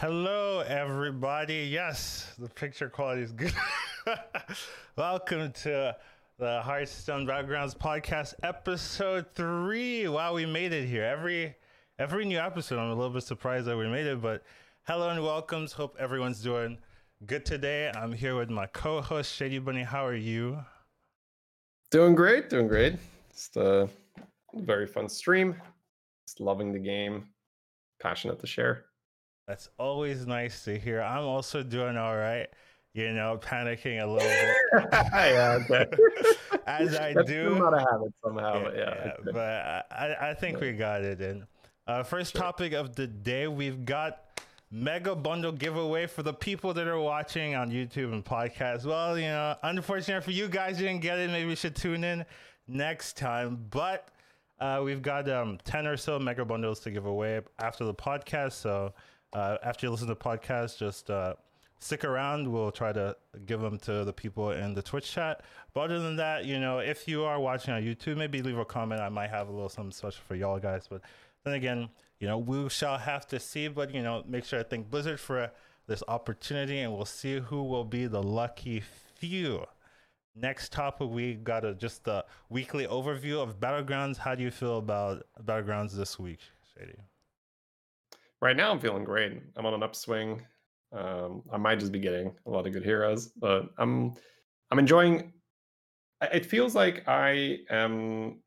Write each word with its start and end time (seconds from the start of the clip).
Hello, 0.00 0.60
everybody. 0.60 1.68
Yes, 1.70 2.32
the 2.38 2.48
picture 2.48 2.88
quality 2.88 3.20
is 3.20 3.32
good. 3.32 3.52
Welcome 4.96 5.52
to 5.64 5.94
the 6.38 6.62
Hearthstone 6.62 7.26
Battlegrounds 7.26 7.76
podcast, 7.76 8.32
episode 8.42 9.26
three. 9.34 10.08
Wow, 10.08 10.32
we 10.32 10.46
made 10.46 10.72
it 10.72 10.86
here. 10.86 11.04
Every 11.04 11.54
every 11.98 12.24
new 12.24 12.38
episode, 12.38 12.78
I'm 12.78 12.90
a 12.90 12.94
little 12.94 13.12
bit 13.12 13.24
surprised 13.24 13.66
that 13.66 13.76
we 13.76 13.88
made 13.88 14.06
it, 14.06 14.22
but 14.22 14.42
hello 14.84 15.10
and 15.10 15.22
welcomes. 15.22 15.74
Hope 15.74 15.98
everyone's 16.00 16.40
doing 16.40 16.78
good 17.26 17.44
today. 17.44 17.92
I'm 17.94 18.14
here 18.14 18.36
with 18.36 18.48
my 18.48 18.64
co-host 18.68 19.34
Shady 19.34 19.58
Bunny. 19.58 19.82
How 19.82 20.06
are 20.06 20.16
you? 20.16 20.64
Doing 21.90 22.14
great, 22.14 22.48
doing 22.48 22.68
great. 22.68 22.96
It's 23.28 23.50
a 23.54 23.82
uh, 23.82 23.86
very 24.54 24.86
fun 24.86 25.10
stream. 25.10 25.60
Just 26.26 26.40
loving 26.40 26.72
the 26.72 26.78
game. 26.78 27.28
Passionate 28.00 28.40
to 28.40 28.46
share. 28.46 28.86
That's 29.50 29.68
always 29.78 30.28
nice 30.28 30.62
to 30.66 30.78
hear. 30.78 31.02
I'm 31.02 31.24
also 31.24 31.64
doing 31.64 31.96
all 31.96 32.16
right. 32.16 32.46
You 32.94 33.12
know, 33.12 33.36
panicking 33.42 34.00
a 34.00 34.06
little 34.06 34.28
bit. 34.28 34.56
yeah, 35.12 35.58
okay. 35.68 35.86
As 36.68 36.94
I 36.94 37.12
That's 37.14 37.28
do. 37.28 37.54
a 37.60 37.80
habit 37.80 38.12
somehow, 38.24 38.54
Yeah, 38.58 38.62
but 38.62 38.76
yeah. 38.76 38.94
yeah, 39.06 39.12
but 39.32 39.86
I, 39.90 40.16
I- 40.30 40.34
think 40.34 40.60
we 40.60 40.70
got 40.72 41.02
it 41.02 41.20
in. 41.20 41.44
Uh, 41.88 42.04
first 42.04 42.30
Sure. 42.32 42.42
topic 42.42 42.74
of 42.74 42.94
the 42.94 43.08
day, 43.08 43.48
we've 43.48 43.84
got 43.84 44.20
mega 44.70 45.16
bundle 45.16 45.50
giveaway 45.50 46.06
for 46.06 46.22
the 46.22 46.32
people 46.32 46.72
that 46.74 46.86
are 46.86 47.00
watching 47.00 47.56
on 47.56 47.72
YouTube 47.72 48.12
and 48.12 48.24
podcast. 48.24 48.84
Well, 48.84 49.18
you 49.18 49.24
know, 49.26 49.56
unfortunately 49.64 50.22
for 50.24 50.30
you 50.30 50.46
guys, 50.46 50.80
you 50.80 50.86
didn't 50.86 51.02
get 51.02 51.18
it. 51.18 51.28
Maybe 51.28 51.50
you 51.50 51.56
should 51.56 51.74
tune 51.74 52.04
in 52.04 52.24
next 52.68 53.16
time. 53.16 53.66
But 53.70 54.10
uh, 54.60 54.80
we've 54.84 55.02
got 55.02 55.28
um, 55.28 55.58
10 55.64 55.88
or 55.88 55.96
so 55.96 56.20
mega 56.20 56.44
bundles 56.44 56.78
to 56.80 56.92
give 56.92 57.06
away 57.06 57.40
after 57.58 57.84
the 57.84 57.94
podcast. 57.94 58.52
So 58.52 58.92
uh, 59.32 59.58
after 59.62 59.86
you 59.86 59.90
listen 59.90 60.08
to 60.08 60.14
the 60.14 60.20
podcast, 60.20 60.78
just 60.78 61.10
uh, 61.10 61.34
stick 61.78 62.04
around. 62.04 62.50
We'll 62.50 62.72
try 62.72 62.92
to 62.92 63.16
give 63.46 63.60
them 63.60 63.78
to 63.80 64.04
the 64.04 64.12
people 64.12 64.52
in 64.52 64.74
the 64.74 64.82
Twitch 64.82 65.10
chat. 65.10 65.42
But 65.72 65.82
other 65.82 66.00
than 66.00 66.16
that, 66.16 66.44
you 66.44 66.60
know, 66.60 66.78
if 66.78 67.08
you 67.08 67.24
are 67.24 67.40
watching 67.40 67.74
on 67.74 67.82
YouTube, 67.82 68.16
maybe 68.16 68.42
leave 68.42 68.58
a 68.58 68.64
comment. 68.64 69.00
I 69.00 69.08
might 69.08 69.30
have 69.30 69.48
a 69.48 69.52
little 69.52 69.68
something 69.68 69.92
special 69.92 70.22
for 70.26 70.34
y'all 70.34 70.58
guys. 70.58 70.86
But 70.88 71.02
then 71.44 71.54
again, 71.54 71.88
you 72.18 72.26
know, 72.26 72.38
we 72.38 72.68
shall 72.68 72.98
have 72.98 73.26
to 73.28 73.40
see. 73.40 73.68
But, 73.68 73.94
you 73.94 74.02
know, 74.02 74.22
make 74.26 74.44
sure 74.44 74.60
I 74.60 74.62
thank 74.62 74.90
Blizzard 74.90 75.18
for 75.18 75.50
this 75.86 76.02
opportunity 76.06 76.80
and 76.80 76.92
we'll 76.92 77.04
see 77.04 77.40
who 77.40 77.64
will 77.64 77.84
be 77.84 78.06
the 78.06 78.22
lucky 78.22 78.82
few. 79.16 79.64
Next 80.36 80.70
topic, 80.72 81.08
we 81.10 81.34
got 81.34 81.64
a 81.64 81.74
just 81.74 82.06
a 82.06 82.24
weekly 82.48 82.86
overview 82.86 83.42
of 83.42 83.58
Battlegrounds. 83.58 84.16
How 84.16 84.36
do 84.36 84.44
you 84.44 84.50
feel 84.52 84.78
about 84.78 85.26
Battlegrounds 85.44 85.92
this 85.92 86.18
week, 86.18 86.38
Shady? 86.78 86.94
Right 88.40 88.56
now, 88.56 88.70
I'm 88.70 88.80
feeling 88.80 89.04
great. 89.04 89.42
I'm 89.56 89.66
on 89.66 89.74
an 89.74 89.82
upswing. 89.82 90.42
Um, 90.92 91.42
I 91.52 91.56
might 91.58 91.78
just 91.78 91.92
be 91.92 91.98
getting 92.00 92.34
a 92.46 92.50
lot 92.50 92.66
of 92.66 92.72
good 92.72 92.84
heroes, 92.84 93.28
but 93.28 93.70
I'm 93.78 94.14
I'm 94.70 94.78
enjoying. 94.78 95.32
It 96.22 96.46
feels 96.46 96.74
like 96.74 97.04
I 97.08 97.60
am. 97.70 98.40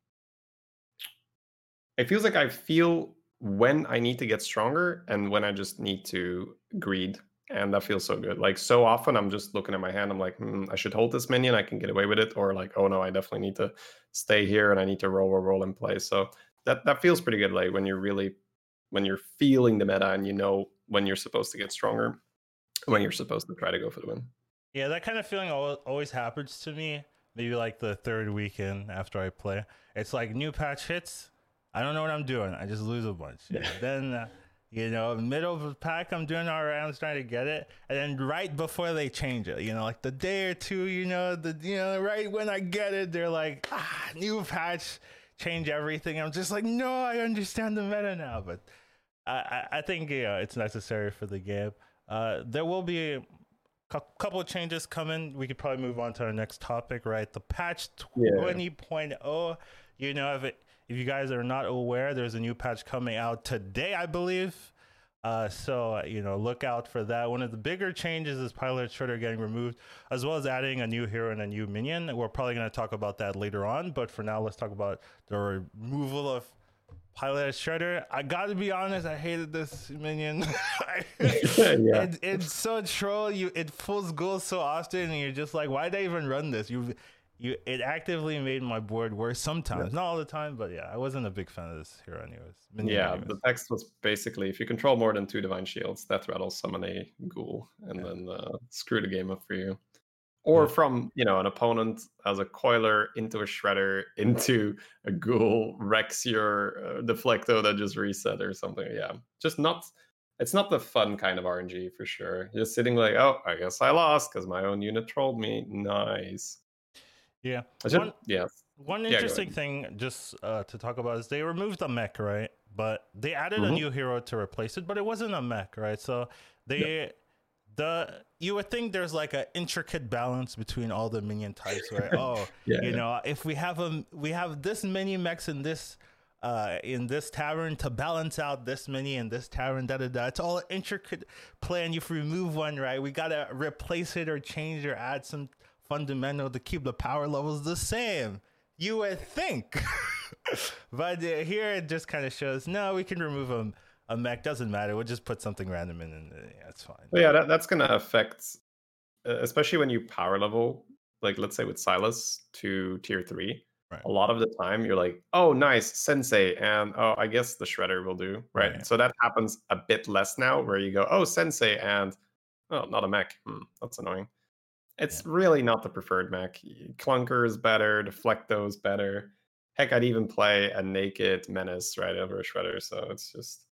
It 1.97 2.07
feels 2.09 2.23
like 2.23 2.35
I 2.35 2.49
feel 2.49 3.15
when 3.39 3.85
I 3.87 3.99
need 3.99 4.17
to 4.19 4.25
get 4.25 4.41
stronger 4.41 5.05
and 5.07 5.29
when 5.29 5.43
I 5.43 5.51
just 5.51 5.79
need 5.79 6.05
to 6.05 6.55
greed, 6.79 7.17
and 7.49 7.73
that 7.73 7.83
feels 7.83 8.03
so 8.05 8.17
good. 8.17 8.39
Like 8.39 8.57
so 8.57 8.83
often, 8.83 9.15
I'm 9.15 9.29
just 9.29 9.53
looking 9.53 9.75
at 9.75 9.81
my 9.81 9.91
hand. 9.91 10.11
I'm 10.11 10.19
like, 10.19 10.37
hmm, 10.37 10.65
I 10.71 10.75
should 10.75 10.93
hold 10.93 11.11
this 11.11 11.29
minion. 11.29 11.53
I 11.55 11.61
can 11.63 11.77
get 11.79 11.89
away 11.89 12.05
with 12.05 12.19
it, 12.19 12.33
or 12.35 12.53
like, 12.53 12.71
oh 12.77 12.87
no, 12.87 13.01
I 13.01 13.09
definitely 13.09 13.39
need 13.47 13.55
to 13.57 13.71
stay 14.11 14.45
here 14.45 14.71
and 14.71 14.79
I 14.79 14.85
need 14.85 14.99
to 15.01 15.09
roll, 15.09 15.29
roll, 15.29 15.41
roll 15.43 15.63
and 15.63 15.75
play. 15.75 15.99
So 15.99 16.29
that 16.65 16.83
that 16.85 17.01
feels 17.01 17.21
pretty 17.21 17.37
good. 17.37 17.51
Like 17.51 17.71
when 17.73 17.85
you're 17.85 17.99
really 17.99 18.35
when 18.93 19.05
you're 19.05 19.19
feeling 19.39 19.79
the 19.79 19.85
meta 19.85 20.11
and 20.11 20.27
you 20.27 20.33
know 20.33 20.69
when 20.87 21.07
you're 21.07 21.15
supposed 21.15 21.51
to 21.51 21.57
get 21.57 21.71
stronger, 21.71 22.19
when 22.85 23.01
you're 23.01 23.11
supposed 23.11 23.47
to 23.47 23.55
try 23.55 23.71
to 23.71 23.79
go 23.79 23.89
for 23.89 24.01
the 24.01 24.05
win. 24.05 24.23
Yeah, 24.75 24.87
that 24.89 25.01
kind 25.01 25.17
of 25.17 25.25
feeling 25.25 25.49
always 25.49 26.11
happens 26.11 26.59
to 26.59 26.71
me. 26.71 27.03
Maybe 27.35 27.55
like 27.55 27.79
the 27.79 27.95
third 27.95 28.29
weekend 28.29 28.91
after 28.91 29.19
I 29.19 29.31
play. 29.31 29.65
It's 29.95 30.13
like 30.13 30.35
new 30.35 30.51
patch 30.51 30.85
hits. 30.85 31.31
I 31.73 31.81
don't 31.81 31.95
know 31.95 32.03
what 32.03 32.11
I'm 32.11 32.23
doing. 32.23 32.53
I 32.53 32.67
just 32.67 32.83
lose 32.83 33.05
a 33.05 33.13
bunch. 33.13 33.41
Yeah. 33.49 33.67
Then, 33.81 34.13
uh, 34.13 34.27
you 34.69 34.91
know, 34.91 35.15
middle 35.15 35.55
of 35.55 35.63
the 35.63 35.73
pack, 35.73 36.13
I'm 36.13 36.27
doing 36.27 36.47
all 36.47 36.63
right. 36.63 36.79
I'm 36.79 36.93
trying 36.93 37.17
to 37.17 37.23
get 37.23 37.47
it. 37.47 37.67
And 37.89 37.97
then 37.97 38.27
right 38.27 38.55
before 38.55 38.93
they 38.93 39.09
change 39.09 39.47
it, 39.47 39.61
you 39.61 39.73
know, 39.73 39.83
like 39.83 40.03
the 40.03 40.11
day 40.11 40.51
or 40.51 40.53
two, 40.53 40.83
you 40.83 41.05
know, 41.05 41.35
the 41.35 41.57
you 41.61 41.77
know, 41.77 41.99
right 41.99 42.31
when 42.31 42.47
I 42.47 42.59
get 42.59 42.93
it, 42.93 43.11
they're 43.11 43.29
like, 43.29 43.67
ah, 43.71 44.09
new 44.15 44.43
patch, 44.43 44.99
change 45.39 45.67
everything. 45.67 46.21
I'm 46.21 46.31
just 46.31 46.51
like, 46.51 46.63
no, 46.63 47.03
I 47.03 47.19
understand 47.19 47.75
the 47.75 47.81
meta 47.81 48.15
now. 48.15 48.43
But 48.45 48.61
I, 49.25 49.31
I, 49.31 49.67
I 49.71 49.81
think 49.81 50.09
yeah, 50.09 50.37
it's 50.37 50.57
necessary 50.57 51.11
for 51.11 51.25
the 51.25 51.39
game. 51.39 51.71
Uh, 52.07 52.41
there 52.45 52.65
will 52.65 52.83
be 52.83 53.13
a 53.13 53.21
couple 54.19 54.39
of 54.39 54.47
changes 54.47 54.85
coming. 54.85 55.33
We 55.33 55.47
could 55.47 55.57
probably 55.57 55.83
move 55.83 55.99
on 55.99 56.13
to 56.13 56.25
our 56.25 56.33
next 56.33 56.61
topic, 56.61 57.05
right? 57.05 57.31
The 57.31 57.39
patch 57.39 57.89
20.0. 57.95 58.09
Yeah. 58.17 58.89
20.0. 58.89 59.57
You 59.97 60.13
know, 60.13 60.35
if 60.35 60.43
it, 60.43 60.57
if 60.89 60.97
you 60.97 61.05
guys 61.05 61.31
are 61.31 61.43
not 61.43 61.65
aware, 61.65 62.13
there's 62.13 62.35
a 62.35 62.39
new 62.39 62.53
patch 62.53 62.85
coming 62.85 63.15
out 63.15 63.45
today, 63.45 63.93
I 63.93 64.05
believe. 64.05 64.73
Uh, 65.23 65.47
so 65.47 66.03
you 66.05 66.21
know, 66.21 66.35
look 66.35 66.65
out 66.65 66.85
for 66.85 67.03
that. 67.05 67.29
One 67.29 67.41
of 67.41 67.51
the 67.51 67.57
bigger 67.57 67.93
changes 67.93 68.37
is 68.37 68.51
Pilot 68.51 68.91
Shredder 68.91 69.17
getting 69.17 69.39
removed, 69.39 69.77
as 70.11 70.25
well 70.25 70.35
as 70.35 70.45
adding 70.45 70.81
a 70.81 70.87
new 70.87 71.05
hero 71.05 71.31
and 71.31 71.41
a 71.41 71.47
new 71.47 71.65
minion. 71.65 72.13
We're 72.15 72.27
probably 72.27 72.55
going 72.55 72.69
to 72.69 72.75
talk 72.75 72.91
about 72.91 73.17
that 73.19 73.37
later 73.37 73.65
on, 73.65 73.91
but 73.91 74.11
for 74.11 74.21
now, 74.21 74.41
let's 74.41 74.57
talk 74.57 74.71
about 74.71 74.99
the 75.27 75.37
removal 75.37 76.29
of 76.29 76.45
Pilot 77.15 77.53
Shredder. 77.53 78.05
I 78.11 78.23
got 78.23 78.47
to 78.47 78.55
be 78.55 78.71
honest, 78.71 79.05
I 79.05 79.15
hated 79.17 79.53
this 79.53 79.89
minion. 79.89 80.45
Yeah. 81.19 82.03
it, 82.03 82.19
it's 82.21 82.51
so 82.53 82.81
troll. 82.81 83.31
You 83.31 83.51
it 83.55 83.75
pulls 83.77 84.11
goals 84.11 84.43
so 84.43 84.59
often, 84.59 85.11
and 85.11 85.19
you're 85.19 85.31
just 85.31 85.53
like, 85.53 85.69
why 85.69 85.89
did 85.89 85.99
I 85.99 86.03
even 86.03 86.27
run 86.27 86.51
this? 86.51 86.69
You, 86.69 86.93
you. 87.37 87.55
It 87.65 87.81
actively 87.81 88.39
made 88.39 88.61
my 88.63 88.79
board 88.79 89.13
worse 89.13 89.39
sometimes, 89.39 89.93
not 89.93 90.03
all 90.03 90.17
the 90.17 90.25
time, 90.25 90.55
but 90.55 90.71
yeah, 90.71 90.89
I 90.91 90.97
wasn't 90.97 91.25
a 91.25 91.29
big 91.29 91.49
fan 91.49 91.69
of 91.71 91.77
this 91.77 92.01
hero, 92.05 92.21
anyways. 92.21 92.55
Minion 92.73 92.95
Yeah, 92.95 93.11
anyways. 93.11 93.27
the 93.27 93.39
text 93.45 93.69
was 93.69 93.91
basically 94.01 94.49
if 94.49 94.59
you 94.59 94.65
control 94.65 94.95
more 94.97 95.13
than 95.13 95.25
two 95.27 95.41
divine 95.41 95.65
shields, 95.65 96.03
death 96.05 96.27
rattle 96.27 96.49
summon 96.49 96.83
a 96.83 97.09
ghoul 97.27 97.69
and 97.87 97.97
Yeah. 97.99 98.03
then 98.03 98.27
uh, 98.29 98.49
screw 98.69 99.01
the 99.01 99.07
game 99.07 99.31
up 99.31 99.43
for 99.47 99.53
you. 99.53 99.77
Or 100.45 100.63
Yeah. 100.63 100.69
from 100.69 101.11
you 101.15 101.23
know 101.25 101.39
an 101.39 101.45
opponent 101.45 102.01
as 102.25 102.39
a 102.39 102.45
coiler 102.45 103.09
into 103.15 103.39
a 103.39 103.45
shredder 103.45 104.03
into 104.17 104.75
a 105.05 105.11
ghoul 105.11 105.75
wrecks 105.79 106.25
your 106.25 106.83
uh, 106.85 107.01
deflecto 107.01 107.63
that 107.63 107.77
just 107.77 107.95
reset 107.95 108.41
or 108.41 108.53
something. 108.53 108.87
Yeah, 108.93 109.13
just 109.41 109.57
not. 109.59 109.85
It's 110.39 110.53
not 110.53 110.69
the 110.69 110.79
fun 110.79 111.15
kind 111.15 111.37
of 111.39 111.45
RNG 111.45 111.91
for 111.95 112.05
sure. 112.05 112.49
You're 112.53 112.63
just 112.63 112.73
sitting 112.75 112.95
like, 112.95 113.13
oh, 113.13 113.37
I 113.45 113.55
guess 113.55 113.81
I 113.81 113.91
lost 113.91 114.31
because 114.33 114.47
my 114.47 114.65
own 114.65 114.81
unit 114.81 115.07
trolled 115.07 115.39
me. 115.39 115.65
Nice. 115.69 116.57
yeah. 117.43 117.61
Should, 117.87 117.99
One- 117.99 118.13
yeah. 118.25 118.45
One 118.77 119.03
Yeah, 119.03 119.11
interesting 119.11 119.51
thing, 119.51 119.93
just 119.97 120.33
uh, 120.41 120.63
to 120.63 120.77
talk 120.79 120.97
about, 120.97 121.19
is 121.19 121.27
they 121.27 121.43
removed 121.43 121.79
the 121.79 121.87
mech, 121.87 122.17
right? 122.17 122.49
But 122.75 123.05
they 123.13 123.35
added 123.35 123.59
a 123.63 123.67
Mhm. 123.69 123.73
new 123.75 123.91
hero 123.91 124.19
to 124.19 124.35
replace 124.37 124.75
it, 124.77 124.87
but 124.87 124.97
it 124.97 125.05
wasn't 125.05 125.35
a 125.35 125.41
mech, 125.41 125.77
right? 125.77 125.99
So 125.99 126.27
they, 126.65 127.11
the 127.75 128.21
you 128.39 128.55
would 128.55 128.69
think 128.69 128.91
there's 128.91 129.13
like 129.13 129.33
an 129.33 129.45
intricate 129.53 130.09
balance 130.09 130.55
between 130.55 130.91
all 130.91 131.09
the 131.09 131.21
minion 131.21 131.53
types, 131.53 131.91
right? 131.91 132.13
oh, 132.17 132.47
Yeah, 132.65 132.81
you 132.81 132.89
yeah. 132.89 132.95
know, 132.95 133.21
if 133.23 133.45
we 133.45 133.55
have 133.55 133.79
a 133.79 134.05
we 134.11 134.31
have 134.31 134.61
this 134.61 134.83
many 134.83 135.17
mechs 135.17 135.47
in 135.49 135.61
this. 135.61 135.97
Uh, 136.41 136.77
in 136.83 137.07
this 137.07 137.29
tavern 137.29 137.73
to 137.73 137.89
balance 137.89 138.37
out 138.37 138.65
this 138.65 138.89
many 138.89 139.15
in 139.15 139.29
this 139.29 139.47
tavern, 139.47 139.85
da 139.87 139.95
da 139.95 140.09
da. 140.09 140.25
It's 140.25 140.41
all 140.41 140.57
an 140.57 140.65
intricate 140.69 141.23
plan. 141.61 141.93
If 141.93 142.09
we 142.09 142.17
remove 142.17 142.53
one, 142.53 142.75
right, 142.75 143.01
we 143.01 143.11
gotta 143.11 143.47
replace 143.53 144.17
it 144.17 144.27
or 144.27 144.39
change 144.39 144.85
or 144.85 144.93
add 144.93 145.25
some 145.25 145.47
fundamental 145.87 146.49
to 146.49 146.59
keep 146.59 146.83
the 146.83 146.91
power 146.91 147.29
levels 147.29 147.63
the 147.63 147.77
same. 147.77 148.41
You 148.77 148.97
would 148.97 149.21
think, 149.21 149.81
but 150.91 151.19
uh, 151.19 151.37
here 151.45 151.75
it 151.75 151.87
just 151.87 152.09
kind 152.09 152.25
of 152.25 152.33
shows 152.33 152.67
no, 152.67 152.93
we 152.95 153.05
can 153.05 153.23
remove 153.23 153.49
a, 153.49 153.71
a 154.13 154.17
mech. 154.17 154.43
Doesn't 154.43 154.71
matter. 154.71 154.95
We'll 154.95 155.03
just 155.03 155.25
put 155.25 155.41
something 155.41 155.69
random 155.69 156.01
in, 156.01 156.13
and 156.13 156.31
uh, 156.31 156.35
yeah, 156.35 156.69
it's 156.69 156.83
fine. 156.83 157.07
Well, 157.11 157.21
yeah, 157.21 157.31
that, 157.31 157.47
that's 157.47 157.67
going 157.67 157.79
to 157.79 157.93
affect, 157.93 158.57
uh, 159.27 159.39
especially 159.41 159.79
when 159.79 159.89
you 159.89 160.01
power 160.01 160.39
level, 160.39 160.85
like 161.21 161.37
let's 161.37 161.55
say 161.55 161.65
with 161.65 161.79
Silas 161.79 162.45
to 162.53 162.99
tier 162.99 163.21
three. 163.21 163.65
Right. 163.91 164.01
A 164.05 164.11
lot 164.11 164.29
of 164.29 164.39
the 164.39 164.51
time, 164.59 164.85
you're 164.85 164.95
like, 164.95 165.21
"Oh, 165.33 165.53
nice, 165.53 165.97
Sensei," 165.97 166.55
and 166.55 166.93
oh, 166.97 167.13
I 167.17 167.27
guess 167.27 167.55
the 167.55 167.65
Shredder 167.65 168.05
will 168.05 168.15
do, 168.15 168.43
right? 168.53 168.71
Right. 168.71 168.87
So 168.87 168.97
that 168.97 169.11
happens 169.21 169.59
a 169.69 169.77
bit 169.87 170.07
less 170.07 170.37
now, 170.37 170.61
where 170.61 170.79
you 170.79 170.91
go, 170.91 171.07
"Oh, 171.09 171.25
Sensei," 171.25 171.77
and 171.77 172.15
oh, 172.71 172.85
not 172.85 173.03
a 173.03 173.07
mech. 173.07 173.35
Hmm, 173.45 173.63
that's 173.81 173.99
annoying. 173.99 174.27
It's 174.99 175.25
really 175.25 175.63
not 175.63 175.81
the 175.81 175.89
preferred 175.89 176.31
mech. 176.31 176.59
Clunker 176.97 177.47
is 177.47 177.57
better. 177.57 178.03
Deflecto 178.03 178.67
is 178.67 178.77
better. 178.77 179.33
Heck, 179.73 179.91
I'd 179.91 180.03
even 180.03 180.27
play 180.27 180.69
a 180.71 180.83
naked 180.83 181.49
menace 181.49 181.97
right 181.97 182.15
over 182.15 182.39
a 182.39 182.43
shredder. 182.43 182.79
So 182.81 183.07
it's 183.09 183.31
just 183.31 183.62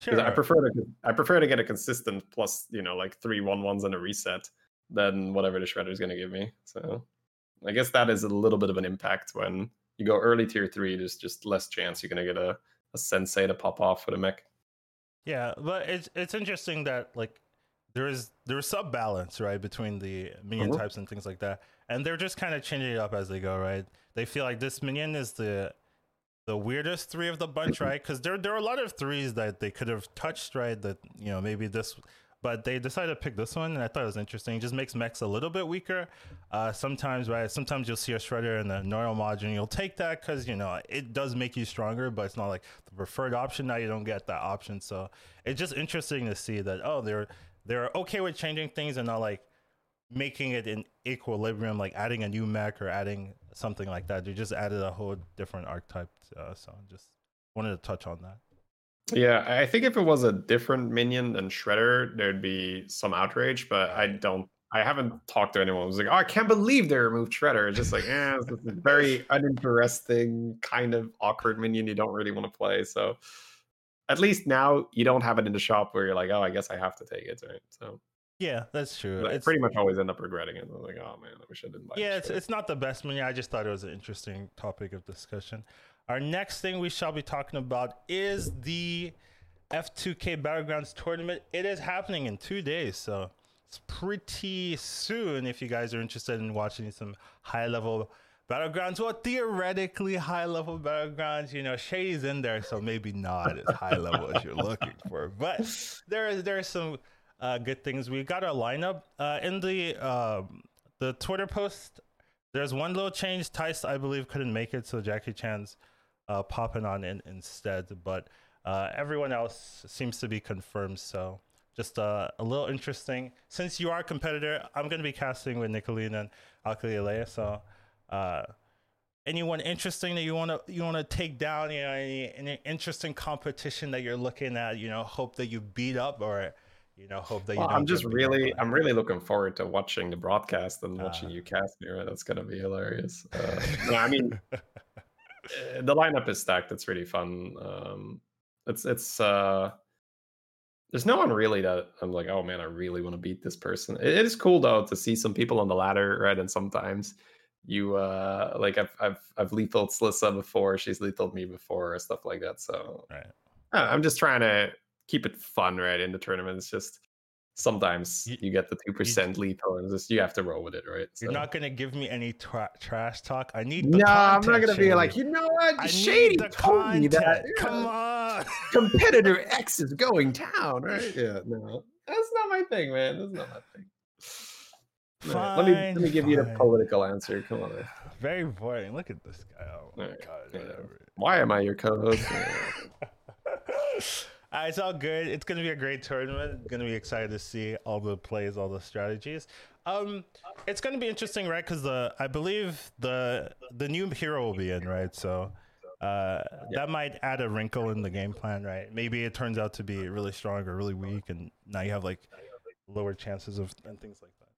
Sure. 0.00 0.20
I 0.20 0.30
prefer 0.30 0.54
to 0.70 0.86
I 1.04 1.12
prefer 1.12 1.40
to 1.40 1.46
get 1.46 1.58
a 1.58 1.64
consistent 1.64 2.28
plus, 2.30 2.66
you 2.70 2.82
know, 2.82 2.96
like 2.96 3.16
three 3.16 3.40
one 3.40 3.62
ones 3.62 3.84
and 3.84 3.94
a 3.94 3.98
reset 3.98 4.48
than 4.90 5.32
whatever 5.34 5.58
the 5.58 5.66
shredder 5.66 5.90
is 5.90 5.98
going 5.98 6.10
to 6.10 6.16
give 6.16 6.30
me. 6.30 6.52
So 6.64 7.04
I 7.66 7.72
guess 7.72 7.90
that 7.90 8.10
is 8.10 8.22
a 8.22 8.28
little 8.28 8.58
bit 8.58 8.70
of 8.70 8.76
an 8.76 8.84
impact 8.84 9.30
when 9.34 9.70
you 9.98 10.06
go 10.06 10.18
early 10.18 10.46
tier 10.46 10.66
three. 10.66 10.96
There's 10.96 11.16
just 11.16 11.46
less 11.46 11.68
chance 11.68 12.02
you're 12.02 12.10
going 12.10 12.24
to 12.24 12.32
get 12.32 12.40
a, 12.40 12.58
a 12.94 12.98
sensei 12.98 13.46
to 13.46 13.54
pop 13.54 13.80
off 13.80 14.04
with 14.06 14.14
a 14.14 14.18
mech. 14.18 14.44
Yeah, 15.24 15.54
but 15.58 15.88
it's 15.88 16.08
it's 16.14 16.34
interesting 16.34 16.84
that 16.84 17.16
like 17.16 17.40
there 17.94 18.06
is 18.06 18.30
there 18.44 18.58
is 18.58 18.66
some 18.66 18.90
balance 18.90 19.40
right 19.40 19.60
between 19.60 19.98
the 19.98 20.32
minion 20.44 20.70
Mhm. 20.70 20.76
types 20.78 20.98
and 20.98 21.08
things 21.08 21.24
like 21.24 21.38
that, 21.40 21.62
and 21.88 22.04
they're 22.04 22.18
just 22.18 22.36
kind 22.36 22.54
of 22.54 22.62
changing 22.62 22.92
it 22.92 22.98
up 22.98 23.14
as 23.14 23.28
they 23.28 23.40
go. 23.40 23.56
Right? 23.58 23.86
They 24.14 24.26
feel 24.26 24.44
like 24.44 24.60
this 24.60 24.82
minion 24.82 25.16
is 25.16 25.32
the 25.32 25.74
the 26.46 26.56
weirdest 26.56 27.10
three 27.10 27.28
of 27.28 27.38
the 27.38 27.48
bunch, 27.48 27.80
right? 27.80 28.02
Because 28.02 28.20
there 28.20 28.38
there 28.38 28.52
are 28.52 28.58
a 28.58 28.62
lot 28.62 28.82
of 28.82 28.92
threes 28.92 29.34
that 29.34 29.60
they 29.60 29.70
could 29.70 29.88
have 29.88 30.12
touched, 30.14 30.54
right? 30.54 30.80
That 30.80 30.98
you 31.18 31.26
know 31.26 31.40
maybe 31.40 31.66
this, 31.66 31.96
but 32.40 32.64
they 32.64 32.78
decided 32.78 33.08
to 33.08 33.16
pick 33.16 33.36
this 33.36 33.56
one, 33.56 33.72
and 33.74 33.82
I 33.82 33.88
thought 33.88 34.04
it 34.04 34.06
was 34.06 34.16
interesting. 34.16 34.54
It 34.54 34.60
just 34.60 34.74
makes 34.74 34.94
mechs 34.94 35.22
a 35.22 35.26
little 35.26 35.50
bit 35.50 35.66
weaker. 35.66 36.06
Uh, 36.52 36.70
sometimes, 36.70 37.28
right? 37.28 37.50
Sometimes 37.50 37.88
you'll 37.88 37.96
see 37.96 38.12
a 38.12 38.18
shredder 38.18 38.60
in 38.60 38.70
a 38.70 38.82
normal 38.84 39.16
mod, 39.16 39.42
and 39.42 39.52
you'll 39.52 39.66
take 39.66 39.96
that 39.96 40.20
because 40.20 40.46
you 40.46 40.54
know 40.54 40.80
it 40.88 41.12
does 41.12 41.34
make 41.34 41.56
you 41.56 41.64
stronger, 41.64 42.10
but 42.10 42.22
it's 42.22 42.36
not 42.36 42.46
like 42.46 42.62
the 42.86 42.92
preferred 42.92 43.34
option. 43.34 43.66
Now 43.66 43.76
you 43.76 43.88
don't 43.88 44.04
get 44.04 44.28
that 44.28 44.40
option, 44.40 44.80
so 44.80 45.10
it's 45.44 45.58
just 45.58 45.74
interesting 45.74 46.26
to 46.26 46.36
see 46.36 46.60
that 46.60 46.80
oh 46.84 47.00
they're 47.00 47.26
they're 47.66 47.90
okay 47.96 48.20
with 48.20 48.36
changing 48.36 48.68
things 48.68 48.96
and 48.96 49.06
not 49.08 49.20
like 49.20 49.40
making 50.12 50.52
it 50.52 50.68
in 50.68 50.84
equilibrium, 51.04 51.76
like 51.76 51.92
adding 51.94 52.22
a 52.22 52.28
new 52.28 52.46
mech 52.46 52.80
or 52.80 52.88
adding 52.88 53.34
something 53.56 53.88
like 53.88 54.06
that. 54.08 54.24
They 54.24 54.32
just 54.32 54.52
added 54.52 54.82
a 54.82 54.90
whole 54.90 55.16
different 55.36 55.66
archetype. 55.66 56.10
Uh, 56.36 56.54
so 56.54 56.74
just 56.90 57.08
wanted 57.54 57.70
to 57.70 57.78
touch 57.78 58.06
on 58.06 58.18
that. 58.22 58.38
Yeah, 59.12 59.44
I 59.46 59.66
think 59.66 59.84
if 59.84 59.96
it 59.96 60.02
was 60.02 60.24
a 60.24 60.32
different 60.32 60.90
minion 60.90 61.32
than 61.32 61.48
Shredder, 61.48 62.16
there'd 62.16 62.42
be 62.42 62.88
some 62.88 63.14
outrage, 63.14 63.68
but 63.68 63.90
I 63.90 64.08
don't. 64.08 64.48
I 64.72 64.82
haven't 64.82 65.14
talked 65.28 65.52
to 65.52 65.60
anyone 65.60 65.86
who's 65.86 65.96
like, 65.96 66.08
"Oh, 66.10 66.16
I 66.16 66.24
can't 66.24 66.48
believe 66.48 66.88
they 66.88 66.96
removed 66.96 67.32
Shredder." 67.32 67.68
It's 67.68 67.76
just 67.76 67.92
like, 67.92 68.04
this 68.04 68.60
is 68.60 68.66
a 68.66 68.72
very 68.72 69.24
uninteresting, 69.30 70.58
kind 70.60 70.92
of 70.92 71.12
awkward 71.20 71.60
minion 71.60 71.86
you 71.86 71.94
don't 71.94 72.12
really 72.12 72.32
want 72.32 72.52
to 72.52 72.58
play. 72.58 72.82
So, 72.82 73.16
at 74.08 74.18
least 74.18 74.48
now 74.48 74.88
you 74.92 75.04
don't 75.04 75.22
have 75.22 75.38
it 75.38 75.46
in 75.46 75.52
the 75.52 75.58
shop 75.60 75.94
where 75.94 76.04
you're 76.06 76.16
like, 76.16 76.30
"Oh, 76.30 76.42
I 76.42 76.50
guess 76.50 76.68
I 76.68 76.76
have 76.76 76.96
to 76.96 77.04
take 77.04 77.26
it." 77.26 77.40
Right? 77.48 77.60
So, 77.68 78.00
Yeah, 78.38 78.64
that's 78.72 78.98
true. 78.98 79.26
I 79.26 79.32
It's 79.32 79.44
pretty 79.44 79.60
much 79.60 79.76
always 79.76 79.98
end 79.98 80.10
up 80.10 80.20
regretting 80.20 80.56
it. 80.56 80.68
I'm 80.70 80.82
like, 80.82 80.96
"Oh 80.98 81.18
man, 81.22 81.32
I 81.36 81.44
wish 81.48 81.64
I 81.64 81.68
didn't 81.68 81.88
buy." 81.88 81.94
yeah, 81.96 82.16
it's, 82.16 82.28
it's 82.28 82.48
not 82.50 82.66
the 82.66 82.76
best 82.76 83.04
menu. 83.04 83.22
I 83.22 83.32
just 83.32 83.50
thought 83.50 83.66
it 83.66 83.70
was 83.70 83.84
an 83.84 83.90
interesting 83.90 84.50
topic 84.56 84.92
of 84.92 85.06
discussion. 85.06 85.64
Our 86.08 86.20
next 86.20 86.60
thing 86.60 86.78
we 86.78 86.90
shall 86.90 87.12
be 87.12 87.22
talking 87.22 87.58
about 87.58 88.00
is 88.08 88.52
the 88.60 89.12
F2K 89.70 90.42
Battlegrounds 90.42 90.94
tournament. 90.94 91.42
It 91.52 91.66
is 91.66 91.78
happening 91.78 92.26
in 92.26 92.36
two 92.36 92.62
days, 92.62 92.96
so 92.96 93.30
it's 93.66 93.80
pretty 93.86 94.76
soon. 94.76 95.46
If 95.46 95.60
you 95.60 95.68
guys 95.68 95.94
are 95.94 96.00
interested 96.00 96.38
in 96.38 96.54
watching 96.54 96.90
some 96.90 97.16
high 97.40 97.66
level 97.66 98.12
battlegrounds, 98.48 99.00
well, 99.00 99.12
theoretically 99.12 100.14
high 100.14 100.44
level 100.44 100.78
battlegrounds, 100.78 101.52
you 101.52 101.62
know, 101.62 101.76
Shady's 101.76 102.22
in 102.22 102.42
there, 102.42 102.62
so 102.62 102.80
maybe 102.80 103.12
not 103.12 103.58
as 103.58 103.74
high 103.74 103.96
level 103.96 104.36
as 104.36 104.44
you're 104.44 104.54
looking 104.54 104.92
for, 105.08 105.28
but 105.28 105.66
there 106.06 106.28
is 106.28 106.42
there 106.44 106.58
are 106.58 106.62
some 106.62 106.98
uh, 107.40 107.58
good 107.58 107.84
things. 107.84 108.10
We 108.10 108.22
got 108.22 108.44
our 108.44 108.54
lineup 108.54 109.02
uh, 109.18 109.40
in 109.42 109.60
the 109.60 109.94
um, 109.96 110.62
the 110.98 111.12
Twitter 111.14 111.46
post. 111.46 112.00
There's 112.52 112.72
one 112.72 112.94
little 112.94 113.10
change. 113.10 113.52
Tice, 113.52 113.84
I 113.84 113.98
believe, 113.98 114.28
couldn't 114.28 114.52
make 114.52 114.72
it, 114.72 114.86
so 114.86 115.00
Jackie 115.00 115.32
Chan's 115.32 115.76
uh, 116.28 116.42
popping 116.42 116.86
on 116.86 117.04
in 117.04 117.20
instead. 117.26 117.86
But 118.02 118.28
uh, 118.64 118.90
everyone 118.96 119.32
else 119.32 119.84
seems 119.86 120.18
to 120.20 120.28
be 120.28 120.40
confirmed. 120.40 120.98
So 120.98 121.40
just 121.76 121.98
uh, 121.98 122.28
a 122.38 122.44
little 122.44 122.66
interesting. 122.66 123.32
Since 123.48 123.78
you 123.78 123.90
are 123.90 124.00
a 124.00 124.04
competitor, 124.04 124.66
I'm 124.74 124.88
going 124.88 124.98
to 124.98 125.04
be 125.04 125.12
casting 125.12 125.58
with 125.58 125.70
Nicolene 125.70 126.18
and 126.18 126.30
Alkalilea. 126.64 127.28
So 127.28 127.60
uh, 128.08 128.42
anyone 129.26 129.60
interesting 129.60 130.14
that 130.14 130.22
you 130.22 130.34
want 130.34 130.50
to 130.50 130.72
you 130.72 130.82
want 130.82 130.96
to 130.96 131.04
take 131.04 131.38
down? 131.38 131.70
You 131.70 131.82
know, 131.82 131.90
any, 131.90 132.32
any 132.34 132.60
interesting 132.64 133.12
competition 133.12 133.90
that 133.90 134.02
you're 134.02 134.16
looking 134.16 134.56
at? 134.56 134.78
You 134.78 134.88
know, 134.88 135.02
hope 135.02 135.36
that 135.36 135.46
you 135.46 135.60
beat 135.60 135.96
up 135.96 136.20
or 136.22 136.54
you 136.96 137.08
know 137.08 137.20
hope 137.22 137.46
that 137.46 137.54
you. 137.54 137.60
Well, 137.60 137.68
don't 137.68 137.76
I'm 137.78 137.86
just 137.86 138.04
really. 138.04 138.52
I'm 138.58 138.72
really 138.72 138.92
looking 138.92 139.20
forward 139.20 139.56
to 139.56 139.66
watching 139.66 140.10
the 140.10 140.16
broadcast 140.16 140.82
and 140.82 141.00
Uh. 141.00 141.04
watching 141.04 141.30
you 141.30 141.42
cast 141.42 141.80
me. 141.80 141.88
Right, 141.88 142.06
that's 142.06 142.22
gonna 142.22 142.44
be 142.44 142.58
hilarious. 142.58 143.26
Uh, 143.32 143.60
no, 143.90 143.94
I 143.96 144.08
mean, 144.08 144.38
uh, 144.52 144.56
the 145.80 145.94
lineup 145.94 146.28
is 146.28 146.40
stacked. 146.40 146.72
It's 146.72 146.88
really 146.88 147.04
fun. 147.04 147.54
Um, 147.60 148.20
it's 148.66 148.84
it's 148.84 149.20
uh, 149.20 149.72
there's 150.90 151.06
no 151.06 151.16
one 151.16 151.32
really 151.32 151.60
that 151.62 151.88
I'm 152.00 152.12
like, 152.12 152.28
oh 152.28 152.42
man, 152.42 152.60
I 152.60 152.64
really 152.64 153.02
want 153.02 153.14
to 153.14 153.18
beat 153.18 153.42
this 153.42 153.56
person. 153.56 153.96
It, 153.96 154.06
it 154.08 154.24
is 154.24 154.36
cool 154.36 154.60
though 154.60 154.84
to 154.86 154.96
see 154.96 155.14
some 155.16 155.34
people 155.34 155.60
on 155.60 155.68
the 155.68 155.74
ladder, 155.74 156.18
right? 156.20 156.38
And 156.38 156.50
sometimes 156.50 157.14
you 157.68 157.96
uh 157.96 158.56
like 158.60 158.78
I've 158.78 158.94
I've 159.00 159.18
I've 159.36 159.52
lethal 159.52 159.88
Slissa 159.88 160.32
before, 160.34 160.78
she's 160.78 161.00
lethal 161.00 161.32
me 161.34 161.44
before, 161.44 161.98
stuff 161.98 162.24
like 162.24 162.40
that. 162.40 162.60
So 162.60 163.06
Right. 163.10 163.26
I'm 163.72 164.02
just 164.02 164.18
trying 164.18 164.40
to 164.40 164.70
keep 165.08 165.26
it 165.26 165.36
fun, 165.36 165.76
right? 165.76 166.00
In 166.00 166.12
the 166.12 166.18
tournament, 166.18 166.56
it's 166.58 166.70
just 166.70 167.00
sometimes 167.54 168.26
You- 168.26 168.36
you, 168.40 168.50
get 168.50 168.68
the 168.68 168.76
two 168.86 168.92
percent 168.92 169.38
lethal, 169.38 169.78
and 169.78 169.90
just 169.90 170.10
you 170.10 170.20
have 170.20 170.34
to 170.34 170.42
roll 170.42 170.62
with 170.62 170.74
it, 170.74 170.84
right? 170.88 171.08
You're 171.22 171.32
not 171.32 171.50
gonna 171.52 171.70
give 171.70 171.94
me 171.94 172.06
any 172.08 172.32
tra- 172.34 172.70
trash 172.80 173.22
talk. 173.22 173.50
I 173.54 173.64
need. 173.64 173.86
No, 173.86 174.04
I'm 174.06 174.42
not 174.42 174.60
gonna 174.60 174.74
be 174.74 174.94
like, 174.94 175.16
you 175.16 175.24
know 175.24 175.48
what? 175.48 175.80
I 175.80 175.86
Shady 175.86 176.36
told 176.50 176.94
me 176.94 177.08
that. 177.08 177.44
Come 177.58 177.86
on. 177.86 178.44
competitor 178.72 179.40
X 179.50 179.80
is 179.80 179.94
going 179.94 180.32
down, 180.32 180.82
right? 180.82 181.14
Yeah, 181.16 181.40
no, 181.46 181.82
that's 182.06 182.30
not 182.34 182.48
my 182.50 182.62
thing, 182.68 182.92
man. 182.92 183.18
That's 183.18 183.32
not 183.32 183.48
my 183.48 183.60
thing. 183.74 183.86
Alright, 185.34 185.56
let 185.56 185.66
me 185.66 185.72
let 185.72 185.94
me 185.96 186.02
Fine, 186.02 186.12
give 186.12 186.28
you 186.28 186.36
the 186.36 186.44
political 186.56 187.02
answer. 187.04 187.42
Come 187.48 187.62
on. 187.62 187.74
man. 187.74 187.88
Very 188.20 188.44
boring. 188.44 188.92
Look 188.94 189.08
at 189.10 189.22
this 189.24 189.42
guy. 189.44 189.64
Oh 189.66 189.92
my 189.96 190.04
Alright, 190.04 190.20
god. 190.26 190.40
yeah. 190.52 190.60
Why 191.16 191.38
am 191.40 191.50
I 191.50 191.60
your 191.60 191.74
co-host? 191.74 192.22
Uh, 194.56 194.64
it's 194.68 194.78
all 194.78 194.92
good. 194.92 195.26
It's 195.26 195.44
gonna 195.44 195.60
be 195.60 195.68
a 195.68 195.76
great 195.76 196.02
tournament. 196.02 196.66
Gonna 196.68 196.84
be 196.84 196.94
excited 196.94 197.30
to 197.30 197.38
see 197.38 197.76
all 197.84 198.00
the 198.00 198.16
plays, 198.16 198.56
all 198.56 198.70
the 198.70 198.80
strategies. 198.80 199.48
Um, 199.84 200.24
it's 200.66 200.80
gonna 200.80 200.96
be 200.96 201.08
interesting, 201.08 201.46
right? 201.46 201.62
Because 201.62 201.82
the 201.82 202.14
I 202.18 202.26
believe 202.26 202.90
the 202.98 203.50
the 203.76 203.86
new 203.86 204.08
hero 204.08 204.42
will 204.46 204.54
be 204.54 204.70
in, 204.70 204.88
right? 204.88 205.14
So 205.14 205.52
uh, 206.00 206.42
that 206.72 206.88
might 206.88 207.18
add 207.22 207.42
a 207.42 207.50
wrinkle 207.50 207.90
in 207.90 208.00
the 208.00 208.08
game 208.08 208.32
plan, 208.32 208.62
right? 208.62 208.90
Maybe 208.92 209.24
it 209.24 209.34
turns 209.34 209.58
out 209.58 209.74
to 209.74 209.84
be 209.84 210.08
really 210.08 210.32
strong 210.32 210.66
or 210.66 210.74
really 210.74 210.94
weak, 210.94 211.24
and 211.28 211.50
now 211.66 211.82
you 211.82 211.90
have 211.90 212.04
like 212.04 212.26
lower 212.88 213.12
chances 213.12 213.58
of 213.58 213.74
and 213.84 214.00
things 214.00 214.20
like 214.22 214.32
that. 214.40 214.48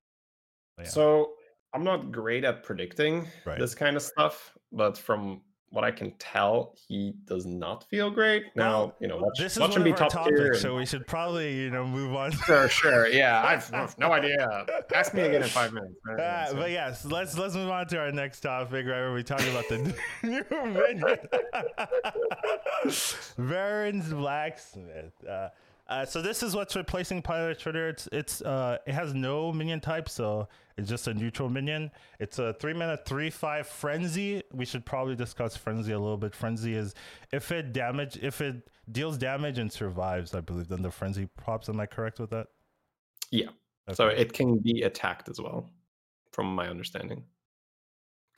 But 0.77 0.87
yeah. 0.87 0.91
So 0.91 1.33
I'm 1.75 1.83
not 1.83 2.13
great 2.13 2.45
at 2.45 2.63
predicting 2.63 3.27
Right. 3.45 3.59
this 3.59 3.75
kind 3.75 3.97
of 3.97 4.03
stuff, 4.03 4.57
but 4.71 4.97
from 4.97 5.43
what 5.71 5.85
I 5.85 5.91
can 5.91 6.13
tell, 6.13 6.75
he 6.89 7.13
does 7.27 7.45
not 7.45 7.85
feel 7.91 8.11
great. 8.11 8.45
Now, 8.57 8.71
Well, 8.71 8.95
you 9.01 9.09
know, 9.09 9.19
watch, 9.19 9.39
this 9.39 9.53
is 9.53 9.61
watch 9.61 9.71
one 9.73 9.79
him 9.81 9.85
be 9.85 9.91
our 9.93 9.97
top 10.09 10.13
tier. 10.27 10.37
topics, 10.37 10.57
and- 10.57 10.57
so 10.63 10.77
we 10.77 10.87
should 10.87 11.07
probably 11.07 11.55
you 11.57 11.71
know 11.71 11.87
move 11.87 12.15
on. 12.15 12.33
Sure, 12.33 12.69
sure. 12.69 13.07
Yeah, 13.09 13.43
I've, 13.45 13.73
I've 13.75 13.99
no 13.99 14.13
idea. 14.13 14.67
Ask 14.95 15.13
me 15.15 15.23
again 15.23 15.43
in 15.43 15.49
five 15.49 15.73
minutes. 15.73 15.95
right? 16.07 16.19
Uh, 16.21 16.47
so- 16.49 16.57
but 16.57 16.71
yes, 16.71 17.05
let's 17.05 17.37
let's 17.37 17.55
move 17.55 17.69
on 17.71 17.87
to 17.89 17.99
our 17.99 18.11
next 18.13 18.41
topic, 18.41 18.87
right? 18.87 19.01
Where 19.01 19.13
we 19.13 19.23
talk 19.23 19.43
about 19.43 19.69
the 19.69 19.79
new 20.23 20.45
minion, 20.51 21.19
Barrens 23.39 24.13
Blacksmith. 24.13 25.13
Uh, 25.29 25.49
uh, 25.89 26.05
so 26.05 26.21
this 26.21 26.43
is 26.43 26.55
what's 26.55 26.77
replacing 26.77 27.23
Pilot 27.23 27.59
Shredder. 27.59 27.91
It's 27.91 28.09
it's 28.13 28.43
uh 28.43 28.79
it 28.87 28.93
has 28.93 29.15
no 29.15 29.53
minion 29.53 29.81
type, 29.81 30.09
so 30.09 30.49
it's 30.77 30.89
just 30.89 31.07
a 31.09 31.15
neutral 31.15 31.49
minion. 31.49 31.91
It's 32.21 32.39
a 32.39 32.53
three 32.55 32.75
mana 32.75 32.99
three 33.07 33.31
five 33.31 33.67
frenzy. 33.67 34.43
We 34.53 34.65
should 34.65 34.85
probably 34.85 35.17
discuss 35.17 35.57
frenzy 35.57 35.93
a 35.93 35.99
little 35.99 36.19
bit. 36.19 36.35
Frenzy 36.35 36.75
is 36.75 36.95
if 37.33 37.51
it 37.53 37.73
damage 37.73 38.19
if 38.19 38.41
it 38.41 38.69
deals 38.93 39.19
damage 39.19 39.59
and 39.59 39.73
survives, 39.73 40.35
I 40.35 40.41
believe, 40.41 40.69
then 40.69 40.83
the 40.83 40.91
frenzy 40.91 41.29
pops. 41.37 41.69
Am 41.69 41.81
I 41.81 41.87
correct 41.87 42.21
with 42.21 42.31
that? 42.31 42.49
Yeah. 43.31 43.49
So 43.93 44.09
it 44.09 44.33
can 44.35 44.59
be 44.59 44.83
attacked 44.83 45.29
as 45.29 45.41
well, 45.41 45.71
from 46.33 46.55
my 46.55 46.69
understanding, 46.69 47.25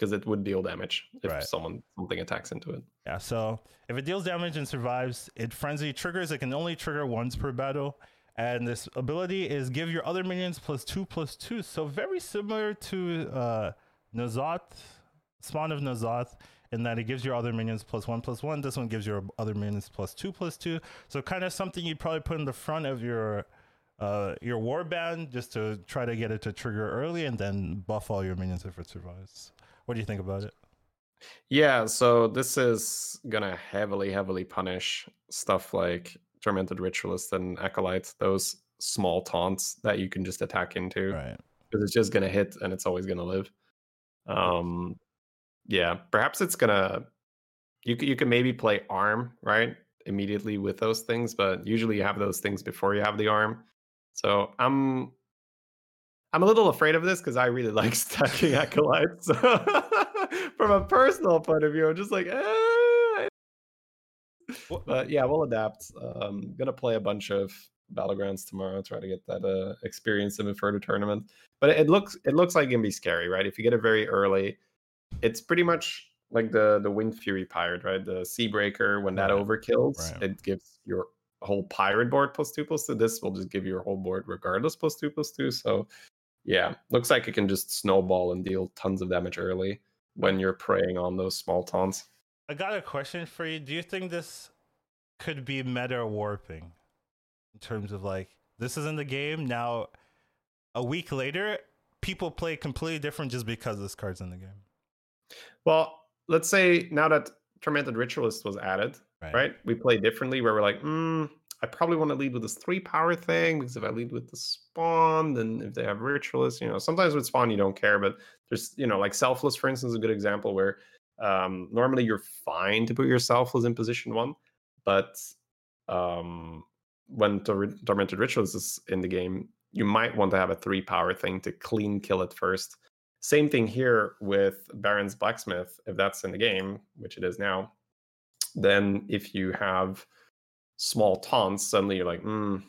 because 0.00 0.12
it 0.12 0.24
would 0.26 0.42
deal 0.42 0.62
damage 0.62 1.10
if 1.22 1.30
Right. 1.30 1.42
someone 1.42 1.82
something 1.94 2.20
attacks 2.20 2.52
into 2.52 2.70
it. 2.70 2.82
Yeah, 3.06 3.18
so 3.18 3.60
if 3.90 3.98
it 3.98 4.06
deals 4.06 4.24
damage 4.24 4.56
and 4.56 4.66
survives, 4.66 5.28
it 5.36 5.52
frenzy 5.52 5.92
triggers. 5.92 6.32
It 6.32 6.38
can 6.38 6.54
only 6.54 6.74
trigger 6.74 7.04
once 7.04 7.36
per 7.36 7.52
battle. 7.52 8.00
And 8.36 8.66
this 8.66 8.88
ability 8.96 9.44
is 9.50 9.68
give 9.68 9.90
your 9.90 10.06
other 10.06 10.24
minions 10.24 10.58
plus 10.58 10.84
two 10.84 11.04
plus 11.04 11.36
two. 11.36 11.60
So 11.60 11.84
very 11.84 12.18
similar 12.18 12.72
to 12.72 13.28
uh 13.30 13.72
N'Zoth, 14.14 14.72
Spawn 15.42 15.70
of 15.70 15.80
N'Zoth, 15.80 16.34
in 16.72 16.82
that 16.84 16.98
it 16.98 17.04
gives 17.04 17.22
your 17.22 17.34
other 17.34 17.52
minions 17.52 17.84
plus 17.84 18.08
one 18.08 18.22
plus 18.22 18.42
one. 18.42 18.62
This 18.62 18.78
one 18.78 18.88
gives 18.88 19.06
your 19.06 19.22
other 19.38 19.54
minions 19.54 19.90
plus 19.90 20.14
two 20.14 20.32
plus 20.32 20.56
two. 20.56 20.80
So 21.08 21.20
kind 21.20 21.44
of 21.44 21.52
something 21.52 21.84
you'd 21.84 22.00
probably 22.00 22.20
put 22.20 22.38
in 22.38 22.46
the 22.46 22.54
front 22.54 22.86
of 22.86 23.02
your 23.02 23.44
uh 23.98 24.34
your 24.40 24.58
warband 24.58 25.30
just 25.30 25.52
to 25.52 25.76
try 25.86 26.06
to 26.06 26.16
get 26.16 26.30
it 26.30 26.40
to 26.40 26.54
trigger 26.54 26.90
early 26.90 27.26
and 27.26 27.36
then 27.36 27.84
buff 27.86 28.10
all 28.10 28.24
your 28.24 28.36
minions 28.36 28.64
if 28.64 28.78
it 28.78 28.88
survives. 28.88 29.52
What 29.90 29.94
do 29.94 30.00
you 30.02 30.06
think 30.06 30.20
about 30.20 30.44
it? 30.44 30.54
Yeah, 31.48 31.84
so 31.86 32.28
this 32.28 32.56
is 32.56 33.18
gonna 33.28 33.56
heavily, 33.56 34.12
heavily 34.12 34.44
punish 34.44 35.08
stuff 35.32 35.74
like 35.74 36.16
Tormented 36.40 36.78
Ritualist 36.78 37.32
and 37.32 37.58
Acolyte, 37.58 38.14
those 38.20 38.58
small 38.78 39.22
taunts 39.22 39.80
that 39.82 39.98
you 39.98 40.08
can 40.08 40.24
just 40.24 40.42
attack 40.42 40.76
into. 40.76 41.10
Right. 41.10 41.36
because 41.68 41.82
it's 41.82 41.92
just 41.92 42.12
gonna 42.12 42.28
hit 42.28 42.54
and 42.62 42.72
it's 42.72 42.86
always 42.86 43.04
gonna 43.04 43.24
live. 43.24 43.50
Um, 44.28 44.94
yeah, 45.66 45.94
perhaps 46.12 46.40
it's 46.40 46.54
gonna. 46.54 47.06
You 47.82 47.96
you 47.98 48.14
can 48.14 48.28
maybe 48.28 48.52
play 48.52 48.82
arm 48.88 49.32
right 49.42 49.76
immediately 50.06 50.56
with 50.56 50.78
those 50.78 51.00
things, 51.00 51.34
but 51.34 51.66
usually 51.66 51.96
you 51.96 52.04
have 52.04 52.20
those 52.20 52.38
things 52.38 52.62
before 52.62 52.94
you 52.94 53.00
have 53.00 53.18
the 53.18 53.26
arm. 53.26 53.64
So 54.12 54.52
I'm 54.56 55.10
I'm 56.32 56.42
a 56.42 56.46
little 56.46 56.68
afraid 56.68 56.94
of 56.94 57.02
this 57.02 57.18
because 57.20 57.36
I 57.36 57.46
really 57.46 57.70
like 57.72 57.94
stacking 57.94 58.54
acolytes. 58.54 59.26
From 60.56 60.70
a 60.70 60.84
personal 60.84 61.40
point 61.40 61.64
of 61.64 61.72
view, 61.72 61.88
I'm 61.88 61.96
just 61.96 62.10
like, 62.12 62.26
eh. 62.26 63.28
but 64.86 65.10
yeah, 65.10 65.24
we'll 65.24 65.42
adapt. 65.42 65.90
Um, 66.00 66.54
gonna 66.56 66.72
play 66.72 66.94
a 66.96 67.00
bunch 67.00 67.30
of 67.30 67.52
battlegrounds 67.94 68.48
tomorrow, 68.48 68.80
try 68.82 69.00
to 69.00 69.08
get 69.08 69.26
that 69.26 69.44
uh, 69.44 69.74
experience 69.84 70.38
in 70.38 70.46
the 70.46 70.54
further 70.54 70.78
tournament. 70.78 71.24
But 71.60 71.70
it 71.70 71.88
looks 71.88 72.16
it 72.24 72.34
looks 72.34 72.54
like 72.54 72.68
it 72.68 72.72
can 72.72 72.82
be 72.82 72.90
scary, 72.90 73.28
right? 73.28 73.46
If 73.46 73.58
you 73.58 73.64
get 73.64 73.72
it 73.72 73.82
very 73.82 74.08
early, 74.08 74.58
it's 75.22 75.40
pretty 75.40 75.62
much 75.62 76.12
like 76.30 76.52
the 76.52 76.78
the 76.82 76.90
Wind 76.90 77.18
Fury 77.18 77.44
pirate, 77.44 77.82
right? 77.84 78.04
The 78.04 78.24
Sea 78.24 78.46
Breaker. 78.46 79.00
When 79.00 79.14
that 79.16 79.30
Right. 79.30 79.44
overkills, 79.44 79.98
Right. 80.12 80.22
it 80.22 80.42
gives 80.42 80.78
your 80.84 81.06
whole 81.42 81.62
pirate 81.64 82.10
board 82.10 82.34
plus 82.34 82.52
two 82.52 82.64
plus 82.64 82.86
two. 82.86 82.94
This 82.94 83.20
will 83.22 83.32
just 83.32 83.50
give 83.50 83.66
your 83.66 83.80
whole 83.82 83.96
board 83.96 84.24
regardless 84.28 84.76
plus 84.76 84.94
two 84.96 85.10
plus 85.10 85.30
two. 85.32 85.50
So 85.50 85.88
yeah, 86.44 86.74
looks 86.90 87.10
like 87.10 87.28
it 87.28 87.32
can 87.32 87.48
just 87.48 87.78
snowball 87.78 88.32
and 88.32 88.44
deal 88.44 88.72
tons 88.74 89.02
of 89.02 89.10
damage 89.10 89.38
early 89.38 89.80
when 90.14 90.38
you're 90.38 90.52
preying 90.52 90.98
on 90.98 91.16
those 91.16 91.36
small 91.36 91.62
taunts. 91.62 92.04
I 92.48 92.54
got 92.54 92.74
a 92.74 92.82
question 92.82 93.26
for 93.26 93.46
you. 93.46 93.60
Do 93.60 93.72
you 93.72 93.82
think 93.82 94.10
this 94.10 94.50
could 95.18 95.44
be 95.44 95.62
meta 95.62 96.06
warping 96.06 96.72
in 97.54 97.60
terms 97.60 97.92
of 97.92 98.02
like 98.02 98.30
this 98.58 98.76
is 98.76 98.86
in 98.86 98.96
the 98.96 99.04
game 99.04 99.46
now? 99.46 99.86
A 100.76 100.84
week 100.84 101.10
later, 101.10 101.58
people 102.00 102.30
play 102.30 102.56
completely 102.56 103.00
different 103.00 103.32
just 103.32 103.44
because 103.44 103.78
this 103.78 103.94
card's 103.94 104.20
in 104.20 104.30
the 104.30 104.36
game. 104.36 104.62
Well, 105.64 106.00
let's 106.28 106.48
say 106.48 106.88
now 106.90 107.08
that 107.08 107.30
Tormented 107.60 107.96
Ritualist 107.96 108.44
was 108.44 108.56
added, 108.56 108.96
right? 109.20 109.54
We 109.64 109.74
play 109.74 109.98
differently 109.98 110.40
where 110.40 110.54
we're 110.54 110.62
like, 110.62 110.80
mm, 110.80 111.28
I 111.62 111.66
probably 111.66 111.96
want 111.96 112.10
to 112.10 112.14
lead 112.14 112.32
with 112.32 112.42
this 112.42 112.54
three 112.54 112.80
power 112.80 113.14
thing 113.14 113.60
because 113.60 113.76
if 113.76 113.84
I 113.84 113.90
lead 113.90 114.12
with 114.12 114.30
the 114.30 114.36
spawn, 114.36 115.34
then 115.34 115.60
if 115.62 115.74
they 115.74 115.84
have 115.84 116.00
ritualist, 116.00 116.60
you 116.60 116.68
know, 116.68 116.78
sometimes 116.78 117.14
with 117.14 117.26
spawn 117.26 117.50
you 117.50 117.56
don't 117.56 117.78
care, 117.78 117.98
but 117.98 118.16
there's, 118.48 118.72
you 118.76 118.86
know, 118.86 118.98
like 118.98 119.12
selfless, 119.12 119.56
for 119.56 119.68
instance, 119.68 119.90
is 119.90 119.96
a 119.96 120.00
good 120.00 120.10
example 120.10 120.54
where 120.54 120.78
um, 121.20 121.68
normally 121.70 122.02
you're 122.02 122.22
fine 122.44 122.86
to 122.86 122.94
put 122.94 123.06
your 123.06 123.18
selfless 123.18 123.64
in 123.64 123.74
position 123.74 124.14
one, 124.14 124.34
but 124.86 125.18
um, 125.88 126.64
when 127.08 127.40
Tor- 127.40 127.74
Tormented 127.84 128.18
Ritualist 128.18 128.54
is 128.54 128.80
in 128.88 129.00
the 129.00 129.08
game, 129.08 129.48
you 129.72 129.84
might 129.84 130.16
want 130.16 130.30
to 130.30 130.38
have 130.38 130.50
a 130.50 130.54
three 130.54 130.80
power 130.80 131.12
thing 131.12 131.40
to 131.42 131.52
clean 131.52 132.00
kill 132.00 132.22
it 132.22 132.32
first. 132.32 132.76
Same 133.20 133.50
thing 133.50 133.66
here 133.66 134.14
with 134.20 134.66
Barrens 134.74 135.14
Blacksmith, 135.14 135.78
if 135.86 135.94
that's 135.94 136.24
in 136.24 136.32
the 136.32 136.38
game, 136.38 136.80
which 136.96 137.18
it 137.18 137.24
is 137.24 137.38
now. 137.38 137.72
Then 138.54 139.04
if 139.08 139.34
you 139.34 139.52
have 139.52 140.04
small 140.80 141.16
taunts, 141.16 141.66
suddenly 141.66 141.96
you're 141.96 142.06
like, 142.06 142.22
mm, 142.22 142.62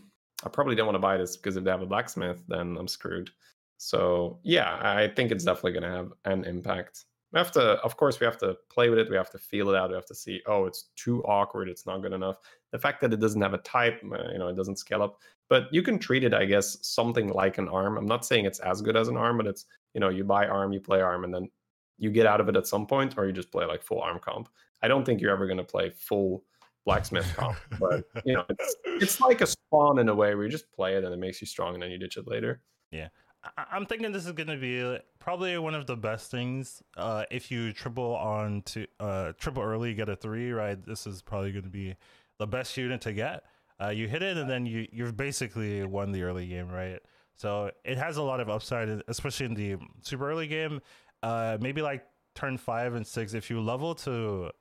I 0.44 0.50
probably 0.50 0.76
don't 0.76 0.86
want 0.86 0.96
to 0.96 1.00
buy 1.00 1.16
this 1.16 1.38
because 1.38 1.56
if 1.56 1.64
they 1.64 1.72
have 1.72 1.82
a 1.82 1.86
blacksmith, 1.86 2.44
then 2.50 2.76
I'm 2.78 2.88
screwed. 2.88 3.30
So 3.78 4.38
yeah, 4.44 4.80
I 4.82 5.08
think 5.08 5.32
it's 5.32 5.46
definitely 5.46 5.72
going 5.72 5.90
to 5.90 5.98
have 5.98 6.14
an 6.26 6.44
impact. 6.44 7.06
We 7.32 7.38
have 7.40 7.54
to, 7.54 7.80
of 7.84 7.96
course, 7.96 8.20
we 8.20 8.26
have 8.26 8.38
to 8.40 8.58
play 8.70 8.90
with 8.90 9.00
it. 9.00 9.10
We 9.10 9.16
have 9.16 9.30
to 9.32 9.38
feel 9.38 9.70
it 9.70 9.78
out. 9.78 9.92
We 9.92 9.96
have 9.96 10.06
to 10.08 10.16
see, 10.16 10.42
oh, 10.46 10.66
it's 10.66 10.90
too 10.98 11.24
awkward. 11.24 11.70
It's 11.70 11.86
not 11.86 12.02
good 12.02 12.12
enough. 12.12 12.36
The 12.74 12.80
fact 12.80 13.00
that 13.00 13.14
it 13.14 13.22
doesn't 13.22 13.42
have 13.42 13.54
a 13.54 13.60
type, 13.60 14.02
uh, 14.04 14.30
you 14.34 14.40
know, 14.40 14.50
it 14.50 14.58
doesn't 14.58 14.80
scale 14.80 15.02
up. 15.02 15.20
But 15.48 15.68
you 15.72 15.82
can 15.82 15.98
treat 15.98 16.26
it, 16.26 16.34
I 16.34 16.44
guess, 16.44 16.80
something 16.82 17.30
like 17.30 17.60
an 17.60 17.70
arm. 17.70 17.98
I'm 17.98 18.06
not 18.06 18.26
saying 18.26 18.44
it's 18.44 18.60
as 18.60 18.82
good 18.82 18.98
as 18.98 19.08
an 19.08 19.16
arm, 19.16 19.38
but 19.38 19.48
it's, 19.48 19.68
you 19.94 20.02
know, 20.02 20.10
you 20.10 20.26
buy 20.26 20.48
arm, 20.48 20.74
you 20.74 20.82
play 20.82 21.00
arm, 21.00 21.24
and 21.24 21.34
then 21.34 21.50
you 21.98 22.12
get 22.12 22.26
out 22.26 22.42
of 22.42 22.50
it 22.50 22.58
at 22.58 22.68
some 22.68 22.86
point, 22.86 23.14
or 23.18 23.26
you 23.26 23.32
just 23.32 23.52
play 23.52 23.66
like 23.66 23.84
full 23.84 24.02
arm 24.02 24.20
comp. 24.20 24.50
I 24.82 24.90
don't 24.90 25.06
think 25.06 25.22
you're 25.22 25.32
ever 25.32 25.48
going 25.48 25.58
to 25.58 25.64
play 25.64 25.92
full 25.92 26.44
blacksmith 26.86 27.32
comp, 27.36 27.58
but 27.80 28.06
you 28.26 28.34
know, 28.34 28.46
it's 28.50 28.76
it's 28.86 29.22
like 29.22 29.42
a 29.42 29.48
spawn 29.48 30.00
in 30.00 30.10
a 30.10 30.16
way 30.16 30.36
where 30.36 30.46
you 30.46 30.50
just 30.50 30.72
play 30.72 30.96
it 30.96 31.04
and 31.04 31.14
it 31.14 31.18
makes 31.18 31.42
you 31.42 31.48
strong, 31.48 31.74
and 31.74 31.84
then 31.84 31.92
you 31.92 31.98
ditch 31.98 32.18
it 32.18 32.28
later. 32.28 32.62
I- 33.58 33.66
I'm 33.72 33.86
thinking 33.86 34.12
this 34.12 34.26
is 34.26 34.34
going 34.34 34.50
to 34.50 34.58
be 34.58 35.00
probably 35.20 35.58
one 35.58 35.74
of 35.74 35.88
the 35.88 35.96
best 35.96 36.30
things. 36.30 36.84
Uh, 36.96 37.24
if 37.32 37.50
you 37.50 37.74
triple 37.74 38.16
on 38.16 38.62
to 38.64 38.86
uh, 39.00 39.32
triple 39.40 39.64
early, 39.64 39.94
get 39.94 40.10
a 40.10 40.16
three, 40.16 40.52
right? 40.52 40.84
This 40.86 41.08
is 41.08 41.22
probably 41.22 41.52
going 41.52 41.64
to 41.64 41.70
be 41.70 41.96
the 42.38 42.48
best 42.48 42.76
unit 42.78 43.02
to 43.02 43.14
get. 43.14 43.44
Uh, 43.82 43.90
you 43.90 44.08
hit 44.08 44.22
it, 44.22 44.38
and 44.38 44.50
then 44.50 44.66
you 44.66 44.88
you've 44.92 45.18
basically 45.18 45.84
won 45.84 46.12
the 46.12 46.22
early 46.22 46.46
game, 46.46 46.70
right? 46.70 47.00
So 47.36 47.72
it 47.84 47.98
has 47.98 48.18
a 48.18 48.22
lot 48.22 48.40
of 48.40 48.50
upside, 48.50 49.02
especially 49.08 49.48
in 49.48 49.54
the 49.56 49.78
super 50.02 50.30
early 50.30 50.48
game. 50.48 50.82
Uh, 51.24 51.58
maybe 51.60 51.82
like 51.82 52.06
turn 52.36 52.58
five 52.58 52.94
and 52.94 53.06
six, 53.06 53.34
if 53.34 53.50
you 53.50 53.60
level 53.60 53.96
to 53.96 54.52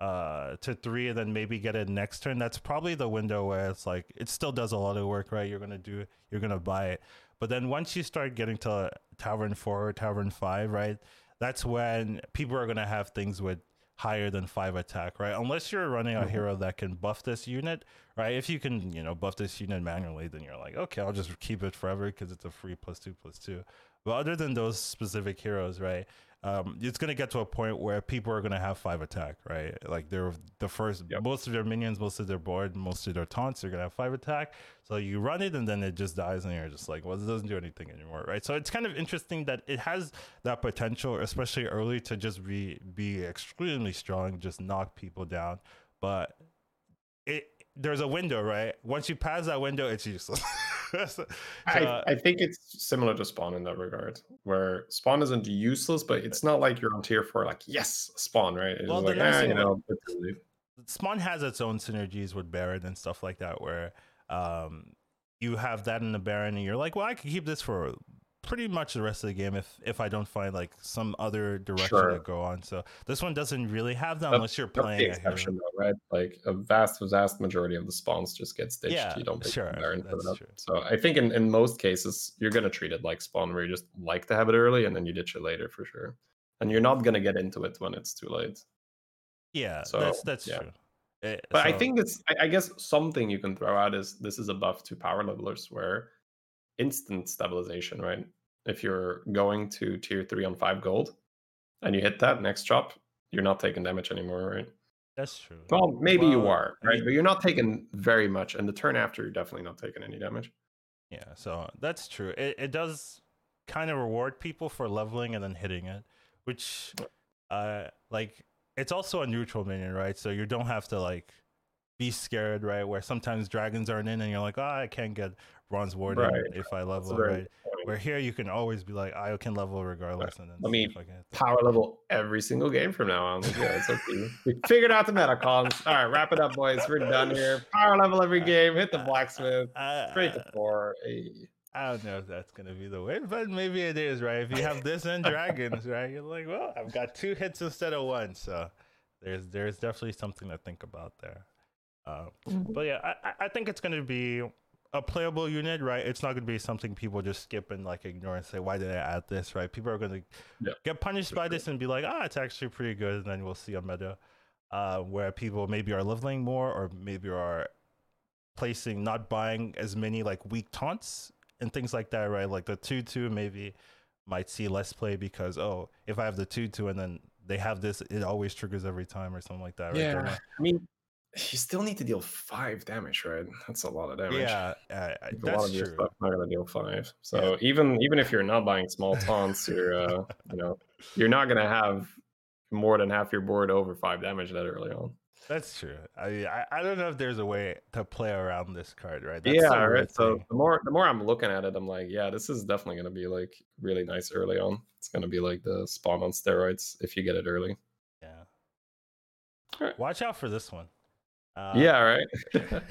uh 0.00 0.56
to 0.60 0.74
three 0.74 1.08
and 1.08 1.16
then 1.16 1.32
maybe 1.32 1.58
get 1.58 1.76
it 1.76 1.88
next 1.88 2.20
turn 2.20 2.38
that's 2.38 2.58
probably 2.58 2.94
the 2.94 3.08
window 3.08 3.44
where 3.44 3.70
it's 3.70 3.86
like 3.86 4.06
it 4.16 4.28
still 4.28 4.50
does 4.52 4.72
a 4.72 4.76
lot 4.78 4.96
of 4.96 5.06
work 5.06 5.30
right? 5.32 5.48
You're 5.48 5.60
gonna 5.60 5.78
do 5.78 6.04
you're 6.30 6.40
gonna 6.40 6.58
buy 6.58 6.88
it. 6.88 7.02
But 7.38 7.48
then 7.50 7.68
once 7.68 7.94
you 7.94 8.02
start 8.02 8.34
getting 8.34 8.56
to 8.58 8.90
tavern 9.18 9.54
four 9.54 9.92
tavern 9.92 10.30
five 10.30 10.70
right 10.70 10.98
that's 11.38 11.64
when 11.64 12.20
people 12.32 12.56
are 12.56 12.66
gonna 12.66 12.86
have 12.86 13.10
things 13.10 13.40
with 13.40 13.58
higher 13.96 14.28
than 14.30 14.46
five 14.48 14.74
attack 14.74 15.20
right? 15.20 15.34
Unless 15.38 15.70
you're 15.70 15.88
running 15.88 16.16
a 16.16 16.22
Mhm. 16.22 16.30
hero 16.30 16.56
that 16.56 16.76
can 16.76 16.94
buff 16.94 17.22
this 17.22 17.46
unit 17.46 17.84
right? 18.16 18.34
If 18.34 18.50
you 18.50 18.58
can 18.58 18.92
you 18.92 19.02
know 19.04 19.14
buff 19.14 19.36
this 19.36 19.60
unit 19.60 19.80
manually 19.82 20.26
then 20.26 20.42
you're 20.42 20.56
like 20.58 20.76
okay 20.76 21.02
i'll 21.02 21.12
just 21.12 21.38
keep 21.38 21.62
it 21.62 21.76
forever 21.76 22.06
because 22.06 22.32
it's 22.32 22.44
a 22.44 22.50
free 22.50 22.74
plus 22.74 22.98
two 22.98 23.14
plus 23.22 23.38
two. 23.38 23.62
But 24.04 24.16
other 24.16 24.34
than 24.36 24.54
those 24.54 24.78
specific 24.78 25.40
heroes 25.40 25.80
right 25.80 26.06
um, 26.44 26.78
it's 26.82 26.98
gonna 26.98 27.14
get 27.14 27.30
to 27.30 27.38
a 27.38 27.46
point 27.46 27.78
where 27.80 28.00
people 28.02 28.30
are 28.32 28.42
gonna 28.42 28.60
have 28.60 28.76
five 28.76 29.00
attack, 29.00 29.36
right? 29.48 29.76
Like 29.88 30.10
they're 30.10 30.32
the 30.58 30.68
first, 30.68 31.04
Yep. 31.08 31.22
most 31.22 31.46
of 31.46 31.54
their 31.54 31.64
minions, 31.64 31.98
most 31.98 32.20
of 32.20 32.26
their 32.26 32.38
board, 32.38 32.76
most 32.76 33.06
of 33.06 33.14
their 33.14 33.24
taunts, 33.24 33.62
they're 33.62 33.70
gonna 33.70 33.84
have 33.84 33.94
five 33.94 34.12
attack. 34.12 34.52
So 34.82 34.96
you 34.96 35.20
run 35.20 35.40
it 35.40 35.54
and 35.54 35.66
then 35.66 35.82
it 35.82 35.94
just 35.94 36.16
dies, 36.16 36.44
and 36.44 36.52
you're 36.54 36.68
just 36.68 36.86
like, 36.88 37.02
well, 37.04 37.14
it 37.20 37.26
doesn't 37.26 37.48
do 37.48 37.56
anything 37.56 37.90
anymore, 37.90 38.24
right? 38.28 38.44
So 38.44 38.54
it's 38.54 38.68
kind 38.68 38.84
of 38.84 38.94
interesting 38.94 39.46
that 39.46 39.62
it 39.66 39.78
has 39.80 40.12
that 40.42 40.60
potential, 40.60 41.16
especially 41.16 41.64
early, 41.66 41.98
to 42.00 42.16
just 42.16 42.44
be 42.44 42.78
be 42.94 43.24
extremely 43.24 43.94
strong, 43.94 44.38
just 44.38 44.60
knock 44.60 44.94
people 44.96 45.24
down. 45.24 45.60
But 46.02 46.36
it 47.26 47.48
there's 47.74 48.00
a 48.00 48.06
window, 48.06 48.42
right? 48.42 48.74
Once 48.84 49.08
you 49.08 49.16
pass 49.16 49.46
that 49.46 49.60
window, 49.60 49.88
it's 49.88 50.06
useless. 50.06 50.42
So, 51.08 51.26
I, 51.66 52.02
I 52.06 52.14
think 52.14 52.40
it's 52.40 52.58
similar 52.84 53.14
to 53.14 53.24
Spawn 53.24 53.54
in 53.54 53.64
that 53.64 53.78
regard, 53.78 54.20
where 54.44 54.86
Spawn 54.88 55.22
isn't 55.22 55.46
useless, 55.46 56.02
but 56.02 56.24
it's 56.24 56.42
not 56.42 56.60
like 56.60 56.80
you're 56.80 56.94
on 56.94 57.02
tier 57.02 57.22
four, 57.22 57.44
like 57.44 57.62
yes, 57.66 58.10
Spawn, 58.16 58.54
right? 58.54 58.76
It's 58.76 58.88
Well, 58.88 59.02
the 59.02 59.14
like, 59.14 59.18
eh, 59.18 59.46
you 59.46 59.54
know, 59.54 59.82
Spawn 60.86 61.18
has 61.18 61.42
its 61.42 61.60
own 61.60 61.78
synergies 61.78 62.34
with 62.34 62.50
Baron 62.50 62.84
and 62.84 62.96
stuff 62.96 63.22
like 63.22 63.38
that, 63.38 63.60
where 63.60 63.92
um, 64.28 64.92
you 65.40 65.56
have 65.56 65.84
that 65.84 66.02
in 66.02 66.12
the 66.12 66.18
Baron, 66.18 66.56
and 66.56 66.64
you're 66.64 66.76
like, 66.76 66.96
well, 66.96 67.06
I 67.06 67.14
could 67.14 67.30
keep 67.30 67.44
this 67.44 67.60
for 67.60 67.94
pretty 68.46 68.68
much 68.68 68.94
the 68.94 69.02
rest 69.02 69.24
of 69.24 69.28
the 69.28 69.34
game 69.34 69.54
if 69.54 69.78
if 69.84 70.00
I 70.00 70.08
don't 70.08 70.28
find 70.28 70.54
like 70.54 70.72
some 70.80 71.14
other 71.18 71.58
direction 71.58 71.88
Sure. 71.88 72.10
to 72.12 72.18
go 72.20 72.40
on. 72.40 72.62
So 72.62 72.84
this 73.06 73.22
one 73.22 73.34
doesn't 73.34 73.70
really 73.70 73.94
have 73.94 74.20
that 74.20 74.32
unless 74.34 74.56
you're 74.56 74.66
that's 74.68 74.76
the 74.76 74.82
playing 74.82 75.10
exception, 75.10 75.56
though, 75.56 75.84
right? 75.84 75.94
Like 76.10 76.38
a 76.46 76.52
vast, 76.52 77.02
vast 77.10 77.40
majority 77.40 77.74
of 77.76 77.86
the 77.86 77.92
spawns 77.92 78.32
just 78.34 78.56
get 78.56 78.72
stitched. 78.72 78.94
Yeah, 78.94 79.16
you 79.16 79.24
don't 79.24 79.42
pick 79.42 79.52
sure, 79.52 79.70
the 79.72 79.80
Baron 79.80 80.02
for 80.02 80.08
that's 80.10 80.24
that. 80.26 80.36
true. 80.36 80.46
So 80.56 80.82
I 80.82 80.96
think 80.96 81.16
in, 81.16 81.32
in 81.32 81.50
most 81.50 81.78
cases, 81.78 82.32
you're 82.38 82.50
going 82.50 82.64
to 82.64 82.70
treat 82.70 82.92
it 82.92 83.02
like 83.02 83.20
Spawn, 83.20 83.52
where 83.52 83.64
you 83.64 83.70
just 83.70 83.86
like 84.00 84.26
to 84.26 84.34
have 84.34 84.48
it 84.48 84.54
early 84.54 84.84
and 84.84 84.94
then 84.94 85.04
you 85.06 85.12
ditch 85.12 85.34
it 85.36 85.42
later 85.42 85.68
for 85.68 85.84
sure. 85.84 86.16
And 86.60 86.70
you're 86.70 86.80
not 86.80 87.02
going 87.02 87.14
to 87.14 87.20
get 87.20 87.36
into 87.36 87.64
it 87.64 87.76
when 87.80 87.94
it's 87.94 88.14
too 88.14 88.28
late. 88.28 88.62
Yeah, 89.52 89.82
So, 89.84 90.00
that's 90.00 90.22
that's 90.22 90.46
yeah. 90.46 90.58
true. 90.58 90.70
Eh, 91.22 91.36
But 91.50 91.66
I 91.66 91.72
think 91.72 91.98
it's, 91.98 92.22
I, 92.28 92.44
I 92.44 92.48
guess 92.48 92.70
something 92.76 93.30
you 93.30 93.38
can 93.38 93.56
throw 93.56 93.76
out 93.76 93.94
is 93.94 94.18
this 94.18 94.38
is 94.38 94.48
a 94.48 94.54
buff 94.54 94.82
to 94.84 94.96
power 94.96 95.22
levelers 95.24 95.68
where 95.70 96.10
instant 96.78 97.28
stabilization, 97.28 98.00
right? 98.00 98.26
If 98.66 98.82
you're 98.82 99.22
going 99.32 99.68
to 99.70 99.96
tier 99.98 100.24
three 100.24 100.44
on 100.44 100.54
five 100.54 100.80
gold 100.80 101.14
and 101.82 101.94
you 101.94 102.00
hit 102.00 102.18
that 102.20 102.40
next 102.42 102.64
drop, 102.64 102.94
you're 103.30 103.42
not 103.42 103.60
taking 103.60 103.82
damage 103.82 104.10
anymore, 104.10 104.50
right? 104.54 104.68
that's 105.16 105.38
true. 105.38 105.58
Well, 105.70 105.92
maybe 106.00 106.26
you 106.26 106.40
Well, 106.40 106.48
are, 106.50 106.76
I 106.82 106.86
right? 106.86 106.94
mean- 106.96 107.04
but 107.04 107.12
you're 107.12 107.22
not 107.22 107.40
taking 107.40 107.86
very 107.92 108.26
much. 108.26 108.56
And 108.56 108.68
the 108.68 108.72
turn 108.72 108.96
after, 108.96 109.22
you're 109.22 109.30
definitely 109.30 109.62
not 109.62 109.78
taking 109.78 110.02
any 110.02 110.18
damage. 110.18 110.50
Yeah, 111.10 111.34
so 111.36 111.70
that's 111.78 112.08
true. 112.08 112.30
It 112.36 112.56
it 112.58 112.70
does 112.72 113.20
kind 113.68 113.90
of 113.90 113.98
reward 113.98 114.40
people 114.40 114.68
for 114.68 114.88
leveling 114.88 115.34
and 115.36 115.44
then 115.44 115.54
hitting 115.54 115.86
it, 115.86 116.02
which 116.44 116.94
uh 117.50 117.84
like 118.10 118.44
it's 118.76 118.90
also 118.90 119.22
a 119.22 119.26
neutral 119.26 119.64
minion, 119.64 119.92
right? 119.92 120.18
So 120.18 120.30
you 120.30 120.46
don't 120.46 120.66
have 120.66 120.88
to 120.88 121.00
like 121.00 121.32
be 121.98 122.10
scared, 122.10 122.64
right? 122.64 122.84
Where 122.84 123.02
sometimes 123.02 123.48
dragons 123.48 123.88
aren't 123.88 124.08
in 124.08 124.20
and 124.20 124.30
you're 124.30 124.40
like, 124.40 124.58
oh, 124.58 124.62
I 124.62 124.86
can't 124.86 125.14
get 125.14 125.32
bronze 125.70 125.96
warden 125.96 126.24
Right, 126.24 126.42
if 126.54 126.72
I 126.72 126.82
level, 126.82 127.16
right? 127.16 127.30
point. 127.30 127.48
Where 127.84 127.96
here 127.96 128.18
you 128.18 128.32
can 128.32 128.48
always 128.48 128.82
be 128.82 128.92
like, 128.92 129.14
I 129.14 129.36
can 129.36 129.54
level 129.54 129.84
regardless, 129.84 130.38
and 130.38 130.48
then 130.48 130.56
Let 130.60 130.70
me 130.70 130.84
I 130.84 130.86
can 130.86 130.96
hit 130.96 131.06
them. 131.06 131.24
Power 131.32 131.58
level 131.62 132.00
every 132.08 132.40
single 132.40 132.70
game 132.70 132.92
from 132.92 133.08
now 133.08 133.24
on. 133.24 133.42
Like, 133.42 133.56
yeah, 133.58 133.76
it's 133.76 133.90
okay. 133.90 134.28
we 134.46 134.54
figured 134.66 134.90
out 134.90 135.06
the 135.06 135.12
meta 135.12 135.36
cons. 135.36 135.74
All 135.84 135.92
right, 135.92 136.04
wrap 136.04 136.32
it 136.32 136.40
up, 136.40 136.54
boys. 136.54 136.80
We're 136.88 137.00
done 137.00 137.30
here. 137.30 137.62
Power 137.72 137.98
level 137.98 138.22
every 138.22 138.40
uh, 138.40 138.46
game. 138.46 138.74
Hit 138.74 138.90
the 138.90 138.98
blacksmith. 138.98 139.68
Uh, 139.76 140.10
Straight 140.10 140.32
to 140.32 140.40
uh, 140.40 140.50
four. 140.54 140.94
Hey. 141.04 141.30
I 141.74 141.90
don't 141.90 142.04
know 142.04 142.18
if 142.18 142.26
that's 142.26 142.52
gonna 142.52 142.72
be 142.72 142.86
the 142.86 143.02
way, 143.02 143.18
but 143.18 143.50
maybe 143.50 143.82
it 143.82 143.98
is, 143.98 144.22
right? 144.22 144.38
If 144.38 144.56
you 144.56 144.62
have 144.62 144.82
this 144.84 145.04
and 145.04 145.24
dragons, 145.24 145.84
right? 145.84 146.10
You're 146.10 146.22
like, 146.22 146.46
well, 146.46 146.72
I've 146.76 146.92
got 146.92 147.14
two 147.14 147.34
hits 147.34 147.60
instead 147.60 147.92
of 147.92 148.04
one, 148.04 148.34
so 148.34 148.70
there's 149.20 149.48
there's 149.48 149.76
definitely 149.76 150.12
something 150.12 150.48
to 150.48 150.56
think 150.56 150.84
about 150.84 151.14
there. 151.20 151.44
Uh, 152.06 152.26
mm-hmm. 152.48 152.72
But 152.72 152.86
yeah, 152.86 153.12
I, 153.22 153.44
I 153.46 153.48
think 153.48 153.68
it's 153.68 153.80
going 153.80 153.96
to 153.96 154.02
be 154.02 154.42
a 154.92 155.02
playable 155.02 155.48
unit, 155.48 155.80
right? 155.80 156.06
It's 156.06 156.22
not 156.22 156.34
going 156.34 156.46
to 156.46 156.52
be 156.52 156.58
something 156.58 156.94
people 156.94 157.20
just 157.22 157.42
skip 157.42 157.70
and 157.70 157.84
like 157.84 158.04
ignore 158.04 158.36
and 158.36 158.46
say, 158.46 158.58
"Why 158.60 158.78
did 158.78 158.90
I 158.90 158.96
add 158.96 159.24
this?" 159.28 159.54
Right? 159.54 159.70
People 159.70 159.90
are 159.90 159.98
going 159.98 160.12
to 160.12 160.22
yeah. 160.60 160.72
get 160.84 161.00
punished 161.00 161.34
by 161.34 161.48
this 161.48 161.66
and 161.66 161.78
be 161.78 161.86
like, 161.86 162.04
"Ah, 162.06 162.24
it's 162.24 162.36
actually 162.36 162.68
pretty 162.68 162.94
good," 162.94 163.16
and 163.16 163.24
then 163.24 163.44
we'll 163.44 163.54
see 163.54 163.74
a 163.74 163.82
meta 163.82 164.18
uh, 164.70 164.98
where 164.98 165.32
people 165.32 165.66
maybe 165.66 165.92
are 165.92 166.02
leveling 166.02 166.42
more 166.42 166.72
or 166.72 166.90
maybe 166.94 167.28
are 167.28 167.68
placing, 168.56 169.02
not 169.02 169.28
buying 169.28 169.74
as 169.76 169.96
many 169.96 170.22
like 170.22 170.44
weak 170.50 170.66
taunts 170.70 171.32
and 171.60 171.72
things 171.72 171.92
like 171.92 172.10
that, 172.10 172.24
right? 172.24 172.48
Like 172.48 172.66
the 172.66 172.76
two 172.76 173.02
two 173.02 173.30
maybe 173.30 173.74
might 174.26 174.48
see 174.48 174.68
less 174.68 174.92
play 174.92 175.16
because 175.16 175.58
oh, 175.58 175.90
if 176.06 176.18
I 176.18 176.24
have 176.24 176.36
the 176.36 176.46
two 176.46 176.68
two 176.68 176.88
and 176.88 176.98
then 176.98 177.18
they 177.46 177.58
have 177.58 177.80
this, 177.80 178.00
it 178.00 178.22
always 178.22 178.54
triggers 178.54 178.84
every 178.84 179.06
time 179.06 179.34
or 179.34 179.40
something 179.40 179.62
like 179.62 179.76
that. 179.76 179.92
Right? 179.92 179.96
Yeah, 179.96 180.36
I 180.58 180.62
mean, 180.62 180.86
you 181.36 181.58
still 181.58 181.82
need 181.82 181.98
to 181.98 182.04
deal 182.04 182.20
five 182.20 182.84
damage, 182.84 183.24
right? 183.24 183.46
That's 183.66 183.82
a 183.82 183.90
lot 183.90 184.10
of 184.10 184.18
damage. 184.18 184.48
Yeah, 184.48 184.74
uh, 184.90 185.14
that's 185.20 185.42
a 185.42 185.46
lot 185.46 185.64
of 185.64 185.70
true. 185.70 185.78
your 185.78 185.86
stuff 185.86 186.10
not 186.20 186.30
gonna 186.30 186.46
deal 186.46 186.66
five. 186.66 187.12
So 187.22 187.52
yeah. 187.52 187.68
even 187.68 188.00
even 188.02 188.18
if 188.18 188.30
you're 188.30 188.42
not 188.42 188.64
buying 188.64 188.88
small 188.88 189.16
taunts, 189.16 189.68
you're 189.68 190.00
uh, 190.00 190.24
you 190.50 190.56
know 190.56 190.78
you're 191.16 191.28
not 191.28 191.48
gonna 191.48 191.68
have 191.68 192.08
more 192.70 192.98
than 192.98 193.10
half 193.10 193.32
your 193.32 193.40
board 193.40 193.70
over 193.70 193.94
five 193.94 194.22
damage 194.22 194.52
that 194.52 194.66
early 194.66 194.90
on. 194.92 195.12
That's 195.48 195.78
true. 195.78 195.96
I, 196.16 196.46
I, 196.46 196.64
I 196.72 196.82
don't 196.82 196.96
know 196.96 197.10
if 197.10 197.18
there's 197.18 197.38
a 197.38 197.44
way 197.44 197.76
to 197.92 198.02
play 198.02 198.30
around 198.30 198.72
this 198.72 198.94
card, 198.94 199.24
right? 199.24 199.42
That's 199.44 199.56
yeah, 199.56 199.84
right. 199.84 200.10
So 200.10 200.40
the 200.48 200.54
more 200.54 200.80
the 200.84 200.90
more 200.90 201.06
I'm 201.06 201.24
looking 201.24 201.50
at 201.50 201.64
it, 201.64 201.76
I'm 201.76 201.86
like, 201.86 202.06
yeah, 202.08 202.30
this 202.30 202.48
is 202.48 202.64
definitely 202.64 202.96
gonna 202.96 203.10
be 203.10 203.26
like 203.26 203.54
really 203.80 204.04
nice 204.04 204.32
early 204.32 204.58
on. 204.58 204.80
It's 204.98 205.08
gonna 205.08 205.28
be 205.28 205.40
like 205.40 205.62
the 205.62 205.86
spawn 205.86 206.22
on 206.22 206.30
steroids 206.30 206.96
if 207.00 207.16
you 207.16 207.22
get 207.22 207.36
it 207.36 207.46
early. 207.46 207.76
Yeah. 208.22 208.44
Right. 209.80 209.98
Watch 209.98 210.22
out 210.22 210.36
for 210.36 210.48
this 210.48 210.72
one. 210.72 210.86
Uh, 211.56 211.72
yeah, 211.76 212.00
right. 212.00 212.26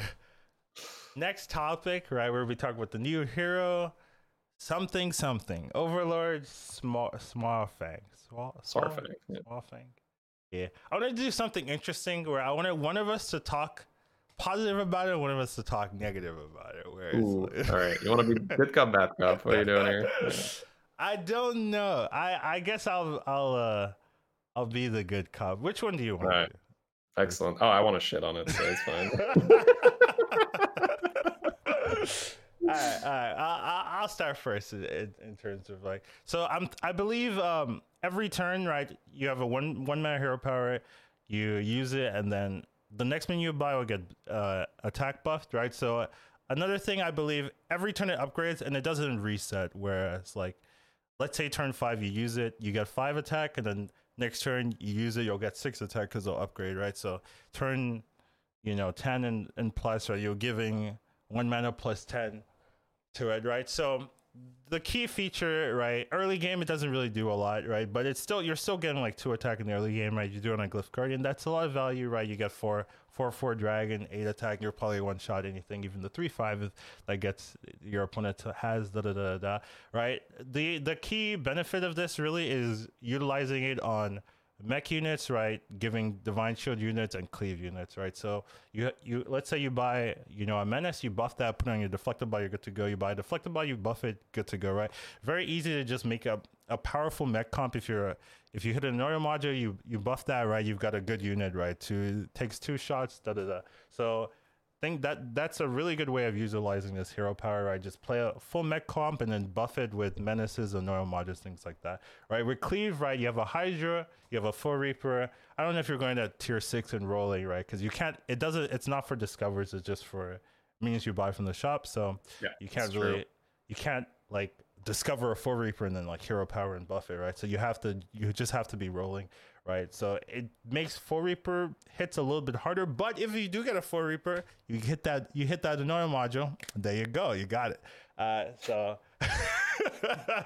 next 1.15 1.49
topic, 1.49 2.05
right, 2.09 2.29
where 2.29 2.45
we 2.45 2.55
talk 2.55 2.75
about 2.75 2.91
the 2.91 2.99
new 2.99 3.25
hero, 3.25 3.93
something 4.57 5.11
something, 5.11 5.69
Overlord, 5.75 6.47
small 6.47 7.13
small 7.19 7.65
fang, 7.65 8.01
small 8.27 8.59
small, 8.63 8.89
fang, 8.89 9.05
yeah. 9.27 9.39
Saurfang. 9.49 9.85
Yeah, 10.51 10.67
I 10.91 10.95
want 10.97 11.15
to 11.15 11.21
do 11.21 11.31
something 11.31 11.67
interesting 11.67 12.23
where 12.29 12.41
I 12.41 12.51
wanted 12.51 12.75
one 12.75 12.95
of 12.97 13.09
us 13.09 13.27
to 13.31 13.39
talk 13.39 13.85
positive 14.37 14.79
about 14.79 15.09
it, 15.09 15.17
one 15.17 15.31
of 15.31 15.39
us 15.39 15.55
to 15.55 15.63
talk 15.63 15.93
negative 15.93 16.37
about 16.37 16.75
it. 16.75 16.93
Where 16.93 17.15
Ooh, 17.15 17.49
all 17.69 17.79
right, 17.79 18.01
you 18.01 18.09
want 18.09 18.27
to 18.27 18.35
be 18.35 18.39
good 18.55 18.73
cop, 18.73 18.93
bad 18.93 19.09
cop? 19.19 19.45
What 19.45 19.55
are 19.55 19.59
you 19.59 19.65
doing 19.65 19.87
here? 19.87 20.09
I 20.99 21.15
don't 21.17 21.69
know. 21.69 22.07
I 22.11 22.39
I 22.55 22.59
guess 22.59 22.87
I'll 22.87 23.21
I'll 23.25 23.55
uh 23.55 23.91
I'll 24.55 24.67
be 24.67 24.87
the 24.87 25.03
good 25.03 25.31
cop. 25.31 25.59
Which 25.59 25.81
one 25.81 25.97
do 25.97 26.03
you 26.03 26.15
want? 26.15 26.27
All 26.27 26.39
right. 26.41 26.51
Excellent. 27.17 27.57
Oh, 27.61 27.67
I 27.67 27.81
want 27.81 27.95
to 27.95 27.99
shit 27.99 28.23
on 28.23 28.37
it, 28.37 28.49
so 28.49 28.63
it's 28.63 28.81
fine. 28.83 29.11
all 32.63 32.69
right, 32.69 33.03
all 33.03 33.11
right. 33.11 33.83
I, 33.91 34.01
will 34.01 34.07
start 34.07 34.37
first 34.37 34.73
in, 34.73 35.13
in, 35.23 35.35
terms 35.35 35.69
of 35.69 35.83
like. 35.83 36.03
So 36.25 36.47
I'm. 36.49 36.69
I 36.81 36.91
believe 36.91 37.37
um, 37.37 37.81
every 38.01 38.29
turn, 38.29 38.65
right? 38.65 38.89
You 39.13 39.27
have 39.27 39.41
a 39.41 39.45
one 39.45 39.85
one 39.85 40.01
mana 40.01 40.17
hero 40.17 40.37
power. 40.37 40.79
You 41.27 41.57
use 41.57 41.93
it, 41.93 42.15
and 42.15 42.31
then 42.31 42.63
the 42.95 43.05
next 43.05 43.29
minion 43.29 43.43
you 43.43 43.53
buy 43.53 43.75
will 43.75 43.85
get 43.85 44.01
uh, 44.29 44.65
attack 44.83 45.23
buffed, 45.23 45.53
right? 45.53 45.73
So 45.73 45.99
uh, 45.99 46.07
another 46.49 46.77
thing 46.77 47.01
I 47.01 47.11
believe 47.11 47.49
every 47.69 47.93
turn 47.93 48.09
it 48.09 48.19
upgrades 48.19 48.61
and 48.61 48.75
it 48.75 48.83
doesn't 48.83 49.21
reset. 49.21 49.75
Whereas 49.75 50.35
like, 50.35 50.55
let's 51.19 51.37
say 51.37 51.49
turn 51.49 51.73
five 51.73 52.03
you 52.03 52.11
use 52.11 52.37
it, 52.37 52.55
you 52.59 52.71
get 52.71 52.87
five 52.87 53.17
attack, 53.17 53.57
and 53.57 53.65
then 53.65 53.89
next 54.17 54.41
turn 54.41 54.73
you 54.79 54.93
use 54.93 55.17
it, 55.17 55.23
you'll 55.23 55.37
get 55.37 55.57
six 55.57 55.81
attack 55.81 56.09
because 56.09 56.25
they'll 56.25 56.37
upgrade, 56.37 56.77
right? 56.77 56.97
So 56.97 57.21
turn, 57.53 58.03
you 58.63 58.75
know, 58.75 58.91
ten 58.91 59.23
and, 59.25 59.49
and 59.57 59.75
plus, 59.75 60.09
right? 60.09 60.19
You're 60.19 60.35
giving 60.35 60.97
one 61.27 61.49
mana 61.49 61.71
plus 61.71 62.05
ten 62.05 62.43
to 63.15 63.29
it, 63.29 63.45
right? 63.45 63.69
So 63.69 64.09
the 64.69 64.79
key 64.79 65.05
feature, 65.05 65.75
right? 65.75 66.07
Early 66.11 66.39
game, 66.39 66.61
it 66.61 66.67
doesn't 66.67 66.89
really 66.89 67.09
do 67.09 67.31
a 67.31 67.33
lot, 67.33 67.67
right? 67.67 67.91
But 67.91 68.07
it's 68.07 68.19
still 68.19 68.41
you're 68.41 68.55
still 68.55 68.77
getting 68.77 69.01
like 69.01 69.15
two 69.15 69.33
attack 69.33 69.59
in 69.59 69.67
the 69.67 69.73
early 69.73 69.93
game, 69.93 70.17
right? 70.17 70.29
You 70.29 70.39
do 70.39 70.51
it 70.51 70.59
on 70.59 70.67
Glyph 70.69 70.91
Guardian, 70.91 71.21
that's 71.21 71.45
a 71.45 71.51
lot 71.51 71.65
of 71.65 71.73
value, 71.73 72.09
right? 72.09 72.27
You 72.27 72.35
get 72.35 72.51
four, 72.51 72.87
four, 73.07 73.31
four 73.31 73.53
dragon, 73.53 74.07
eight 74.11 74.25
attack. 74.25 74.61
You're 74.61 74.71
probably 74.71 74.99
one 75.01 75.19
shot 75.19 75.45
anything, 75.45 75.83
even 75.83 76.01
the 76.01 76.09
three 76.09 76.27
five 76.27 76.71
that 77.05 77.17
gets 77.17 77.55
your 77.83 78.01
opponent 78.01 78.43
has 78.55 78.89
da 78.89 79.01
da 79.01 79.13
da 79.13 79.37
da, 79.37 79.59
right? 79.91 80.21
The 80.39 80.79
the 80.79 80.95
key 80.95 81.35
benefit 81.35 81.83
of 81.83 81.95
this 81.95 82.17
really 82.17 82.49
is 82.49 82.87
utilizing 82.99 83.63
it 83.63 83.79
on 83.79 84.21
mech 84.63 84.91
units, 84.91 85.29
right? 85.29 85.61
Giving 85.79 86.13
divine 86.23 86.55
shield 86.55 86.79
units 86.79 87.15
and 87.15 87.29
cleave 87.31 87.59
units, 87.59 87.97
right? 87.97 88.15
So 88.15 88.45
you 88.71 88.91
you 89.03 89.23
let's 89.27 89.49
say 89.49 89.57
you 89.57 89.69
buy 89.69 90.15
you 90.29 90.45
know 90.45 90.57
a 90.59 90.65
menace, 90.65 91.03
you 91.03 91.09
buff 91.09 91.37
that, 91.37 91.57
put 91.59 91.67
on 91.69 91.79
your 91.79 91.89
deflectable, 91.89 92.39
you're 92.39 92.49
good 92.49 92.63
to 92.63 92.71
go. 92.71 92.85
You 92.85 92.97
buy 92.97 93.11
a 93.11 93.15
deflectable, 93.15 93.67
you 93.67 93.75
buff 93.77 94.03
it, 94.03 94.21
good 94.31 94.47
to 94.47 94.57
go, 94.57 94.71
right? 94.71 94.91
Very 95.23 95.45
easy 95.45 95.71
to 95.71 95.83
just 95.83 96.05
make 96.05 96.25
a, 96.25 96.41
a 96.69 96.77
powerful 96.77 97.25
mech 97.25 97.51
comp 97.51 97.75
if 97.75 97.89
you're 97.89 98.15
if 98.53 98.63
you 98.63 98.73
hit 98.73 98.83
a 98.83 98.91
Noro 98.91 99.19
module, 99.19 99.59
you 99.59 99.77
you 99.87 99.99
buff 99.99 100.25
that, 100.25 100.43
right? 100.43 100.65
You've 100.65 100.79
got 100.79 100.95
a 100.95 101.01
good 101.01 101.21
unit, 101.21 101.55
right? 101.55 101.79
Two 101.79 102.27
takes 102.33 102.59
two 102.59 102.77
shots, 102.77 103.19
da 103.19 103.33
da 103.33 103.43
da. 103.45 103.61
So 103.89 104.29
think 104.83 105.01
that 105.01 105.33
that's 105.33 105.61
a 105.61 105.67
really 105.67 105.95
good 105.95 106.09
way 106.09 106.25
of 106.25 106.37
utilizing 106.37 106.93
this 106.93 107.09
hero 107.09 107.33
power, 107.33 107.63
right? 107.63 107.81
Just 107.81 108.01
play 108.01 108.19
a 108.19 108.33
full 108.37 108.63
mech 108.63 108.85
comp 108.85 109.21
and 109.21 109.31
then 109.31 109.45
buff 109.45 109.77
it 109.77 109.93
with 109.93 110.19
menaces 110.19 110.73
and 110.73 110.85
normal 110.85 111.05
modules, 111.05 111.37
things 111.37 111.65
like 111.65 111.79
that, 111.83 112.01
right? 112.29 112.45
With 112.45 112.59
cleave, 112.59 112.99
right? 112.99 113.17
You 113.17 113.25
have 113.27 113.37
a 113.37 113.45
Hydra, 113.45 114.05
you 114.29 114.35
have 114.35 114.43
a 114.43 114.51
Foe 114.51 114.73
Reaper. 114.73 115.29
I 115.57 115.63
don't 115.63 115.73
know 115.73 115.79
if 115.79 115.87
you're 115.87 115.97
going 115.97 116.17
to 116.17 116.33
tier 116.37 116.59
six 116.59 116.91
and 116.91 117.09
rolling, 117.09 117.45
right? 117.47 117.65
Because 117.65 117.81
you 117.81 117.89
can't. 117.89 118.17
It 118.27 118.39
doesn't. 118.39 118.73
It's 118.73 118.89
not 118.89 119.07
for 119.07 119.15
discovers. 119.15 119.73
It's 119.73 119.87
just 119.87 120.05
for 120.05 120.41
means 120.81 121.05
you 121.05 121.13
buy 121.13 121.31
from 121.31 121.45
the 121.45 121.53
shop. 121.53 121.87
So 121.87 122.19
yeah, 122.41 122.49
you 122.59 122.67
can't 122.67 122.93
really. 122.93 123.13
True. 123.13 123.23
You 123.69 123.75
can't 123.75 124.05
like 124.29 124.53
discover 124.83 125.31
a 125.31 125.35
Foe 125.37 125.51
Reaper 125.51 125.85
and 125.85 125.95
then 125.95 126.07
like 126.07 126.21
hero 126.21 126.45
power 126.45 126.75
and 126.75 126.85
buff 126.85 127.09
it, 127.09 127.15
right? 127.15 127.37
So 127.37 127.47
you 127.47 127.57
have 127.57 127.79
to. 127.81 128.01
You 128.11 128.33
just 128.33 128.51
have 128.51 128.67
to 128.67 128.75
be 128.75 128.89
rolling 128.89 129.29
right? 129.65 129.93
So 129.93 130.19
it 130.27 130.49
makes 130.69 130.97
Foe 130.97 131.19
Reaper 131.19 131.73
hits 131.97 132.17
a 132.17 132.21
little 132.21 132.41
bit 132.41 132.55
harder. 132.55 132.85
But 132.85 133.19
if 133.19 133.33
you 133.35 133.47
do 133.47 133.63
get 133.63 133.75
a 133.75 133.81
Foe 133.81 133.99
Reaper, 133.99 134.43
you 134.67 134.79
hit 134.79 135.03
that 135.03 135.29
you 135.33 135.45
hit 135.45 135.61
that 135.63 135.79
annoying 135.79 136.11
module. 136.11 136.57
There 136.75 136.95
you 136.95 137.05
go, 137.05 137.31
you 137.31 137.45
got 137.45 137.71
it. 137.71 137.81
Uh, 138.17 138.45
so 138.59 138.99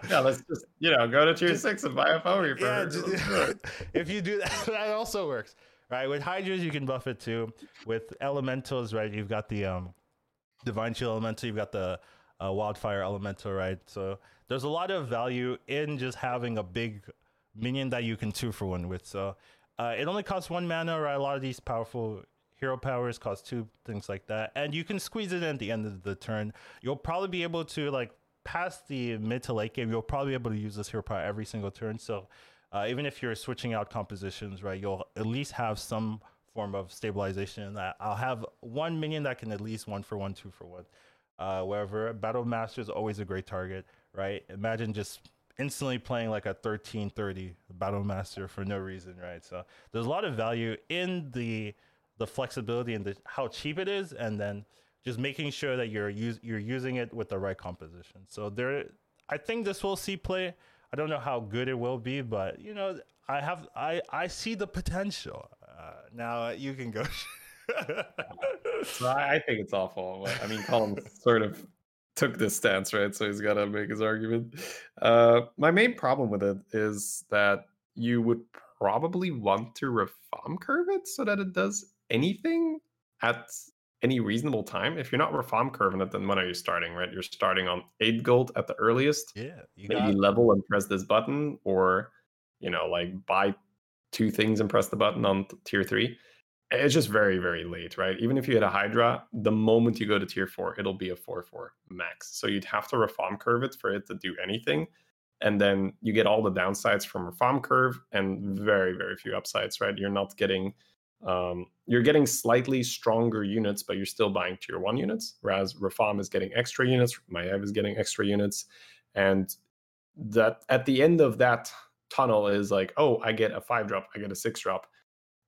yeah, 0.10 0.20
let's 0.20 0.44
just 0.50 0.66
you 0.80 0.92
know 0.92 1.08
go 1.08 1.26
to 1.26 1.34
tier 1.34 1.56
six 1.56 1.84
and 1.84 1.96
buy 1.96 2.10
a 2.10 2.20
Foe 2.20 2.42
Reaper. 2.42 2.66
Yeah, 2.66 2.86
just, 2.86 3.64
if 3.94 4.10
you 4.10 4.22
do 4.22 4.40
that, 4.40 4.52
that 4.68 4.90
also 4.90 5.28
works. 5.28 5.56
Right, 5.90 6.08
with 6.08 6.22
Hydras 6.22 6.62
you 6.62 6.72
can 6.72 6.86
buff 6.86 7.08
it 7.08 7.20
too. 7.20 7.54
With 7.86 8.14
Elementals, 8.20 8.94
right, 8.94 9.12
you've 9.12 9.30
got 9.30 9.48
the 9.48 9.66
um, 9.66 9.94
Divine 10.66 10.94
Chill 10.94 11.12
Elemental, 11.12 11.48
you've 11.48 11.56
got 11.56 11.72
the 11.72 12.00
uh, 12.44 12.52
Wildfire 12.52 13.02
Elemental, 13.02 13.54
right? 13.54 13.80
So 13.86 14.20
there's 14.50 14.64
a 14.64 14.70
lot 14.70 14.92
of 14.92 15.08
value 15.08 15.58
in 15.68 15.98
just 15.98 16.18
having 16.18 16.58
a 16.58 16.64
big 16.64 17.04
minion 17.58 17.90
that 17.90 18.04
you 18.04 18.16
can 18.18 18.32
two 18.32 18.52
for 18.52 18.66
one 18.66 18.88
with. 18.88 19.06
So 19.06 19.36
uh, 19.80 19.96
it 19.98 20.08
only 20.08 20.24
costs 20.24 20.50
one 20.50 20.68
mana, 20.68 21.00
right? 21.00 21.16
A 21.16 21.20
lot 21.22 21.36
of 21.36 21.42
these 21.42 21.60
powerful 21.60 22.24
hero 22.56 22.78
powers 22.78 23.18
cost 23.18 23.46
two, 23.46 23.68
things 23.86 24.10
like 24.10 24.28
that. 24.28 24.52
And 24.56 24.74
you 24.74 24.84
can 24.84 25.00
squeeze 25.00 25.32
it 25.32 25.44
in 25.44 25.56
at 25.56 25.60
the 25.60 25.72
end 25.72 25.86
of 25.86 26.04
the 26.04 26.16
turn. 26.16 26.54
You'll 26.82 26.96
probably 26.96 27.30
be 27.30 27.44
able 27.44 27.66
to, 27.66 27.92
like, 27.92 28.12
past 28.44 28.88
the 28.88 29.18
mid 29.18 29.44
to 29.44 29.54
late 29.54 29.74
game, 29.74 29.92
you'll 29.92 30.02
probably 30.02 30.32
be 30.32 30.34
able 30.34 30.52
to 30.52 30.58
use 30.58 30.76
this 30.76 30.90
hero 30.90 31.04
power 31.04 31.22
every 31.22 31.46
single 31.46 31.70
turn. 31.70 32.00
So 32.00 32.30
uh, 32.72 32.86
even 32.88 33.06
if 33.06 33.22
you're 33.22 33.36
switching 33.36 33.74
out 33.74 33.90
compositions, 33.90 34.64
right, 34.64 34.80
you'll 34.80 35.06
at 35.18 35.26
least 35.26 35.52
have 35.52 35.78
some 35.78 36.22
form 36.54 36.74
of 36.74 36.92
stabilization. 36.92 37.78
I'll 38.00 38.16
have 38.16 38.46
one 38.62 39.00
minion 39.00 39.24
that 39.24 39.38
can 39.38 39.52
at 39.52 39.60
least 39.60 39.86
one 39.86 40.02
for 40.02 40.18
one, 40.18 40.34
two 40.34 40.50
for 40.50 40.66
one. 40.66 40.86
Uh, 41.38 41.62
wherever 41.64 42.12
Battle 42.14 42.46
Master 42.46 42.82
is 42.82 42.90
always 42.90 43.20
a 43.20 43.26
great 43.26 43.46
target, 43.46 43.86
right? 44.14 44.44
Imagine 44.50 44.94
just 44.94 45.30
instantly 45.60 45.98
playing 45.98 46.30
like 46.30 46.46
a 46.46 46.50
1330 46.50 47.56
battle 47.74 48.04
master 48.04 48.48
for 48.48 48.64
no 48.64 48.78
reason 48.78 49.16
right? 49.22 49.44
So 49.44 49.64
there's 49.92 50.06
a 50.06 50.10
lot 50.10 50.26
of 50.26 50.36
value 50.36 50.78
in 50.90 51.32
the 51.32 51.74
the 52.18 52.28
flexibility 52.28 52.94
and 52.94 53.06
the 53.06 53.16
how 53.26 53.48
cheap 53.48 53.78
it 53.78 53.88
is 53.88 54.14
and 54.14 54.40
then 54.40 54.66
just 55.04 55.20
making 55.20 55.52
sure 55.52 55.78
that 55.78 55.88
you're 55.88 56.10
use, 56.10 56.40
you're 56.42 56.60
using 56.60 56.96
it 56.96 57.14
with 57.14 57.30
the 57.30 57.38
right 57.38 57.58
composition. 57.58 58.22
So 58.28 58.50
there 58.50 58.86
i 59.30 59.38
think 59.38 59.66
this 59.66 59.84
will 59.84 59.98
see 59.98 60.18
play. 60.18 60.56
I 60.92 60.96
don't 60.96 61.10
know 61.10 61.20
how 61.20 61.40
good 61.40 61.68
it 61.68 61.78
will 61.78 61.98
be 61.98 62.22
but 62.22 62.60
you 62.60 62.74
know 62.74 63.00
i 63.28 63.42
have 63.42 63.68
i 63.76 64.02
i 64.10 64.28
see 64.28 64.56
the 64.56 64.68
potential. 64.68 65.50
Uh, 65.68 65.94
now 66.14 66.50
you 66.50 66.74
can 66.74 66.92
go. 66.92 67.04
So 68.84 69.08
I 69.08 69.42
think 69.46 69.60
it's 69.60 69.74
awful. 69.74 70.28
I 70.42 70.48
mean, 70.48 70.64
Colin 70.64 70.98
sort 71.20 71.42
of 71.42 71.66
took 72.18 72.38
this 72.38 72.58
stance, 72.58 72.94
right? 72.94 73.16
So 73.16 73.28
he's 73.28 73.40
got 73.40 73.54
to 73.54 73.68
make 73.68 73.90
his 73.90 74.02
argument. 74.02 74.56
Uh, 75.02 75.42
my 75.58 75.72
main 75.72 75.94
problem 75.94 76.30
with 76.30 76.44
it 76.44 76.58
is 76.74 77.24
that 77.30 77.66
you 77.96 78.22
would 78.22 78.42
probably 78.78 79.32
want 79.32 79.74
to 79.76 79.90
reform 79.90 80.58
curve 80.60 80.88
it 80.90 81.08
so 81.08 81.24
that 81.24 81.40
it 81.40 81.54
does 81.54 81.94
anything 82.10 82.80
at 83.22 83.50
any 84.04 84.20
reasonable 84.20 84.64
time. 84.64 84.98
If 84.98 85.12
you're 85.12 85.18
not 85.20 85.34
reform 85.34 85.70
curving 85.70 86.02
it, 86.02 86.12
then 86.12 86.28
when 86.28 86.38
are 86.38 86.46
you 86.46 86.54
starting, 86.54 86.94
right? 86.94 87.12
You're 87.12 87.24
starting 87.24 87.68
on 87.68 87.84
eight 88.02 88.22
gold 88.24 88.52
at 88.56 88.68
the 88.68 88.76
earliest. 88.76 89.34
Yeah. 89.36 89.62
maybe 89.76 89.94
got... 89.94 90.16
level 90.16 90.52
and 90.52 90.66
press 90.66 90.86
this 90.86 91.04
button, 91.04 91.58
or, 91.64 92.12
you 92.60 92.70
know, 92.70 92.86
like 92.86 93.26
buy 93.26 93.56
two 94.12 94.30
things 94.30 94.60
and 94.60 94.70
press 94.70 94.90
the 94.90 94.96
button 94.96 95.26
on 95.26 95.48
tier 95.66 95.84
three. 95.84 96.18
It's 96.72 96.94
just 96.94 97.10
very 97.10 97.38
very 97.38 97.64
late 97.64 97.98
right? 97.98 98.18
Even 98.20 98.38
if 98.38 98.48
you 98.48 98.54
hit 98.54 98.64
a 98.64 98.70
hydra 98.70 99.24
the 99.34 99.52
moment 99.52 100.00
you 100.00 100.08
go 100.08 100.20
to 100.20 100.26
tier 100.26 100.48
4 100.48 100.80
it'll 100.80 100.94
be 100.94 101.10
a 101.10 101.16
4-4 101.16 101.70
max. 101.90 102.38
So 102.40 102.48
you'd 102.48 102.66
have 102.66 102.88
to 102.90 102.98
reform 102.98 103.38
curve 103.38 103.64
it 103.64 103.76
for 103.76 103.94
it 103.94 104.06
to 104.08 104.16
do 104.16 104.36
anything. 104.44 104.88
And 105.42 105.62
then 105.62 105.94
you 106.02 106.14
get 106.14 106.26
all 106.26 106.42
the 106.42 106.52
downsides 106.52 107.06
from 107.06 107.26
reform 107.26 107.62
curve 107.62 108.00
and 108.12 108.60
very 108.60 108.94
very 108.94 109.16
few 109.16 109.36
upsides 109.36 109.80
right? 109.82 109.98
You're 109.98 110.10
not 110.10 110.36
getting 110.38 110.74
um, 111.26 111.66
you're 111.88 112.04
getting 112.04 112.26
slightly 112.26 112.84
stronger 112.84 113.44
units 113.44 113.82
but 113.84 113.98
you're 113.98 114.06
still 114.06 114.30
buying 114.30 114.58
tier 114.62 114.80
1 114.80 114.98
units 114.98 115.36
whereas 115.42 115.76
reform 115.78 116.20
is 116.20 116.30
getting 116.30 116.52
extra 116.54 116.88
units 116.88 117.20
Maiev 117.34 117.64
is 117.64 117.72
getting 117.72 117.98
extra 117.98 118.26
units. 118.26 118.66
And 119.16 119.56
that 120.18 120.64
at 120.70 120.86
the 120.86 121.02
end 121.02 121.22
of 121.22 121.38
that 121.38 121.72
tunnel 122.10 122.48
is 122.48 122.72
like 122.72 122.94
oh 122.98 123.20
i 123.20 123.32
get 123.32 123.52
a 123.52 123.62
5 123.62 123.88
drop 123.88 124.08
i 124.16 124.20
get 124.20 124.32
a 124.32 124.36
6 124.36 124.60
drop 124.60 124.88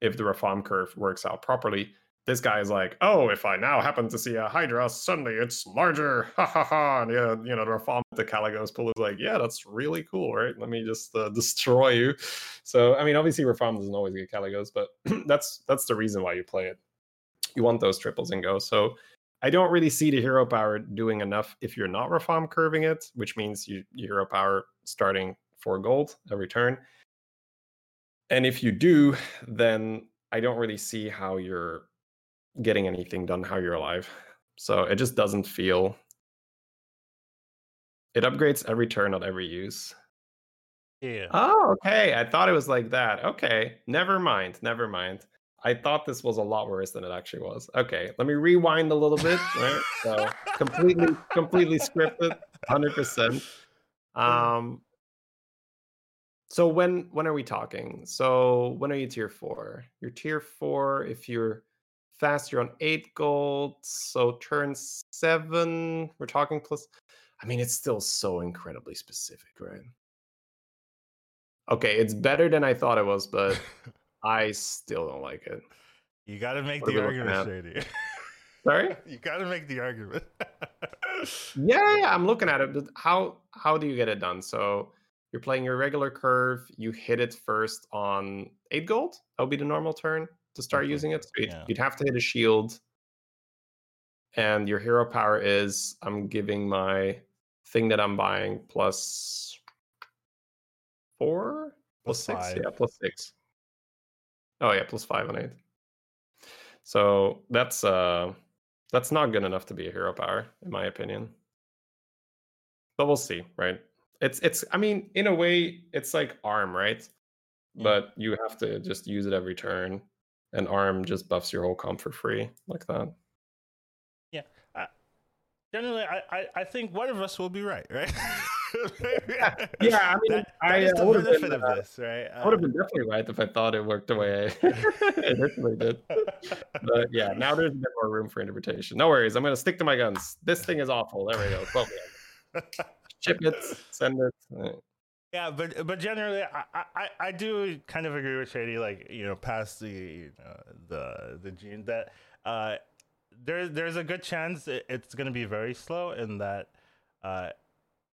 if 0.02 0.18
the 0.18 0.24
reform 0.24 0.62
curve 0.62 0.96
works 0.96 1.26
out 1.26 1.42
properly. 1.42 1.92
This 2.26 2.42
guy 2.42 2.60
is 2.60 2.70
like, 2.70 2.96
oh, 3.02 3.30
if 3.30 3.44
I 3.44 3.56
now 3.56 3.82
happen 3.82 4.08
to 4.10 4.18
see 4.18 4.36
a 4.36 4.48
Hydra, 4.48 4.88
suddenly 4.90 5.34
it's 5.34 5.66
larger. 5.66 6.28
Ha 6.36 6.46
ha 6.46 6.64
ha. 6.64 7.02
And 7.02 7.12
yeah, 7.12 7.36
you 7.44 7.56
know, 7.56 7.66
the 7.66 7.72
reform 7.72 8.04
the 8.12 8.24
Kalecgos 8.24 8.74
pull 8.74 8.90
is 8.90 8.94
like, 8.98 9.18
yeah, 9.18 9.38
that's 9.38 9.66
really 9.66 10.04
cool, 10.04 10.36
right? 10.36 10.54
Let 10.58 10.70
me 10.70 10.86
just 10.86 11.16
uh, 11.16 11.30
destroy 11.34 11.90
you. 11.90 12.14
So, 12.64 12.96
I 12.96 13.04
mean, 13.04 13.16
obviously, 13.16 13.46
reform 13.46 13.78
doesn't 13.78 13.94
always 13.94 14.14
get 14.14 14.32
Kalecgos, 14.32 14.70
but 14.74 14.90
that's 15.28 15.64
that's 15.68 15.86
the 15.86 15.96
reason 15.96 16.22
why 16.22 16.34
you 16.34 16.44
play 16.44 16.68
it. 16.68 16.78
You 17.56 17.64
want 17.64 17.80
those 17.80 17.98
triples 17.98 18.30
and 18.30 18.44
go. 18.44 18.60
So, 18.60 18.96
I 19.42 19.50
don't 19.50 19.72
really 19.72 19.90
see 19.90 20.12
the 20.12 20.22
hero 20.22 20.46
power 20.46 20.80
doing 20.80 21.22
enough 21.22 21.56
if 21.62 21.78
you're 21.78 21.88
not 21.88 22.12
reform 22.12 22.48
curving 22.48 22.84
it, 22.84 23.06
which 23.16 23.38
means 23.38 23.68
you, 23.68 23.84
your 23.94 24.16
hero 24.16 24.26
power 24.26 24.66
starting 24.84 25.36
for 25.58 25.80
gold 25.80 26.18
every 26.32 26.48
turn 26.48 26.78
and 28.30 28.46
if 28.46 28.64
you 28.64 28.72
do, 28.72 29.16
then 29.48 30.08
I 30.32 30.40
don't 30.40 30.58
really 30.58 30.78
see 30.78 31.10
how 31.10 31.38
you're 31.38 31.84
getting 32.62 32.88
anything 32.88 33.26
done, 33.26 33.44
how 33.44 33.58
you're 33.58 33.74
alive. 33.74 34.10
So 34.58 34.84
it 34.84 34.96
just 34.96 35.16
doesn't 35.16 35.44
feel. 35.44 35.96
It 38.14 38.24
upgrades 38.24 38.68
every 38.68 38.88
turn, 38.88 39.12
not 39.12 39.24
every 39.24 39.48
use. 39.48 39.94
Yeah. 41.02 41.28
Oh, 41.32 41.76
okay. 41.86 42.14
I 42.14 42.26
thought 42.26 42.50
it 42.50 42.54
was 42.54 42.68
like 42.68 42.90
that. 42.90 43.24
Okay. 43.24 43.78
Never 43.88 44.20
mind. 44.20 44.60
Never 44.62 44.88
mind. 44.88 45.26
I 45.64 45.74
thought 45.74 46.06
this 46.06 46.24
was 46.24 46.38
a 46.38 46.44
lot 46.44 46.70
worse 46.70 46.92
than 46.92 47.04
it 47.04 47.12
actually 47.12 47.42
was. 47.42 47.70
Okay. 47.76 48.12
Let 48.18 48.28
me 48.28 48.34
rewind 48.34 48.92
a 48.92 48.96
little 48.96 49.18
bit. 49.18 49.40
Right. 49.56 49.82
So 50.04 50.28
completely, 50.58 51.16
completely 51.32 51.80
scripted, 51.80 52.38
100%. 52.70 53.44
Um, 54.16 54.82
so 56.50 56.68
when 56.68 57.08
when 57.12 57.28
are 57.28 57.34
we 57.34 57.44
talking? 57.44 58.04
So 58.06 58.76
when 58.80 58.92
are 58.92 58.96
you 58.96 59.08
tier 59.08 59.30
four? 59.30 59.86
You're 60.02 60.12
tier 60.12 60.40
four 60.40 61.06
if 61.06 61.30
you're 61.30 61.64
fast, 62.20 62.52
you're 62.52 62.62
on 62.62 62.72
eight 62.80 63.14
gold. 63.14 63.76
So 63.82 64.38
turn 64.42 64.74
seven, 64.76 66.10
we're 66.18 66.26
talking 66.26 66.60
plus. 66.60 66.88
I 67.42 67.46
mean, 67.46 67.60
it's 67.60 67.74
still 67.74 68.02
so 68.02 68.42
incredibly 68.42 68.96
specific, 68.96 69.60
right? 69.60 69.82
Okay, 71.72 71.98
it's 71.98 72.14
better 72.14 72.50
than 72.50 72.64
I 72.64 72.74
thought 72.74 72.98
it 72.98 73.06
was, 73.06 73.28
but 73.28 73.60
I 74.24 74.52
still 74.52 75.08
don't 75.08 75.22
like 75.22 75.46
it. 75.46 75.62
You 76.26 76.40
got 76.40 76.54
to 76.54 76.64
make 76.64 76.82
what 76.82 76.94
the 76.94 77.02
argument, 77.02 77.48
Shady. 77.48 77.86
Sorry, 78.64 78.96
you 79.06 79.18
got 79.20 79.38
to 79.38 79.46
make 79.46 79.68
the 79.68 79.80
argument. 79.80 80.24
yeah, 81.56 81.98
yeah, 81.98 82.14
I'm 82.14 82.26
looking 82.26 82.50
at 82.50 82.60
it. 82.60 82.76
How 82.96 83.38
how 83.52 83.78
do 83.78 83.88
you 83.88 83.96
get 83.96 84.10
it 84.10 84.20
done? 84.20 84.42
So 84.42 84.92
you're 85.32 85.42
playing 85.42 85.64
your 85.64 85.78
regular 85.78 86.10
curve. 86.10 86.68
You 86.78 86.92
hit 86.92 87.20
it 87.20 87.34
first 87.34 87.88
on 87.92 88.50
eight 88.72 88.86
gold. 88.86 89.16
That 89.38 89.44
would 89.44 89.50
be 89.50 89.58
the 89.58 89.66
normal 89.66 89.94
turn 89.94 90.28
to 90.56 90.62
start 90.62 90.86
okay. 90.86 90.92
using 90.92 91.12
it. 91.12 91.24
So 91.24 91.30
you'd, 91.38 91.50
yeah. 91.50 91.64
you'd 91.68 91.78
have 91.78 91.96
to 91.98 92.04
hit 92.04 92.16
a 92.16 92.20
shield. 92.20 92.80
And 94.36 94.70
your 94.70 94.80
hero 94.80 95.06
power 95.06 95.40
is 95.40 95.98
I'm 96.02 96.28
giving 96.28 96.68
my 96.68 97.20
thing 97.68 97.88
that 97.90 98.00
I'm 98.00 98.16
buying 98.16 98.60
plus 98.68 99.60
four, 101.18 101.76
plus, 102.06 102.26
plus 102.26 102.46
six. 102.46 102.54
Five. 102.54 102.64
Yeah, 102.64 102.70
plus 102.76 102.98
six. 103.02 103.34
Oh 104.62 104.72
yeah, 104.72 104.84
plus 104.88 105.04
five 105.04 105.30
on 105.30 105.38
eight. 105.38 105.52
So 106.84 107.44
that's 107.50 107.84
uh 107.84 108.34
that's 108.92 109.12
not 109.12 109.32
good 109.32 109.44
enough 109.44 109.66
to 109.68 109.74
be 109.74 109.88
a 109.88 109.92
hero 109.92 110.14
power, 110.14 110.48
in 110.64 110.72
my 110.72 110.86
opinion. 110.86 111.30
But 112.98 113.08
we'll 113.08 113.16
see, 113.16 113.44
right? 113.58 113.80
It's 114.22 114.40
it's 114.40 114.66
I 114.72 114.78
mean, 114.78 115.10
in 115.16 115.28
a 115.28 115.34
way, 115.34 115.82
it's 115.94 116.14
like 116.14 116.38
arm, 116.44 116.76
right? 116.76 117.00
Mm. 117.78 117.84
But 117.84 118.14
you 118.18 118.38
have 118.42 118.58
to 118.60 118.80
just 118.80 119.08
use 119.08 119.26
it 119.26 119.34
every 119.34 119.56
turn, 119.56 120.02
and 120.54 120.68
arm 120.68 121.06
just 121.06 121.30
buffs 121.30 121.54
your 121.54 121.64
whole 121.64 121.76
comp 121.76 122.02
for 122.02 122.12
free, 122.12 122.50
like 122.68 122.86
that. 122.88 123.14
Yeah. 124.32 124.42
Uh, 124.76 124.86
generally, 125.74 126.04
I, 126.04 126.22
I 126.32 126.46
I 126.56 126.64
think 126.66 126.94
one 126.94 127.10
of 127.10 127.22
us 127.22 127.40
will 127.40 127.50
be 127.50 127.62
right, 127.62 127.88
right? 127.90 128.12
yeah, 129.30 129.56
yeah. 129.82 130.16
I 130.16 130.16
mean, 130.22 130.32
that, 130.32 130.48
that 130.62 130.72
I, 130.72 130.80
the 130.82 131.22
benefit 131.24 131.42
been, 131.42 131.54
of 131.54 131.64
uh, 131.64 131.76
this, 131.76 131.96
right? 131.98 132.28
I 132.36 132.44
would 132.44 132.52
have 132.52 132.62
been 132.62 132.72
definitely 132.72 133.10
right 133.10 133.28
if 133.28 133.40
I 133.40 133.46
thought 133.46 133.74
it 133.74 133.86
worked 133.86 134.08
the 134.08 134.16
way 134.16 134.52
it 134.62 135.40
definitely 135.40 135.78
did. 135.78 136.00
But 136.84 137.08
yeah, 137.12 137.34
now 137.38 137.56
there's 137.56 137.72
a 137.72 137.76
bit 137.76 137.92
more 138.02 138.12
room 138.12 138.28
for 138.28 138.42
interpretation. 138.42 138.98
No 138.98 139.08
worries. 139.08 139.36
I'm 139.36 139.44
going 139.44 139.54
to 139.54 139.58
stick 139.58 139.78
to 139.80 139.86
my 139.86 139.96
guns. 139.96 140.38
This 140.44 140.64
thing 140.66 140.80
is 140.80 140.90
awful. 140.90 141.26
There 141.26 141.38
we 141.40 142.62
go 142.64 142.86
ship 143.20 143.38
it, 143.42 143.56
send 143.92 144.20
it. 144.20 144.76
Yeah, 145.34 145.52
but 145.52 145.86
but 145.86 146.00
generally, 146.00 146.42
I, 146.42 146.84
I, 146.96 147.08
I 147.20 147.32
do 147.32 147.80
kind 147.88 148.08
of 148.08 148.16
agree 148.16 148.38
with 148.38 148.50
Shady. 148.50 148.80
Like 148.80 149.08
you 149.12 149.26
know, 149.26 149.36
past 149.36 149.80
the 149.80 149.90
you 149.90 150.32
know, 150.40 150.58
the 150.88 151.40
the 151.42 151.52
gene 151.52 151.86
that 151.86 152.14
uh, 152.46 152.76
there 153.44 153.68
there's 153.68 153.96
a 153.96 154.04
good 154.04 154.24
chance 154.24 154.68
it's 154.68 155.14
going 155.14 155.28
to 155.28 155.32
be 155.34 155.46
very 155.46 155.74
slow 155.74 156.12
in 156.12 156.40
that 156.40 156.70
uh, 157.24 157.50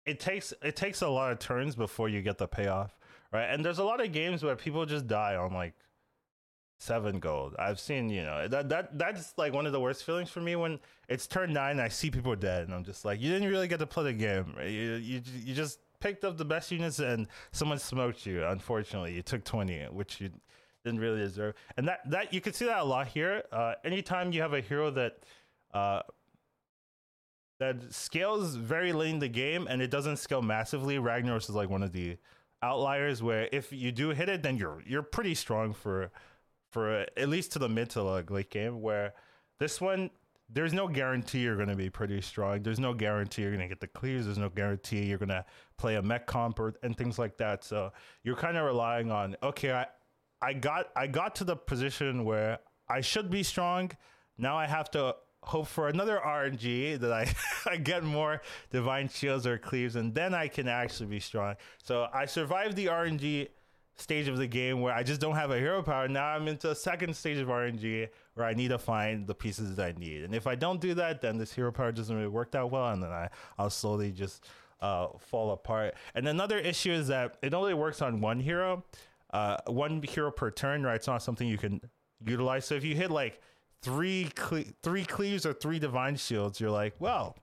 it 0.06 0.20
takes 0.20 0.54
it 0.64 0.76
takes 0.76 1.02
a 1.02 1.08
lot 1.08 1.32
of 1.32 1.40
turns 1.40 1.76
before 1.76 2.10
you 2.10 2.22
get 2.22 2.40
the 2.40 2.48
payoff, 2.48 2.98
right? 3.32 3.46
And 3.46 3.64
there's 3.64 3.80
a 3.80 3.84
lot 3.84 4.04
of 4.04 4.12
games 4.12 4.44
where 4.44 4.56
people 4.56 4.86
just 4.86 5.08
die 5.08 5.36
on 5.36 5.54
like 5.54 5.74
seven 6.84 7.20
gold. 7.20 7.56
I've 7.58 7.80
seen, 7.80 8.10
you 8.10 8.24
know, 8.24 8.48
that 8.48 8.70
that 8.70 8.98
that's 8.98 9.34
like 9.38 9.54
one 9.54 9.66
of 9.66 9.72
the 9.72 9.80
worst 9.80 10.04
feelings 10.04 10.30
for 10.30 10.42
me 10.42 10.56
when 10.56 10.80
it's 11.08 11.28
turn 11.28 11.54
nine 11.54 11.72
and 11.72 11.82
I 11.82 11.88
see 11.88 12.12
people 12.12 12.36
dead, 12.36 12.64
and 12.66 12.74
I'm 12.74 12.84
just 12.84 13.06
like, 13.06 13.22
you 13.22 13.32
didn't 13.32 13.50
really 13.50 13.68
get 13.68 13.80
to 13.80 13.88
play 13.88 14.04
the 14.04 14.14
game. 14.14 14.56
You 14.60 14.96
you 14.96 15.22
you 15.46 15.54
just 15.54 15.80
picked 16.00 16.24
up 16.26 16.38
the 16.38 16.46
best 16.46 16.72
units 16.72 17.00
and 17.00 17.28
someone 17.52 17.80
smoked 17.80 18.26
you. 18.26 18.44
Unfortunately, 18.46 19.14
you 19.14 19.22
took 19.22 19.44
twenty, 19.44 19.84
which 19.86 20.20
you 20.22 20.30
didn't 20.84 21.00
really 21.00 21.20
deserve. 21.20 21.56
And 21.78 21.88
that 21.88 22.00
that 22.10 22.34
you 22.34 22.42
can 22.42 22.54
see 22.54 22.66
that 22.66 22.80
a 22.80 22.84
lot 22.84 23.08
here. 23.08 23.44
Uh, 23.52 23.76
anytime 23.86 24.32
you 24.34 24.42
have 24.42 24.54
a 24.54 24.62
hero 24.62 24.92
that. 24.92 25.14
Uh, 25.74 26.02
that 27.60 27.94
scales 27.94 28.56
very 28.56 28.92
late 28.92 29.12
in 29.12 29.20
the 29.20 29.28
game 29.30 29.68
and 29.70 29.82
it 29.82 29.90
doesn't 29.90 30.18
scale 30.18 30.42
massively. 30.42 30.98
Ragnaros 30.98 31.50
is 31.50 31.56
like 31.56 31.70
one 31.70 31.84
of 31.84 31.94
the 31.94 32.18
outliers 32.62 33.22
where 33.22 33.48
if 33.52 33.72
you 33.72 33.92
do 33.92 34.10
hit 34.10 34.28
it, 34.28 34.44
then 34.44 34.58
you're 34.58 34.82
you're 34.86 35.04
pretty 35.04 35.36
strong 35.36 35.72
for 35.72 36.12
for 36.74 37.06
at 37.16 37.30
least 37.30 37.54
to 37.54 37.60
the 37.60 37.70
mid 37.70 37.90
to 37.92 38.04
late 38.04 38.50
game. 38.50 38.82
Where 38.82 39.14
this 39.60 39.80
one, 39.80 40.10
there's 40.50 40.74
no 40.74 40.88
guarantee 40.88 41.40
you're 41.40 41.56
going 41.56 41.70
to 41.70 41.76
be 41.76 41.90
pretty 41.90 42.22
strong. 42.22 42.64
There's 42.64 42.80
no 42.80 42.94
guarantee 42.94 43.44
you're 43.44 43.52
going 43.52 43.62
to 43.62 43.68
get 43.68 43.80
the 43.80 43.88
clears. 43.88 44.26
There's 44.26 44.38
no 44.38 44.50
guarantee 44.50 45.06
you're 45.06 45.18
going 45.18 45.30
to 45.30 45.46
play 45.78 45.96
a 45.96 46.02
mech 46.02 46.28
comp 46.28 46.60
or, 46.60 46.74
and 46.84 46.98
things 46.98 47.18
like 47.18 47.38
that. 47.38 47.64
So 47.64 47.94
you're 48.24 48.36
kind 48.36 48.58
of 48.58 48.66
relying 48.66 49.12
on 49.12 49.36
okay, 49.42 49.72
I 49.72 49.86
I 50.42 50.54
got 50.54 50.88
I 50.96 51.08
got 51.08 51.36
to 51.36 51.44
the 51.44 51.56
position 51.56 52.26
where 52.26 52.60
I 52.90 53.02
should 53.02 53.30
be 53.30 53.44
strong. 53.44 53.92
Now 54.38 54.58
I 54.58 54.68
have 54.68 54.92
to 54.92 55.16
hope 55.46 55.68
for 55.68 55.88
another 55.88 56.20
RNG 56.26 57.00
that 57.00 57.12
I, 57.12 57.32
I 57.70 57.78
get 57.78 58.04
more 58.04 58.42
divine 58.72 59.10
shields 59.10 59.46
or 59.46 59.58
cleaves, 59.58 59.96
and 59.96 60.14
then 60.14 60.34
I 60.34 60.48
can 60.48 60.68
actually 60.68 61.08
be 61.08 61.20
strong. 61.20 61.56
So 61.84 62.08
I 62.14 62.26
survived 62.26 62.76
the 62.76 62.88
RNG 62.88 63.50
stage 63.96 64.28
of 64.28 64.38
the 64.38 64.48
game 64.48 64.82
where 64.82 64.94
I 64.94 65.04
just 65.04 65.22
don't 65.22 65.36
have 65.36 65.52
a 65.52 65.60
hero 65.60 65.84
power. 65.84 66.08
Now 66.08 66.28
I'm 66.28 66.48
into 66.48 66.72
a 66.72 66.76
second 66.76 67.16
stage 67.16 67.38
of 67.38 67.48
RNG 67.48 68.10
where 68.34 68.46
I 68.46 68.54
need 68.54 68.70
to 68.70 68.80
find 68.80 69.28
the 69.28 69.36
pieces 69.36 69.76
that 69.76 69.96
I 69.96 70.00
need. 70.00 70.24
And 70.24 70.34
if 70.34 70.48
I 70.48 70.56
don't 70.56 70.82
do 70.82 70.94
that, 70.96 71.22
then 71.22 71.38
this 71.38 71.54
hero 71.54 71.72
power 71.72 71.92
doesn't 71.92 72.16
really 72.16 72.28
work 72.28 72.52
that 72.52 72.70
well, 72.70 72.90
and 72.90 73.02
then 73.02 73.12
I 73.12 73.30
I'll 73.58 73.70
slowly 73.70 74.12
just 74.12 74.46
uh, 74.82 75.08
fall 75.20 75.52
apart. 75.52 75.96
And 76.16 76.28
another 76.28 76.58
issue 76.58 76.92
is 76.92 77.08
that 77.08 77.38
it 77.42 77.54
only 77.54 77.74
works 77.74 78.02
on 78.02 78.20
one 78.20 78.40
hero, 78.40 78.84
uh, 79.32 79.58
one 79.68 80.02
hero 80.02 80.32
per 80.32 80.50
turn. 80.50 80.84
Right? 80.84 80.96
It's 80.96 81.08
not 81.08 81.22
something 81.22 81.48
you 81.48 81.58
can 81.58 81.80
utilize. 82.26 82.66
So 82.66 82.76
if 82.76 82.84
you 82.84 82.96
hit 82.96 83.12
like 83.12 83.42
three 83.82 84.30
cle- 84.36 84.66
three 84.82 85.06
cleaves 85.06 85.46
or 85.46 85.54
three 85.54 85.80
divine 85.80 86.16
shields, 86.16 86.60
you're 86.60 86.72
like, 86.72 86.96
well. 87.00 87.38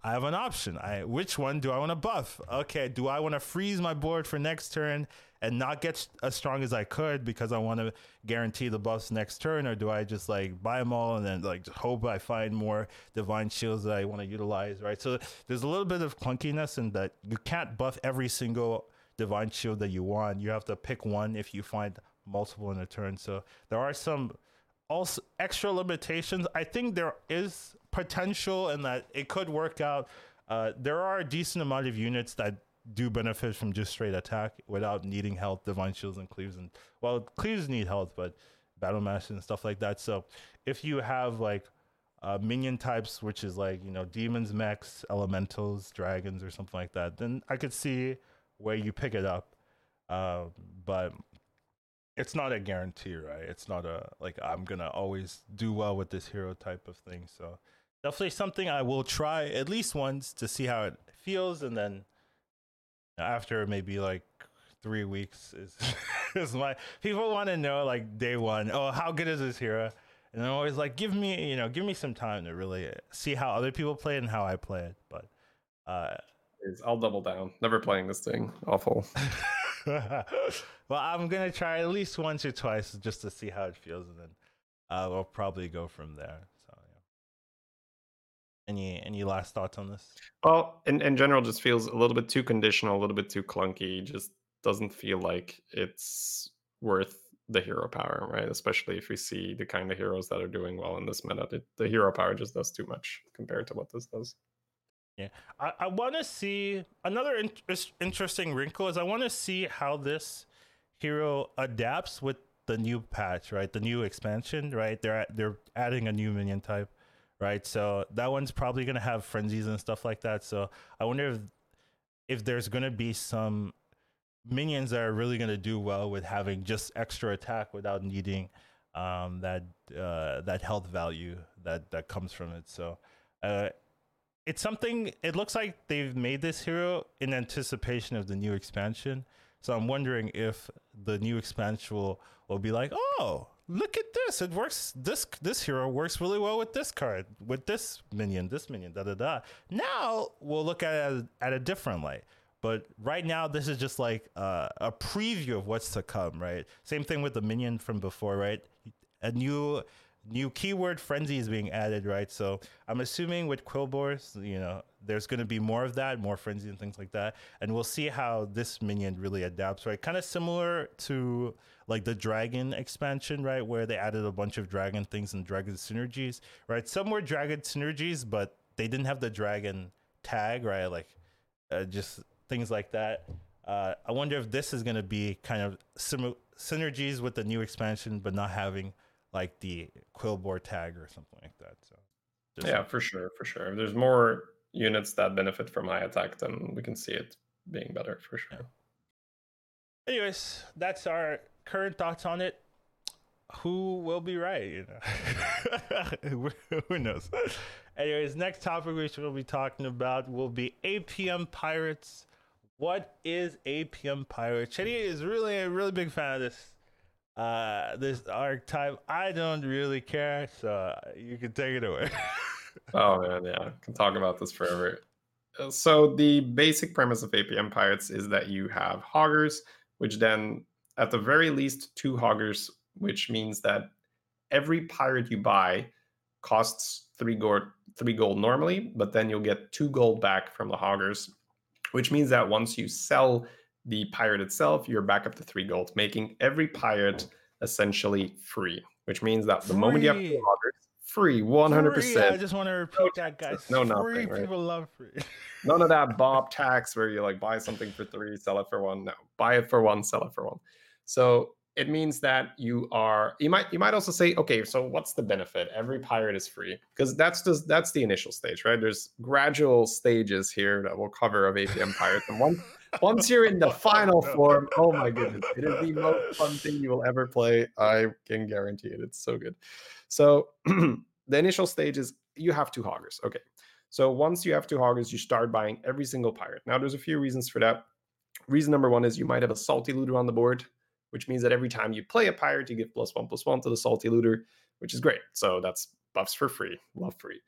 I 0.00 0.12
have 0.12 0.22
an 0.22 0.32
option. 0.32 0.78
I 0.78 1.02
which 1.02 1.38
one 1.38 1.58
do 1.58 1.72
I 1.72 1.78
want 1.78 1.90
to 1.90 1.96
buff? 1.96 2.40
Okay, 2.50 2.88
do 2.88 3.08
I 3.08 3.18
want 3.18 3.34
to 3.34 3.40
freeze 3.40 3.80
my 3.80 3.94
board 3.94 4.28
for 4.28 4.38
next 4.38 4.68
turn 4.68 5.08
and 5.40 5.58
not 5.58 5.80
get 5.80 6.06
as 6.22 6.34
strong 6.34 6.62
as 6.62 6.72
I 6.72 6.84
could 6.84 7.24
because 7.24 7.52
I 7.52 7.58
want 7.58 7.80
to 7.80 7.92
guarantee 8.26 8.68
the 8.68 8.78
buffs 8.78 9.10
next 9.10 9.38
turn, 9.38 9.66
or 9.66 9.74
do 9.74 9.90
I 9.90 10.04
just 10.04 10.28
like 10.28 10.60
buy 10.62 10.78
them 10.78 10.92
all 10.92 11.16
and 11.16 11.24
then 11.24 11.42
like 11.42 11.66
hope 11.68 12.04
I 12.04 12.18
find 12.18 12.54
more 12.54 12.88
divine 13.14 13.48
shields 13.48 13.84
that 13.84 13.96
I 13.96 14.04
want 14.04 14.20
to 14.20 14.26
utilize, 14.26 14.80
right? 14.80 15.00
So 15.00 15.18
there's 15.46 15.62
a 15.62 15.68
little 15.68 15.84
bit 15.84 16.02
of 16.02 16.18
clunkiness 16.18 16.78
in 16.78 16.90
that 16.92 17.14
you 17.28 17.36
can't 17.44 17.76
buff 17.76 17.98
every 18.02 18.28
single 18.28 18.88
divine 19.16 19.50
shield 19.50 19.78
that 19.80 19.90
you 19.90 20.02
want. 20.02 20.40
You 20.40 20.50
have 20.50 20.64
to 20.66 20.76
pick 20.76 21.04
one 21.04 21.36
if 21.36 21.54
you 21.54 21.62
find 21.62 21.96
multiple 22.26 22.70
in 22.70 22.78
a 22.78 22.86
turn. 22.86 23.16
So 23.16 23.44
there 23.68 23.78
are 23.78 23.92
some 23.92 24.32
also 24.88 25.22
extra 25.38 25.70
limitations. 25.70 26.46
I 26.54 26.64
think 26.64 26.94
there 26.94 27.14
is 27.28 27.76
potential 27.90 28.70
in 28.70 28.82
that 28.82 29.06
it 29.12 29.28
could 29.28 29.48
work 29.48 29.80
out. 29.80 30.08
Uh, 30.48 30.72
there 30.78 31.00
are 31.00 31.18
a 31.18 31.24
decent 31.24 31.62
amount 31.62 31.86
of 31.86 31.98
units 31.98 32.34
that 32.34 32.56
do 32.94 33.10
benefit 33.10 33.54
from 33.54 33.72
just 33.72 33.92
straight 33.92 34.14
attack 34.14 34.62
without 34.66 35.04
needing 35.04 35.36
health. 35.36 35.64
Divine 35.64 35.92
shields 35.92 36.18
and 36.18 36.28
cleaves 36.28 36.56
and 36.56 36.70
well, 37.00 37.20
cleaves 37.20 37.68
need 37.68 37.86
health, 37.86 38.12
but 38.16 38.34
battle 38.80 39.00
mash 39.00 39.30
and 39.30 39.42
stuff 39.42 39.64
like 39.64 39.80
that. 39.80 40.00
So 40.00 40.24
if 40.66 40.84
you 40.84 40.98
have 40.98 41.40
like 41.40 41.64
uh, 42.22 42.38
minion 42.40 42.78
types, 42.78 43.22
which 43.22 43.44
is 43.44 43.56
like 43.56 43.84
you 43.84 43.90
know 43.90 44.04
demons, 44.04 44.52
mechs, 44.52 45.04
elementals, 45.10 45.90
dragons, 45.90 46.42
or 46.42 46.50
something 46.50 46.78
like 46.78 46.92
that, 46.92 47.16
then 47.16 47.42
I 47.48 47.56
could 47.56 47.72
see 47.72 48.16
where 48.58 48.76
you 48.76 48.92
pick 48.92 49.14
it 49.14 49.24
up. 49.24 49.54
Uh, 50.08 50.44
but 50.84 51.12
it's 52.16 52.34
not 52.34 52.52
a 52.52 52.58
guarantee, 52.58 53.14
right? 53.14 53.42
It's 53.42 53.68
not 53.68 53.84
a 53.86 54.08
like 54.20 54.38
I'm 54.42 54.64
gonna 54.64 54.88
always 54.88 55.40
do 55.54 55.72
well 55.72 55.96
with 55.96 56.10
this 56.10 56.28
hero 56.28 56.54
type 56.54 56.88
of 56.88 56.96
thing. 56.96 57.26
So 57.26 57.58
definitely 58.02 58.30
something 58.30 58.68
I 58.68 58.82
will 58.82 59.04
try 59.04 59.46
at 59.46 59.68
least 59.68 59.94
once 59.94 60.32
to 60.34 60.48
see 60.48 60.64
how 60.66 60.84
it 60.84 60.94
feels, 61.16 61.62
and 61.62 61.76
then 61.76 62.04
after 63.18 63.66
maybe 63.66 63.98
like 63.98 64.22
three 64.82 65.04
weeks 65.04 65.54
is 65.54 65.76
is 66.34 66.54
my 66.54 66.76
people 67.02 67.30
want 67.30 67.48
to 67.48 67.56
know 67.56 67.84
like 67.84 68.18
day 68.18 68.36
one. 68.36 68.70
Oh, 68.70 68.90
how 68.90 69.12
good 69.12 69.28
is 69.28 69.40
this 69.40 69.58
hero? 69.58 69.90
And 70.32 70.42
I'm 70.42 70.52
always 70.52 70.76
like, 70.76 70.96
give 70.96 71.14
me, 71.14 71.50
you 71.50 71.56
know, 71.56 71.68
give 71.68 71.84
me 71.84 71.94
some 71.94 72.14
time 72.14 72.44
to 72.44 72.54
really 72.54 72.92
see 73.10 73.34
how 73.34 73.50
other 73.52 73.72
people 73.72 73.94
play 73.96 74.16
it 74.16 74.18
and 74.18 74.28
how 74.28 74.44
I 74.44 74.56
play 74.56 74.80
it. 74.80 74.94
But 75.08 75.26
uh, 75.86 76.16
I'll 76.84 76.98
double 76.98 77.22
down. 77.22 77.52
Never 77.60 77.80
playing 77.80 78.06
this 78.06 78.20
thing. 78.20 78.52
Awful. 78.66 79.06
well, 79.86 80.24
I'm 80.90 81.28
gonna 81.28 81.50
try 81.50 81.80
at 81.80 81.88
least 81.88 82.18
once 82.18 82.44
or 82.44 82.52
twice 82.52 82.92
just 82.92 83.22
to 83.22 83.30
see 83.30 83.48
how 83.48 83.64
it 83.64 83.76
feels, 83.76 84.06
and 84.08 84.18
then 84.18 84.28
uh, 84.90 85.08
we'll 85.10 85.24
probably 85.24 85.68
go 85.68 85.88
from 85.88 86.16
there. 86.16 86.48
Any 88.68 89.02
any 89.04 89.24
last 89.24 89.54
thoughts 89.54 89.78
on 89.78 89.88
this? 89.88 90.06
Well, 90.44 90.82
in 90.86 91.00
in 91.00 91.16
general, 91.16 91.42
just 91.42 91.62
feels 91.62 91.86
a 91.86 91.96
little 91.96 92.14
bit 92.14 92.28
too 92.28 92.42
conditional, 92.42 92.96
a 92.96 93.00
little 93.00 93.16
bit 93.16 93.30
too 93.30 93.42
clunky. 93.42 94.04
Just 94.04 94.30
doesn't 94.62 94.92
feel 94.92 95.18
like 95.18 95.62
it's 95.72 96.50
worth 96.80 97.16
the 97.48 97.60
hero 97.60 97.88
power, 97.88 98.28
right? 98.30 98.48
Especially 98.48 98.98
if 98.98 99.08
we 99.08 99.16
see 99.16 99.54
the 99.54 99.64
kind 99.64 99.90
of 99.90 99.96
heroes 99.96 100.28
that 100.28 100.42
are 100.42 100.48
doing 100.48 100.76
well 100.76 100.98
in 100.98 101.06
this 101.06 101.24
meta. 101.24 101.48
It, 101.50 101.64
the 101.78 101.88
hero 101.88 102.12
power 102.12 102.34
just 102.34 102.54
does 102.54 102.70
too 102.70 102.84
much 102.86 103.22
compared 103.34 103.66
to 103.68 103.74
what 103.74 103.90
this 103.92 104.06
does. 104.06 104.34
Yeah, 105.16 105.28
I, 105.58 105.72
I 105.80 105.86
want 105.88 106.14
to 106.14 106.22
see 106.22 106.84
another 107.04 107.36
in- 107.36 107.50
interesting 108.00 108.54
wrinkle 108.54 108.88
is 108.88 108.96
I 108.96 109.02
want 109.02 109.22
to 109.22 109.30
see 109.30 109.66
how 109.66 109.96
this 109.96 110.46
hero 110.98 111.50
adapts 111.56 112.22
with 112.22 112.36
the 112.66 112.78
new 112.78 113.00
patch, 113.00 113.50
right? 113.50 113.72
The 113.72 113.80
new 113.80 114.02
expansion, 114.02 114.70
right? 114.70 115.00
They're 115.00 115.26
they're 115.34 115.58
adding 115.74 116.06
a 116.06 116.12
new 116.12 116.32
minion 116.32 116.60
type, 116.60 116.90
right? 117.40 117.66
So 117.66 118.04
that 118.14 118.30
one's 118.30 118.50
probably 118.50 118.84
gonna 118.84 119.00
have 119.00 119.24
frenzies 119.24 119.66
and 119.66 119.78
stuff 119.78 120.04
like 120.04 120.20
that. 120.22 120.44
So 120.44 120.70
I 121.00 121.04
wonder 121.04 121.30
if 121.30 121.38
if 122.28 122.44
there's 122.44 122.68
gonna 122.68 122.90
be 122.90 123.12
some 123.12 123.72
minions 124.48 124.90
that 124.90 125.00
are 125.00 125.12
really 125.12 125.38
gonna 125.38 125.56
do 125.56 125.78
well 125.78 126.10
with 126.10 126.24
having 126.24 126.64
just 126.64 126.92
extra 126.96 127.32
attack 127.32 127.72
without 127.74 128.02
needing 128.02 128.48
um, 128.94 129.40
that 129.40 129.64
uh, 129.96 130.40
that 130.42 130.62
health 130.62 130.86
value 130.86 131.38
that 131.64 131.90
that 131.90 132.08
comes 132.08 132.32
from 132.32 132.52
it. 132.52 132.68
So. 132.68 132.98
Uh, 133.42 133.68
it's 134.46 134.62
something 134.62 135.12
it 135.22 135.36
looks 135.36 135.54
like 135.54 135.76
they've 135.88 136.16
made 136.16 136.40
this 136.40 136.62
hero 136.62 137.04
in 137.20 137.34
anticipation 137.34 138.16
of 138.16 138.26
the 138.26 138.34
new 138.34 138.54
expansion 138.54 139.26
so 139.60 139.74
i'm 139.74 139.86
wondering 139.86 140.30
if 140.34 140.70
the 141.04 141.18
new 141.18 141.36
expansion 141.36 141.94
will, 141.94 142.18
will 142.48 142.58
be 142.58 142.72
like 142.72 142.90
oh 143.20 143.46
look 143.68 143.96
at 143.96 144.06
this. 144.14 144.42
It 144.42 144.50
works. 144.50 144.92
This 144.96 145.26
this 145.42 145.62
hero 145.62 145.88
works 145.88 146.20
really 146.20 146.38
well 146.38 146.58
with 146.58 146.72
this 146.72 146.90
card 146.90 147.26
with 147.44 147.66
this 147.66 148.02
minion 148.12 148.48
this 148.48 148.68
minion 148.68 148.92
da 148.92 149.04
da 149.04 149.14
da. 149.14 149.40
Now 149.70 150.28
we'll 150.40 150.64
look 150.64 150.82
at 150.82 151.12
it 151.12 151.26
at 151.40 151.52
a 151.52 151.58
different 151.58 152.02
light. 152.02 152.24
But 152.60 152.86
right 153.00 153.24
now 153.24 153.46
this 153.46 153.68
is 153.68 153.78
just 153.78 153.98
like 153.98 154.28
uh, 154.34 154.68
a 154.78 154.90
preview 154.90 155.58
of 155.58 155.66
what's 155.66 155.92
to 155.92 156.02
come 156.02 156.40
right? 156.40 156.66
Same 156.84 157.04
thing 157.04 157.22
with 157.22 157.34
the 157.34 157.42
minion 157.42 157.78
from 157.78 157.98
before 157.98 158.36
right? 158.36 158.60
A 159.22 159.30
new 159.30 159.82
new 160.30 160.50
keyword 160.50 161.00
frenzy 161.00 161.38
is 161.38 161.48
being 161.48 161.70
added, 161.70 162.04
right? 162.04 162.30
So 162.30 162.60
I'm 162.86 163.00
assuming 163.00 163.46
with 163.46 163.64
Quilboars, 163.64 164.34
you 164.44 164.58
know, 164.58 164.82
there's 165.04 165.26
going 165.26 165.40
to 165.40 165.46
be 165.46 165.58
more 165.58 165.84
of 165.84 165.94
that, 165.94 166.20
more 166.20 166.36
frenzy 166.36 166.68
and 166.68 166.78
things 166.78 166.98
like 166.98 167.12
that, 167.12 167.36
and 167.60 167.72
we'll 167.72 167.84
see 167.84 168.08
how 168.08 168.48
this 168.52 168.82
minion 168.82 169.16
really 169.18 169.44
adapts, 169.44 169.86
right? 169.86 170.00
Kind 170.00 170.16
of 170.16 170.24
similar 170.24 170.90
to 170.98 171.54
like 171.88 172.04
the 172.04 172.14
dragon 172.14 172.72
expansion, 172.72 173.42
right, 173.42 173.66
where 173.66 173.86
they 173.86 173.96
added 173.96 174.24
a 174.24 174.30
bunch 174.30 174.58
of 174.58 174.68
dragon 174.68 175.04
things 175.04 175.32
and 175.32 175.44
dragon 175.44 175.74
synergies, 175.74 176.40
right? 176.68 176.88
Some 176.88 177.10
were 177.10 177.20
dragon 177.20 177.60
synergies, 177.60 178.28
but 178.28 178.56
they 178.76 178.86
didn't 178.86 179.06
have 179.06 179.20
the 179.20 179.30
dragon 179.30 179.90
tag, 180.22 180.64
right? 180.64 180.86
Like 180.86 181.08
uh, 181.70 181.84
just 181.84 182.20
things 182.48 182.70
like 182.70 182.92
that. 182.92 183.24
Uh, 183.66 183.94
I 184.06 184.12
wonder 184.12 184.38
if 184.38 184.50
this 184.50 184.72
is 184.72 184.82
going 184.82 184.96
to 184.96 185.02
be 185.02 185.38
kind 185.42 185.62
of 185.62 185.78
sim- 185.96 186.36
synergies 186.56 187.20
with 187.20 187.34
the 187.34 187.44
new 187.44 187.60
expansion, 187.60 188.20
but 188.20 188.34
not 188.34 188.50
having 188.50 188.92
like 189.32 189.58
the 189.60 189.88
Quilboar 190.16 190.62
tag 190.62 190.96
or 190.96 191.06
something 191.06 191.38
like 191.42 191.56
that. 191.58 191.76
So 191.82 191.96
yeah, 192.66 192.82
for 192.82 193.00
sure, 193.00 193.30
for 193.36 193.44
sure. 193.44 193.70
If 193.70 193.76
there's 193.76 193.94
more 193.94 194.44
units 194.72 195.12
that 195.14 195.36
benefit 195.36 195.70
from 195.70 195.88
high 195.88 196.00
attack, 196.00 196.38
then 196.38 196.72
we 196.74 196.82
can 196.82 196.96
see 196.96 197.12
it 197.12 197.36
being 197.70 197.92
better 197.94 198.20
for 198.28 198.36
sure. 198.38 198.58
Yeah. 198.60 200.14
Anyways, 200.14 200.64
that's 200.76 201.06
our 201.06 201.40
current 201.70 201.98
thoughts 201.98 202.26
on 202.26 202.40
it. 202.40 202.60
Who 203.60 204.02
will 204.02 204.20
be 204.20 204.36
right? 204.36 204.64
You 204.64 204.86
know, 206.30 206.50
who 206.88 206.98
knows? 206.98 207.30
Anyways, 207.96 208.36
next 208.36 208.62
topic 208.62 208.94
we 208.94 209.22
will 209.22 209.32
be 209.32 209.44
talking 209.44 209.86
about 209.86 210.30
will 210.30 210.50
be 210.50 210.74
APM 210.84 211.50
Pirates. 211.50 212.26
What 212.76 213.16
is 213.24 213.56
APM 213.66 214.28
Pirates? 214.28 214.76
Shady 214.76 214.94
is 214.94 215.24
really 215.24 215.56
a 215.56 215.70
really 215.70 215.92
big 215.92 216.10
fan 216.10 216.34
of 216.34 216.40
this 216.40 216.72
uh, 217.38 217.96
this 217.96 218.26
archetype. 218.26 218.98
I 219.08 219.32
don't 219.32 219.62
really 219.62 220.00
care, 220.00 220.48
so 220.60 220.98
you 221.16 221.38
can 221.38 221.52
take 221.52 221.76
it 221.76 221.84
away. 221.84 222.10
oh 222.94 223.22
man, 223.22 223.44
yeah, 223.44 223.70
can 223.80 223.94
talk 223.94 224.16
about 224.16 224.38
this 224.38 224.52
forever. 224.52 224.98
So 225.70 226.14
the 226.14 226.40
basic 226.40 226.94
premise 226.94 227.22
of 227.22 227.30
APM 227.30 227.70
Pirates 227.70 228.10
is 228.10 228.28
that 228.28 228.48
you 228.48 228.68
have 228.68 229.00
hoggers, 229.00 229.62
which 229.98 230.18
then, 230.18 230.64
at 230.98 231.10
the 231.10 231.18
very 231.18 231.50
least, 231.50 231.96
two 231.96 232.16
hoggers, 232.16 232.70
which 232.94 233.30
means 233.30 233.60
that 233.60 233.90
every 234.50 234.82
pirate 234.82 235.30
you 235.30 235.38
buy 235.38 235.86
costs 236.42 237.06
three 237.18 237.34
gold, 237.34 237.62
three 237.96 238.12
gold 238.12 238.38
normally, 238.38 238.92
but 238.96 239.12
then 239.12 239.30
you'll 239.30 239.40
get 239.40 239.72
two 239.72 239.88
gold 239.90 240.20
back 240.20 240.52
from 240.52 240.68
the 240.68 240.76
hoggers, 240.76 241.30
which 241.92 242.10
means 242.10 242.28
that 242.30 242.46
once 242.46 242.76
you 242.76 242.88
sell 242.88 243.46
the 243.86 244.04
pirate 244.06 244.40
itself, 244.40 244.88
you're 244.88 245.02
back 245.02 245.26
up 245.26 245.34
to 245.34 245.42
three 245.42 245.64
gold, 245.64 245.92
making 245.94 246.36
every 246.40 246.68
pirate 246.68 247.26
essentially 247.62 248.34
free, 248.42 248.82
which 249.06 249.22
means 249.22 249.46
that 249.46 249.62
the 249.62 249.68
free. 249.68 249.76
moment 249.76 250.02
you 250.02 250.08
have 250.08 250.18
two 250.18 250.42
hoggers, 250.44 250.74
free, 251.04 251.40
100%. 251.40 251.94
Free. 251.94 252.22
I 252.22 252.36
just 252.36 252.54
want 252.54 252.68
to 252.68 252.72
repeat 252.72 252.98
no 252.98 253.10
that, 253.16 253.38
guys. 253.38 253.64
No, 253.70 253.84
free. 253.84 254.14
Nothing, 254.14 254.28
right? 254.28 254.40
People 254.42 254.60
love 254.60 254.88
free. 254.96 255.10
None 255.64 255.82
of 255.82 255.88
that 255.88 256.16
Bob 256.18 256.50
tax 256.50 256.94
where 256.94 257.08
you 257.08 257.22
like 257.22 257.40
buy 257.40 257.58
something 257.58 257.90
for 257.92 258.04
three, 258.04 258.36
sell 258.36 258.58
it 258.60 258.66
for 258.68 258.82
one. 258.82 259.04
No, 259.04 259.12
buy 259.36 259.56
it 259.56 259.70
for 259.70 259.82
one, 259.82 260.04
sell 260.04 260.22
it 260.22 260.34
for 260.34 260.44
one. 260.44 260.58
So 261.08 261.54
it 261.74 261.88
means 261.88 262.20
that 262.20 262.50
you 262.58 262.86
are 262.92 263.34
you 263.40 263.48
might 263.48 263.66
you 263.72 263.78
might 263.78 263.94
also 263.94 264.12
say 264.12 264.34
okay 264.34 264.62
so 264.62 264.82
what's 264.82 265.14
the 265.14 265.22
benefit? 265.22 265.70
Every 265.74 266.00
pirate 266.00 266.36
is 266.36 266.46
free. 266.46 266.76
Because 266.94 267.16
that's 267.16 267.40
just 267.40 267.66
that's 267.66 267.92
the 267.92 268.02
initial 268.02 268.30
stage 268.30 268.64
right? 268.66 268.78
There's 268.78 269.10
gradual 269.22 269.86
stages 269.86 270.50
here 270.50 270.82
that 270.82 270.98
we'll 270.98 271.08
cover 271.08 271.46
of 271.46 271.54
apm 271.54 271.96
pirates 271.96 272.26
and 272.28 272.38
once 272.38 272.60
once 273.00 273.30
you're 273.30 273.46
in 273.46 273.58
the 273.58 273.70
final 273.70 274.20
form 274.20 274.68
oh 274.76 274.92
my 274.92 275.08
goodness 275.08 275.44
it 275.56 275.64
is 275.64 275.80
the 275.80 275.92
most 275.92 276.36
fun 276.36 276.50
thing 276.50 276.74
you 276.74 276.90
will 276.90 277.04
ever 277.04 277.26
play 277.26 277.68
i 277.76 278.06
can 278.26 278.46
guarantee 278.46 278.88
it 278.88 279.00
it's 279.00 279.22
so 279.22 279.38
good. 279.38 279.54
So 280.08 280.48
the 280.66 281.38
initial 281.38 281.66
stage 281.66 281.96
is 281.96 282.12
you 282.34 282.52
have 282.52 282.70
two 282.70 282.82
hoggers 282.82 283.18
okay. 283.24 283.40
So 283.88 284.10
once 284.10 284.44
you 284.44 284.52
have 284.52 284.66
two 284.66 284.78
hoggers 284.78 285.10
you 285.10 285.18
start 285.18 285.50
buying 285.52 285.80
every 285.86 286.04
single 286.04 286.32
pirate. 286.32 286.62
Now 286.66 286.76
there's 286.76 286.94
a 286.94 286.98
few 286.98 287.18
reasons 287.18 287.48
for 287.48 287.60
that. 287.60 287.84
Reason 288.46 288.70
number 288.70 288.90
one 288.90 289.04
is 289.04 289.18
you 289.18 289.24
might 289.24 289.42
have 289.42 289.50
a 289.50 289.56
salty 289.56 289.92
looter 289.92 290.16
on 290.16 290.26
the 290.26 290.32
board 290.32 290.64
which 291.10 291.28
means 291.28 291.42
that 291.42 291.52
every 291.52 291.68
time 291.68 291.92
you 291.92 292.02
play 292.04 292.26
a 292.26 292.32
pirate, 292.32 292.70
you 292.70 292.76
get 292.76 292.92
plus 292.92 293.14
one 293.14 293.26
plus 293.26 293.46
one 293.46 293.60
to 293.62 293.70
the 293.70 293.76
salty 293.76 294.08
looter, 294.08 294.44
which 294.78 294.94
is 294.94 295.00
great. 295.00 295.20
So 295.32 295.60
that's 295.60 295.88
buffs 296.14 296.34
for 296.34 296.48
free, 296.48 296.78
love 296.94 297.14
free. 297.18 297.40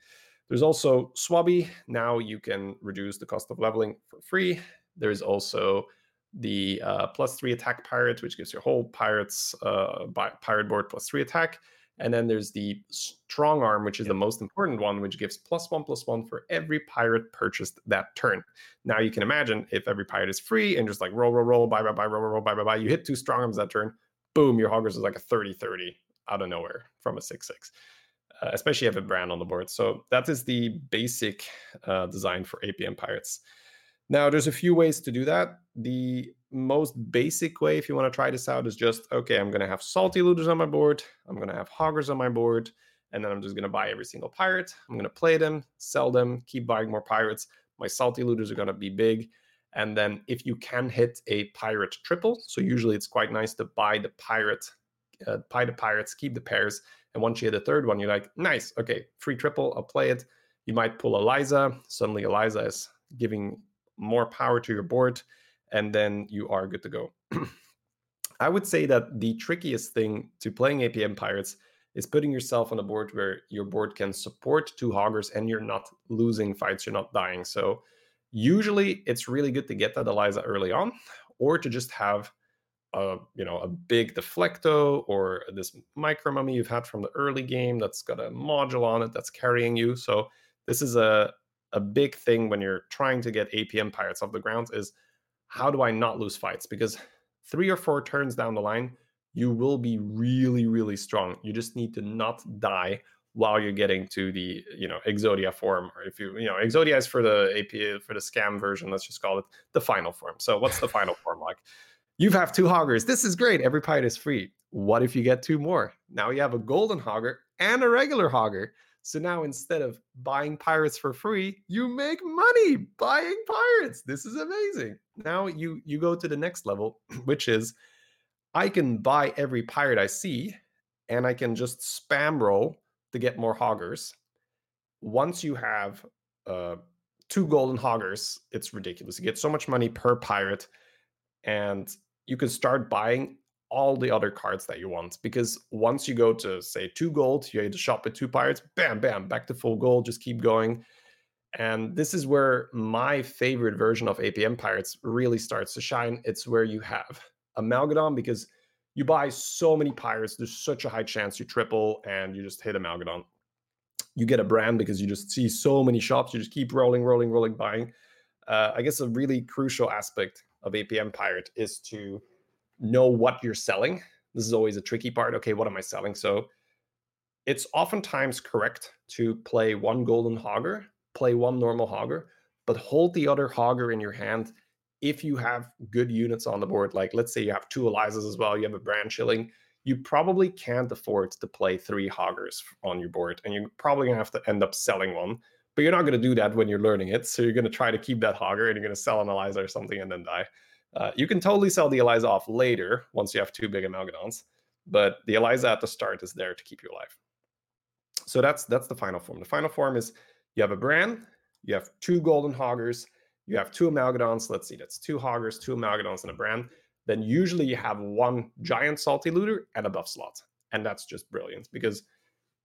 There's 0.49 0.62
also 0.62 1.12
Swabby. 1.16 1.68
Now 1.87 2.18
you 2.18 2.40
can 2.40 2.75
reduce 2.83 3.18
the 3.18 3.27
cost 3.27 3.51
of 3.51 3.59
leveling 3.59 3.96
for 4.09 4.20
free. 4.20 4.61
There's 4.96 5.23
also 5.23 5.85
the 6.35 6.81
uh, 6.85 7.07
plus 7.09 7.37
three 7.37 7.53
attack 7.53 7.88
pirate, 7.88 8.23
which 8.23 8.37
gives 8.37 8.53
your 8.53 8.62
whole 8.62 8.85
pirates 8.85 9.55
uh, 9.62 10.07
pirate 10.40 10.68
board 10.68 10.88
plus 10.88 11.09
three 11.09 11.23
attack. 11.23 11.61
And 12.00 12.12
then 12.12 12.26
there's 12.26 12.50
the 12.50 12.80
strong 12.90 13.62
arm, 13.62 13.84
which 13.84 14.00
is 14.00 14.06
the 14.06 14.14
most 14.14 14.40
important 14.40 14.80
one, 14.80 15.00
which 15.00 15.18
gives 15.18 15.36
plus 15.36 15.70
one 15.70 15.84
plus 15.84 16.06
one 16.06 16.24
for 16.24 16.44
every 16.50 16.80
pirate 16.80 17.30
purchased 17.32 17.78
that 17.86 18.16
turn. 18.16 18.42
Now 18.84 19.00
you 19.00 19.10
can 19.10 19.22
imagine 19.22 19.66
if 19.70 19.86
every 19.86 20.04
pirate 20.04 20.30
is 20.30 20.40
free 20.40 20.78
and 20.78 20.88
just 20.88 21.00
like 21.00 21.12
roll, 21.12 21.32
roll, 21.32 21.44
roll, 21.44 21.66
buy, 21.66 21.82
buy, 21.82 21.92
buy, 21.92 22.06
roll, 22.06 22.22
roll, 22.22 22.32
roll, 22.32 22.40
buy, 22.40 22.54
buy, 22.54 22.64
buy, 22.64 22.76
you 22.76 22.88
hit 22.88 23.04
two 23.04 23.14
strong 23.16 23.40
arms 23.40 23.56
that 23.56 23.70
turn, 23.70 23.92
boom, 24.34 24.58
your 24.58 24.70
hoggers 24.70 24.96
is 24.96 25.02
like 25.02 25.16
a 25.16 25.20
30 25.20 25.52
30. 25.52 26.00
out 26.30 26.42
of 26.42 26.48
nowhere 26.48 26.90
from 27.00 27.18
a 27.18 27.20
six 27.20 27.46
six, 27.46 27.72
uh, 28.42 28.50
especially 28.52 28.88
if 28.88 28.96
a 28.96 29.00
Brann 29.00 29.30
on 29.30 29.38
the 29.38 29.44
board. 29.44 29.68
So 29.68 30.04
that 30.10 30.28
is 30.28 30.44
the 30.44 30.80
basic 30.90 31.44
uh, 31.84 32.06
design 32.06 32.44
for 32.44 32.60
APM 32.64 32.96
pirates. 32.96 33.40
Now, 34.11 34.29
there's 34.29 34.49
a 34.49 34.53
few 34.53 34.75
ways 34.75 35.01
to 35.03 35.12
do 35.12 35.25
that. 35.25 35.61
The 35.77 36.33
most 36.51 36.94
basic 37.12 37.61
way, 37.61 37.79
if 37.79 37.88
you 37.88 37.94
want 37.94 38.12
to 38.12 38.14
try 38.14 38.29
this 38.31 38.49
out, 38.49 38.66
is 38.66 38.75
just 38.75 39.11
okay. 39.12 39.38
I'm 39.38 39.51
going 39.51 39.61
to 39.61 39.68
have 39.68 39.83
salty 39.83 40.20
looters 40.20 40.49
on 40.49 40.59
my 40.59 40.66
board. 40.66 41.03
I'm 41.29 41.37
going 41.37 41.49
to 41.49 41.55
have 41.55 41.68
hoggers 41.68 42.11
on 42.11 42.18
my 42.18 42.29
board, 42.29 42.70
and 43.12 43.25
then 43.25 43.31
I'm 43.31 43.40
just 43.40 43.55
going 43.55 43.62
to 43.62 43.68
buy 43.68 43.88
every 43.88 44.05
single 44.05 44.29
pirate. 44.29 44.75
I'm 44.88 44.96
going 44.96 45.05
to 45.05 45.09
play 45.09 45.37
them, 45.37 45.62
sell 45.79 46.11
them, 46.11 46.42
keep 46.49 46.66
buying 46.66 46.90
more 46.90 47.01
pirates. 47.01 47.46
My 47.79 47.87
salty 47.87 48.25
looters 48.25 48.51
are 48.51 48.57
going 48.57 48.66
to 48.66 48.75
be 48.75 48.90
big. 48.90 49.29
And 49.75 49.96
then 49.96 50.23
if 50.27 50.44
you 50.44 50.57
can 50.57 50.88
hit 50.88 51.20
a 51.29 51.44
pirate 51.51 51.96
triple, 52.05 52.42
so 52.44 52.61
usually 52.61 52.96
it's 52.96 53.07
quite 53.07 53.31
nice 53.31 53.55
to 53.55 53.66
buy 53.77 53.99
the 53.99 54.11
pirate, 54.18 54.68
uh, 55.29 55.38
buy 55.51 55.64
the 55.64 55.73
pirates, 55.73 56.14
keep 56.14 56.35
the 56.35 56.40
pairs. 56.40 56.83
And 57.14 57.23
once 57.23 57.40
you 57.40 57.46
hit 57.46 57.55
a 57.55 57.64
third 57.64 57.87
one, 57.87 58.01
you're 58.01 58.09
like, 58.09 58.29
nice, 58.37 58.73
okay, 58.77 59.07
free 59.20 59.37
triple, 59.37 59.73
I'll 59.77 59.85
play 59.85 60.11
it. 60.11 60.25
You 60.66 60.75
might 60.75 60.99
pull 60.99 61.16
Eliza. 61.16 61.79
Suddenly 61.87 62.25
Eliza 62.25 62.61
is 62.61 62.88
giving 63.16 63.61
more 64.00 64.26
power 64.26 64.58
to 64.60 64.72
your 64.72 64.82
board, 64.82 65.22
and 65.72 65.92
then 65.92 66.26
you 66.28 66.48
are 66.48 66.66
good 66.66 66.82
to 66.82 66.88
go. 66.88 67.12
I 68.40 68.48
would 68.48 68.66
say 68.66 68.86
that 68.86 69.20
the 69.20 69.34
trickiest 69.34 69.92
thing 69.92 70.30
to 70.40 70.50
playing 70.50 70.80
APM 70.80 71.14
Pirates 71.14 71.56
is 71.94 72.06
putting 72.06 72.32
yourself 72.32 72.72
on 72.72 72.78
a 72.78 72.82
board 72.82 73.10
where 73.12 73.42
your 73.50 73.64
board 73.64 73.94
can 73.94 74.12
support 74.12 74.72
two 74.76 74.92
hoggers 74.92 75.30
and 75.30 75.48
you're 75.48 75.60
not 75.60 75.88
losing 76.08 76.54
fights, 76.54 76.86
you're 76.86 76.92
not 76.92 77.12
dying. 77.12 77.44
So 77.44 77.82
usually 78.32 79.02
it's 79.06 79.28
really 79.28 79.50
good 79.50 79.66
to 79.68 79.74
get 79.74 79.94
that 79.94 80.06
Eliza 80.06 80.40
early 80.42 80.72
on, 80.72 80.92
or 81.38 81.58
to 81.58 81.68
just 81.68 81.90
have 81.90 82.32
a 82.94 83.18
you 83.34 83.44
know 83.44 83.58
a 83.58 83.68
big 83.68 84.14
deflecto 84.14 85.04
or 85.06 85.44
this 85.54 85.76
micro 85.94 86.32
mummy 86.32 86.54
you've 86.54 86.66
had 86.66 86.86
from 86.86 87.02
the 87.02 87.10
early 87.14 87.42
game 87.42 87.78
that's 87.78 88.02
got 88.02 88.18
a 88.18 88.30
module 88.30 88.84
on 88.84 89.02
it 89.02 89.12
that's 89.12 89.30
carrying 89.30 89.76
you. 89.76 89.94
So 89.96 90.28
this 90.66 90.82
is 90.82 90.96
a 90.96 91.32
a 91.72 91.80
big 91.80 92.14
thing 92.14 92.48
when 92.48 92.61
you're 92.61 92.83
trying 92.90 93.20
to 93.22 93.30
get 93.30 93.52
APM 93.52 93.92
pirates 93.92 94.22
off 94.22 94.33
the 94.33 94.40
ground 94.40 94.68
is 94.72 94.92
how 95.48 95.70
do 95.70 95.83
I 95.83 95.90
not 95.90 96.18
lose 96.18 96.37
fights? 96.37 96.66
Because 96.66 96.98
three 97.44 97.68
or 97.68 97.76
four 97.76 98.02
turns 98.02 98.35
down 98.35 98.54
the 98.54 98.61
line, 98.61 98.96
you 99.35 99.50
will 99.50 99.78
be 99.78 99.98
really, 99.98 100.66
really 100.66 100.96
strong. 100.96 101.37
You 101.42 101.52
just 101.52 101.76
need 101.76 101.94
to 101.94 102.02
not 102.02 102.42
die 102.61 103.00
while 103.35 103.61
you're 103.61 103.72
getting 103.72 104.09
to 104.09 104.33
the 104.33 104.64
you 104.76 104.88
know 104.88 104.98
Exodia 105.06 105.54
form, 105.54 105.90
or 105.96 106.02
if 106.02 106.18
you 106.18 106.37
you 106.38 106.46
know 106.46 106.54
Exodia 106.54 106.96
is 106.96 107.06
for 107.06 107.22
the 107.22 107.52
API 107.56 108.00
for 108.00 108.14
the 108.14 108.20
scam 108.20 108.59
version. 108.59 108.90
Let's 108.90 109.06
just 109.06 109.22
call 109.22 109.38
it 109.38 109.44
the 109.72 109.80
final 109.80 110.12
form. 110.12 110.35
So 110.38 110.59
what's 110.59 110.80
the 110.80 110.88
final 110.88 111.14
form 111.14 111.40
like? 111.40 111.56
You 112.18 112.30
have 112.30 112.52
two 112.52 112.68
hoggers. 112.68 113.04
This 113.04 113.24
is 113.24 113.37
great. 113.37 113.61
Every 113.61 113.80
pirate 113.80 114.04
is 114.04 114.16
free. 114.16 114.52
What 114.70 115.02
if 115.02 115.16
you 115.16 115.22
get 115.22 115.42
two 115.42 115.59
more? 115.59 115.94
Now 116.11 116.30
you 116.30 116.40
have 116.40 116.54
a 116.54 116.59
golden 116.59 117.00
hogger 117.00 117.37
and 117.59 117.83
a 117.83 117.88
regular 117.88 118.28
hogger. 118.28 118.68
So 119.02 119.18
now 119.18 119.44
instead 119.44 119.82
of 119.82 119.98
buying 120.22 120.56
pirates 120.56 120.98
for 120.98 121.12
free, 121.12 121.62
you 121.68 121.88
make 121.88 122.20
money 122.22 122.76
buying 122.98 123.42
pirates. 123.46 124.02
This 124.02 124.26
is 124.26 124.36
amazing. 124.36 124.98
Now 125.16 125.46
you 125.46 125.80
you 125.84 125.98
go 125.98 126.14
to 126.14 126.28
the 126.28 126.36
next 126.36 126.66
level, 126.66 127.00
which 127.24 127.48
is 127.48 127.74
I 128.54 128.68
can 128.68 128.98
buy 128.98 129.32
every 129.36 129.62
pirate 129.62 129.98
I 129.98 130.06
see 130.06 130.54
and 131.08 131.26
I 131.26 131.34
can 131.34 131.54
just 131.54 131.80
spam 131.80 132.40
roll 132.40 132.76
to 133.12 133.18
get 133.18 133.38
more 133.38 133.54
hoggers. 133.54 134.14
Once 135.00 135.42
you 135.42 135.54
have 135.54 136.04
uh, 136.46 136.76
two 137.28 137.46
golden 137.46 137.76
hoggers, 137.76 138.38
it's 138.52 138.74
ridiculous. 138.74 139.18
You 139.18 139.24
get 139.24 139.38
so 139.38 139.48
much 139.48 139.66
money 139.66 139.88
per 139.88 140.16
pirate 140.16 140.68
and 141.44 141.88
you 142.26 142.36
can 142.36 142.48
start 142.48 142.90
buying 142.90 143.36
all 143.70 143.96
the 143.96 144.11
other 144.11 144.30
cards 144.30 144.66
that 144.66 144.80
you 144.80 144.88
want 144.88 145.18
because 145.22 145.66
once 145.70 146.09
you 146.09 146.14
go 146.14 146.33
to 146.33 146.61
say 146.61 146.90
two 146.94 147.11
gold 147.11 147.48
you 147.52 147.61
hit 147.61 147.72
to 147.72 147.78
shop 147.78 148.04
with 148.04 148.14
two 148.14 148.28
pirates 148.28 148.62
bam 148.74 148.98
bam 149.00 149.28
back 149.28 149.46
to 149.46 149.54
full 149.54 149.76
gold 149.76 150.04
just 150.04 150.20
keep 150.20 150.40
going. 150.40 150.85
And 151.59 151.96
this 151.96 152.14
is 152.14 152.28
where 152.28 152.68
my 152.72 153.22
favorite 153.22 153.76
version 153.76 154.09
of 154.09 154.18
apm 154.18 154.59
pirates 154.59 154.98
really 155.02 155.38
starts 155.38 155.74
to 155.74 155.80
shine. 155.80 156.20
It's 156.24 156.46
where 156.46 156.64
you 156.64 156.80
have 156.80 157.20
a 157.56 157.62
Malgadon 157.62 158.14
because 158.14 158.48
you 158.94 159.04
buy 159.04 159.28
so 159.28 159.76
many 159.76 159.92
pirates 159.92 160.37
there's 160.37 160.59
such 160.59 160.85
a 160.85 160.88
high 160.88 161.02
chance 161.04 161.38
you 161.38 161.46
triple 161.46 162.02
and 162.06 162.35
you 162.35 162.42
just 162.42 162.62
hit 162.62 162.76
a 162.76 162.80
Malgadon 162.80 163.24
you 164.16 164.26
get 164.26 164.40
a 164.40 164.44
Brann 164.44 164.76
because 164.76 165.00
you 165.00 165.06
just 165.06 165.30
see 165.30 165.48
so 165.48 165.85
many 165.85 166.00
shops 166.00 166.35
you 166.35 166.40
just 166.40 166.52
keep 166.52 166.72
rolling 166.72 167.04
rolling 167.04 167.30
rolling 167.30 167.54
buying. 167.54 167.92
Uh, 168.48 168.72
i 168.74 168.83
guess 168.83 168.98
a 168.98 169.09
really 169.11 169.42
crucial 169.42 169.88
aspect 169.90 170.42
of 170.64 170.72
apm 170.72 171.12
pirate 171.12 171.50
is 171.54 171.78
to 171.78 172.20
know 172.81 173.07
what 173.07 173.43
you're 173.43 173.55
selling. 173.55 174.03
This 174.35 174.47
is 174.47 174.53
always 174.53 174.77
a 174.77 174.83
tricky 174.83 175.11
part. 175.11 175.35
Okay, 175.35 175.53
what 175.53 175.66
am 175.66 175.77
I 175.77 175.81
selling? 175.81 176.14
So 176.14 176.47
it's 177.47 177.66
oftentimes 177.75 178.40
correct 178.40 178.93
to 179.09 179.37
play 179.37 179.75
one 179.75 180.05
golden 180.05 180.38
hogger, 180.38 180.85
play 181.14 181.35
one 181.35 181.59
normal 181.59 181.87
hogger, 181.87 182.25
but 182.66 182.77
hold 182.77 183.14
the 183.14 183.29
other 183.29 183.49
hogger 183.49 183.93
in 183.93 184.01
your 184.01 184.12
hand 184.12 184.53
if 185.01 185.25
you 185.25 185.37
have 185.37 185.71
good 185.90 186.11
units 186.11 186.47
on 186.47 186.61
the 186.61 186.66
board. 186.66 186.95
Like 186.95 187.14
let's 187.14 187.33
say 187.33 187.43
you 187.43 187.53
have 187.53 187.69
two 187.69 187.88
Elizas 187.88 188.27
as 188.27 188.37
well, 188.37 188.57
you 188.57 188.64
have 188.64 188.75
a 188.75 188.79
Brann 188.79 189.09
shilling, 189.09 189.51
you 189.85 189.97
probably 189.97 190.51
can't 190.51 190.93
afford 190.93 191.33
to 191.33 191.47
play 191.47 191.79
three 191.79 192.09
hoggers 192.09 192.62
on 192.85 193.01
your 193.01 193.09
board, 193.09 193.40
and 193.45 193.55
you're 193.55 193.71
probably 193.79 194.07
gonna 194.07 194.19
have 194.19 194.31
to 194.33 194.43
end 194.47 194.62
up 194.62 194.75
selling 194.75 195.14
one. 195.14 195.38
But 195.75 195.83
you're 195.83 195.93
not 195.93 196.03
gonna 196.03 196.19
do 196.19 196.35
that 196.35 196.55
when 196.55 196.69
you're 196.69 196.81
learning 196.81 197.09
it. 197.09 197.27
So 197.27 197.43
you're 197.43 197.53
gonna 197.53 197.71
try 197.71 197.90
to 197.90 197.99
keep 197.99 198.21
that 198.21 198.37
hogger 198.37 198.66
and 198.66 198.77
you're 198.77 198.85
gonna 198.85 198.97
sell 198.97 199.21
an 199.21 199.29
Eliza 199.29 199.61
or 199.61 199.69
something 199.69 200.01
and 200.01 200.12
then 200.12 200.25
die. 200.25 200.45
Uh, 200.96 201.12
you 201.16 201.26
can 201.26 201.40
totally 201.40 201.70
sell 201.70 201.88
the 201.88 201.98
Eliza 201.98 202.29
off 202.29 202.48
later 202.48 203.05
once 203.12 203.33
you 203.33 203.40
have 203.40 203.53
two 203.53 203.68
big 203.68 203.85
Amalgadons, 203.85 204.42
but 204.87 205.18
the 205.26 205.35
Eliza 205.35 205.70
at 205.70 205.81
the 205.81 205.87
start 205.87 206.22
is 206.22 206.33
there 206.33 206.55
to 206.55 206.64
keep 206.64 206.83
you 206.83 206.90
alive. 206.92 207.16
So 208.26 208.40
that's 208.40 208.64
that's 208.64 208.88
the 208.88 208.94
final 208.94 209.20
form. 209.20 209.38
The 209.38 209.44
final 209.44 209.68
form 209.68 209.96
is 209.96 210.12
you 210.57 210.62
have 210.62 210.72
a 210.72 210.76
Brann, 210.76 211.26
you 211.64 211.74
have 211.74 211.90
two 212.00 212.20
golden 212.20 212.53
hoggers, 212.53 213.07
you 213.46 213.57
have 213.57 213.70
two 213.70 213.90
Amalgadons. 213.90 214.50
Let's 214.50 214.68
see, 214.68 214.76
that's 214.76 214.98
two 214.98 215.18
hoggers, 215.18 215.59
two 215.59 215.74
Amalgadons, 215.76 216.22
and 216.22 216.31
a 216.31 216.35
Brann. 216.35 216.68
Then 217.07 217.22
usually 217.22 217.66
you 217.66 217.76
have 217.76 217.98
one 217.98 218.50
giant 218.62 219.00
salty 219.00 219.31
looter 219.31 219.68
and 219.74 219.87
a 219.87 219.90
buff 219.90 220.09
slot, 220.09 220.40
and 220.72 220.85
that's 220.85 221.07
just 221.07 221.31
brilliant 221.31 221.68
because 221.72 222.03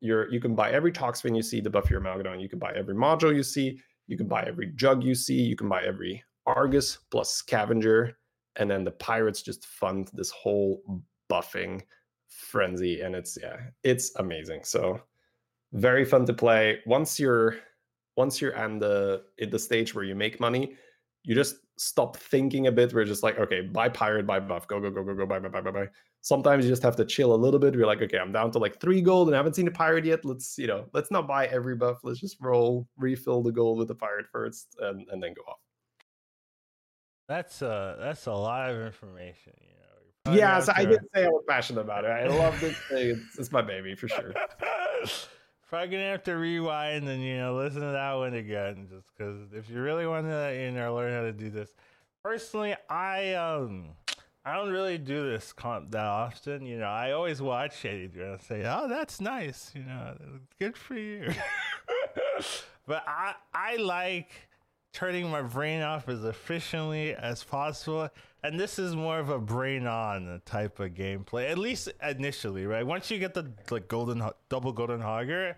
you're 0.01 0.31
you 0.31 0.39
can 0.39 0.55
buy 0.55 0.71
every 0.71 0.91
Toxfin 0.91 1.35
you 1.35 1.41
see 1.41 1.61
to 1.61 1.69
buff 1.69 1.89
your 1.89 2.01
Amalgadon. 2.01 2.41
You 2.41 2.49
can 2.49 2.59
buy 2.59 2.73
every 2.75 2.95
module 2.95 3.35
you 3.35 3.43
see. 3.43 3.79
You 4.07 4.17
can 4.17 4.27
buy 4.27 4.43
every 4.43 4.71
jug 4.75 5.03
you 5.03 5.15
see. 5.15 5.41
You 5.41 5.55
can 5.55 5.69
buy 5.69 5.83
every 5.83 6.23
Argus 6.45 6.99
plus 7.12 7.31
Scavenger, 7.31 8.17
and 8.58 8.69
then 8.69 8.84
the 8.84 8.91
Pirates 8.91 9.41
just 9.41 9.65
fund 9.65 10.10
this 10.13 10.31
whole 10.31 10.81
buffing 11.29 11.81
frenzy, 12.27 13.01
and 13.01 13.15
it's 13.15 13.38
yeah, 13.41 13.58
it's 13.84 14.15
amazing. 14.17 14.62
So 14.63 15.01
very 15.73 16.05
fun 16.05 16.25
to 16.25 16.34
play. 16.34 16.79
Once 16.86 17.19
you're 17.19 17.58
once 18.15 18.41
you're 18.41 18.55
at 18.55 18.79
the 18.79 19.23
in 19.38 19.49
the 19.49 19.60
stage 19.60 19.93
where 19.93 20.05
you 20.05 20.15
make 20.15 20.39
money, 20.39 20.75
you 21.23 21.36
just 21.36 21.58
stop 21.77 22.17
thinking 22.17 22.67
a 22.67 22.71
bit. 22.71 22.93
We're 22.93 23.05
just 23.05 23.23
like, 23.23 23.38
okay, 23.39 23.62
buy 23.62 23.89
pirate, 23.89 24.25
buy 24.25 24.39
buff, 24.39 24.67
go, 24.67 24.79
go, 24.79 24.89
go, 24.89 25.03
go, 25.03 25.13
go, 25.13 25.25
buy, 25.25 25.39
buy, 25.39 25.49
buy, 25.49 25.62
buy, 25.62 25.71
buy. 25.71 25.88
Sometimes 26.21 26.63
you 26.65 26.71
just 26.71 26.84
have 26.84 26.95
to 26.95 27.05
chill 27.05 27.34
a 27.34 27.36
little 27.36 27.60
bit. 27.60 27.75
We're 27.75 27.86
like, 27.86 28.01
okay, 28.01 28.17
I'm 28.17 28.31
down 28.31 28.51
to 28.51 28.60
like 28.60 28.79
three 28.79 29.01
gold 29.01 29.27
and 29.27 29.36
I 29.36 29.39
haven't 29.39 29.55
seen 29.55 29.67
a 29.67 29.71
pirate 29.71 30.05
yet. 30.05 30.25
Let's, 30.25 30.58
you 30.58 30.67
know, 30.67 30.86
let's 30.93 31.12
not 31.12 31.27
buy 31.27 31.47
every 31.47 31.75
buff. 31.75 31.99
Let's 32.03 32.19
just 32.19 32.38
roll, 32.41 32.88
refill 32.97 33.43
the 33.43 33.51
gold 33.51 33.77
with 33.77 33.89
the 33.89 33.95
pirate 33.95 34.25
first, 34.31 34.75
and, 34.79 35.08
and 35.12 35.21
then 35.21 35.34
go 35.34 35.43
off. 35.47 35.60
That's 37.27 37.61
uh 37.61 37.97
that's 37.99 38.27
a 38.27 38.33
lot 38.33 38.69
of 38.69 38.85
information, 38.85 39.53
you 39.59 40.31
know. 40.31 40.38
Yes, 40.38 40.69
I 40.69 40.85
did 40.85 40.99
say 41.13 41.25
I 41.25 41.29
was 41.29 41.43
passionate 41.47 41.81
about 41.81 42.03
it. 42.05 42.09
I 42.09 42.27
love 42.27 42.59
this 42.59 42.77
thing. 42.89 43.09
It's, 43.09 43.39
it's 43.39 43.51
my 43.51 43.61
baby 43.61 43.95
for 43.95 44.07
sure. 44.07 44.33
Probably 45.69 45.88
gonna 45.88 46.11
have 46.11 46.23
to 46.23 46.35
rewind 46.35 47.07
and 47.09 47.23
you 47.23 47.38
know 47.38 47.55
listen 47.55 47.81
to 47.81 47.88
that 47.88 48.13
one 48.13 48.35
again, 48.35 48.88
just 48.89 49.07
because 49.15 49.53
if 49.53 49.69
you 49.69 49.81
really 49.81 50.05
want 50.05 50.27
to 50.27 50.55
you 50.55 50.71
know 50.71 50.95
learn 50.95 51.13
how 51.13 51.21
to 51.21 51.33
do 51.33 51.49
this. 51.49 51.73
Personally, 52.21 52.75
I 52.89 53.33
um 53.33 53.89
I 54.45 54.53
don't 54.55 54.71
really 54.71 54.99
do 54.99 55.27
this 55.27 55.51
comp 55.51 55.89
that 55.91 56.05
often. 56.05 56.67
You 56.67 56.77
know, 56.77 56.85
I 56.85 57.11
always 57.11 57.41
watch 57.41 57.84
it 57.84 58.13
and 58.13 58.39
say, 58.41 58.63
"Oh, 58.65 58.88
that's 58.88 59.19
nice." 59.19 59.71
You 59.73 59.84
know, 59.84 60.15
good 60.59 60.78
for 60.78 60.93
you. 60.93 61.34
but 62.88 63.03
I 63.07 63.34
I 63.55 63.78
like 63.78 64.30
turning 64.95 65.29
my 65.29 65.41
brain 65.41 65.81
off 65.81 66.07
as 66.07 66.23
efficiently 66.23 67.13
as 67.13 67.43
possible. 67.43 68.09
And 68.43 68.57
this 68.57 68.79
is 68.79 68.95
more 68.95 69.19
of 69.19 69.29
a 69.29 69.37
brain 69.37 69.85
on 69.87 70.41
type 70.45 70.79
of 70.79 70.93
gameplay, 70.93 71.51
at 71.51 71.57
least 71.57 71.89
initially, 72.01 72.65
right? 72.65 72.85
Once 72.85 73.11
you 73.11 73.19
get 73.19 73.33
the 73.33 73.51
like 73.69 73.87
golden 73.87 74.23
double 74.49 74.71
golden 74.71 75.01
hogger, 75.01 75.55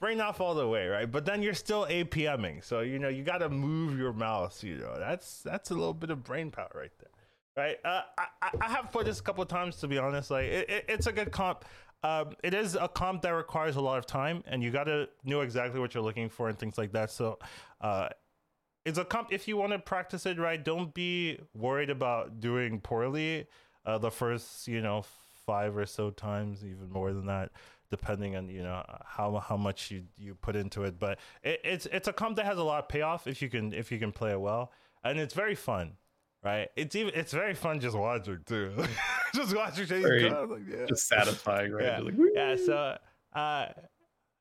brain 0.00 0.20
off 0.20 0.40
all 0.40 0.54
the 0.54 0.66
way, 0.66 0.88
right? 0.88 1.10
But 1.10 1.24
then 1.24 1.40
you're 1.40 1.54
still 1.54 1.86
APMing, 1.86 2.64
so 2.64 2.80
you 2.80 2.98
know 2.98 3.08
you 3.08 3.22
got 3.22 3.38
to 3.38 3.48
move 3.48 3.96
your 3.96 4.12
mouse. 4.12 4.64
You 4.64 4.76
know 4.76 4.98
that's 4.98 5.42
that's 5.42 5.70
a 5.70 5.74
little 5.74 5.94
bit 5.94 6.10
of 6.10 6.24
brain 6.24 6.50
power 6.50 6.72
right 6.74 6.90
there, 6.98 7.64
right? 7.64 7.76
Uh, 7.84 8.02
I 8.18 8.26
I 8.60 8.68
have 8.70 8.90
played 8.90 9.06
this 9.06 9.20
a 9.20 9.22
couple 9.22 9.44
times 9.44 9.76
to 9.76 9.88
be 9.88 9.98
honest. 9.98 10.30
Like 10.30 10.46
it, 10.46 10.68
it, 10.68 10.84
it's 10.88 11.06
a 11.06 11.12
good 11.12 11.30
comp. 11.30 11.64
Um, 12.02 12.32
it 12.42 12.54
is 12.54 12.76
a 12.76 12.88
comp 12.88 13.22
that 13.22 13.30
requires 13.30 13.76
a 13.76 13.80
lot 13.80 13.98
of 13.98 14.06
time, 14.06 14.42
and 14.46 14.62
you 14.62 14.70
got 14.70 14.84
to 14.84 15.08
know 15.24 15.42
exactly 15.42 15.78
what 15.78 15.94
you're 15.94 16.02
looking 16.02 16.30
for 16.30 16.48
and 16.48 16.58
things 16.58 16.78
like 16.78 16.92
that. 16.92 17.10
So, 17.10 17.38
uh, 17.82 18.08
it's 18.84 18.98
a 18.98 19.04
comp 19.04 19.32
if 19.32 19.46
you 19.46 19.56
want 19.56 19.72
to 19.72 19.78
practice 19.78 20.26
it 20.26 20.38
right 20.38 20.64
don't 20.64 20.94
be 20.94 21.38
worried 21.54 21.90
about 21.90 22.40
doing 22.40 22.80
poorly 22.80 23.46
uh, 23.86 23.98
the 23.98 24.10
first 24.10 24.68
you 24.68 24.80
know 24.80 25.04
five 25.50 25.76
or 25.76 25.86
so 25.86 26.10
times, 26.10 26.64
even 26.64 26.88
more 26.90 27.12
than 27.12 27.26
that, 27.26 27.50
depending 27.90 28.36
on 28.36 28.48
you 28.48 28.62
know 28.62 28.84
how 29.04 29.36
how 29.38 29.56
much 29.56 29.90
you 29.90 30.04
you 30.16 30.34
put 30.34 30.54
into 30.54 30.84
it. 30.84 30.98
But 30.98 31.18
it, 31.42 31.60
it's 31.64 31.86
it's 31.86 32.08
a 32.08 32.12
comp 32.12 32.36
that 32.36 32.46
has 32.46 32.58
a 32.58 32.62
lot 32.62 32.84
of 32.84 32.88
payoff 32.88 33.26
if 33.26 33.42
you 33.42 33.48
can 33.48 33.72
if 33.72 33.90
you 33.90 33.98
can 33.98 34.12
play 34.12 34.30
it 34.30 34.40
well, 34.40 34.72
and 35.02 35.18
it's 35.18 35.34
very 35.34 35.54
fun. 35.56 35.94
Right, 36.42 36.68
it's 36.76 36.94
even 36.94 37.12
it's 37.14 37.32
very 37.32 37.54
fun 37.54 37.80
just 37.80 37.96
watching 37.96 38.40
too. 38.46 38.72
just 39.34 39.54
watching 39.54 39.86
Very- 39.86 40.30
like, 40.30 40.62
yeah. 40.66 40.86
Just 40.86 41.06
satisfying, 41.06 41.72
right? 41.72 41.84
Yeah. 41.84 41.98
Like, 41.98 42.14
yeah 42.34 42.56
so 42.56 42.96
uh 43.34 43.66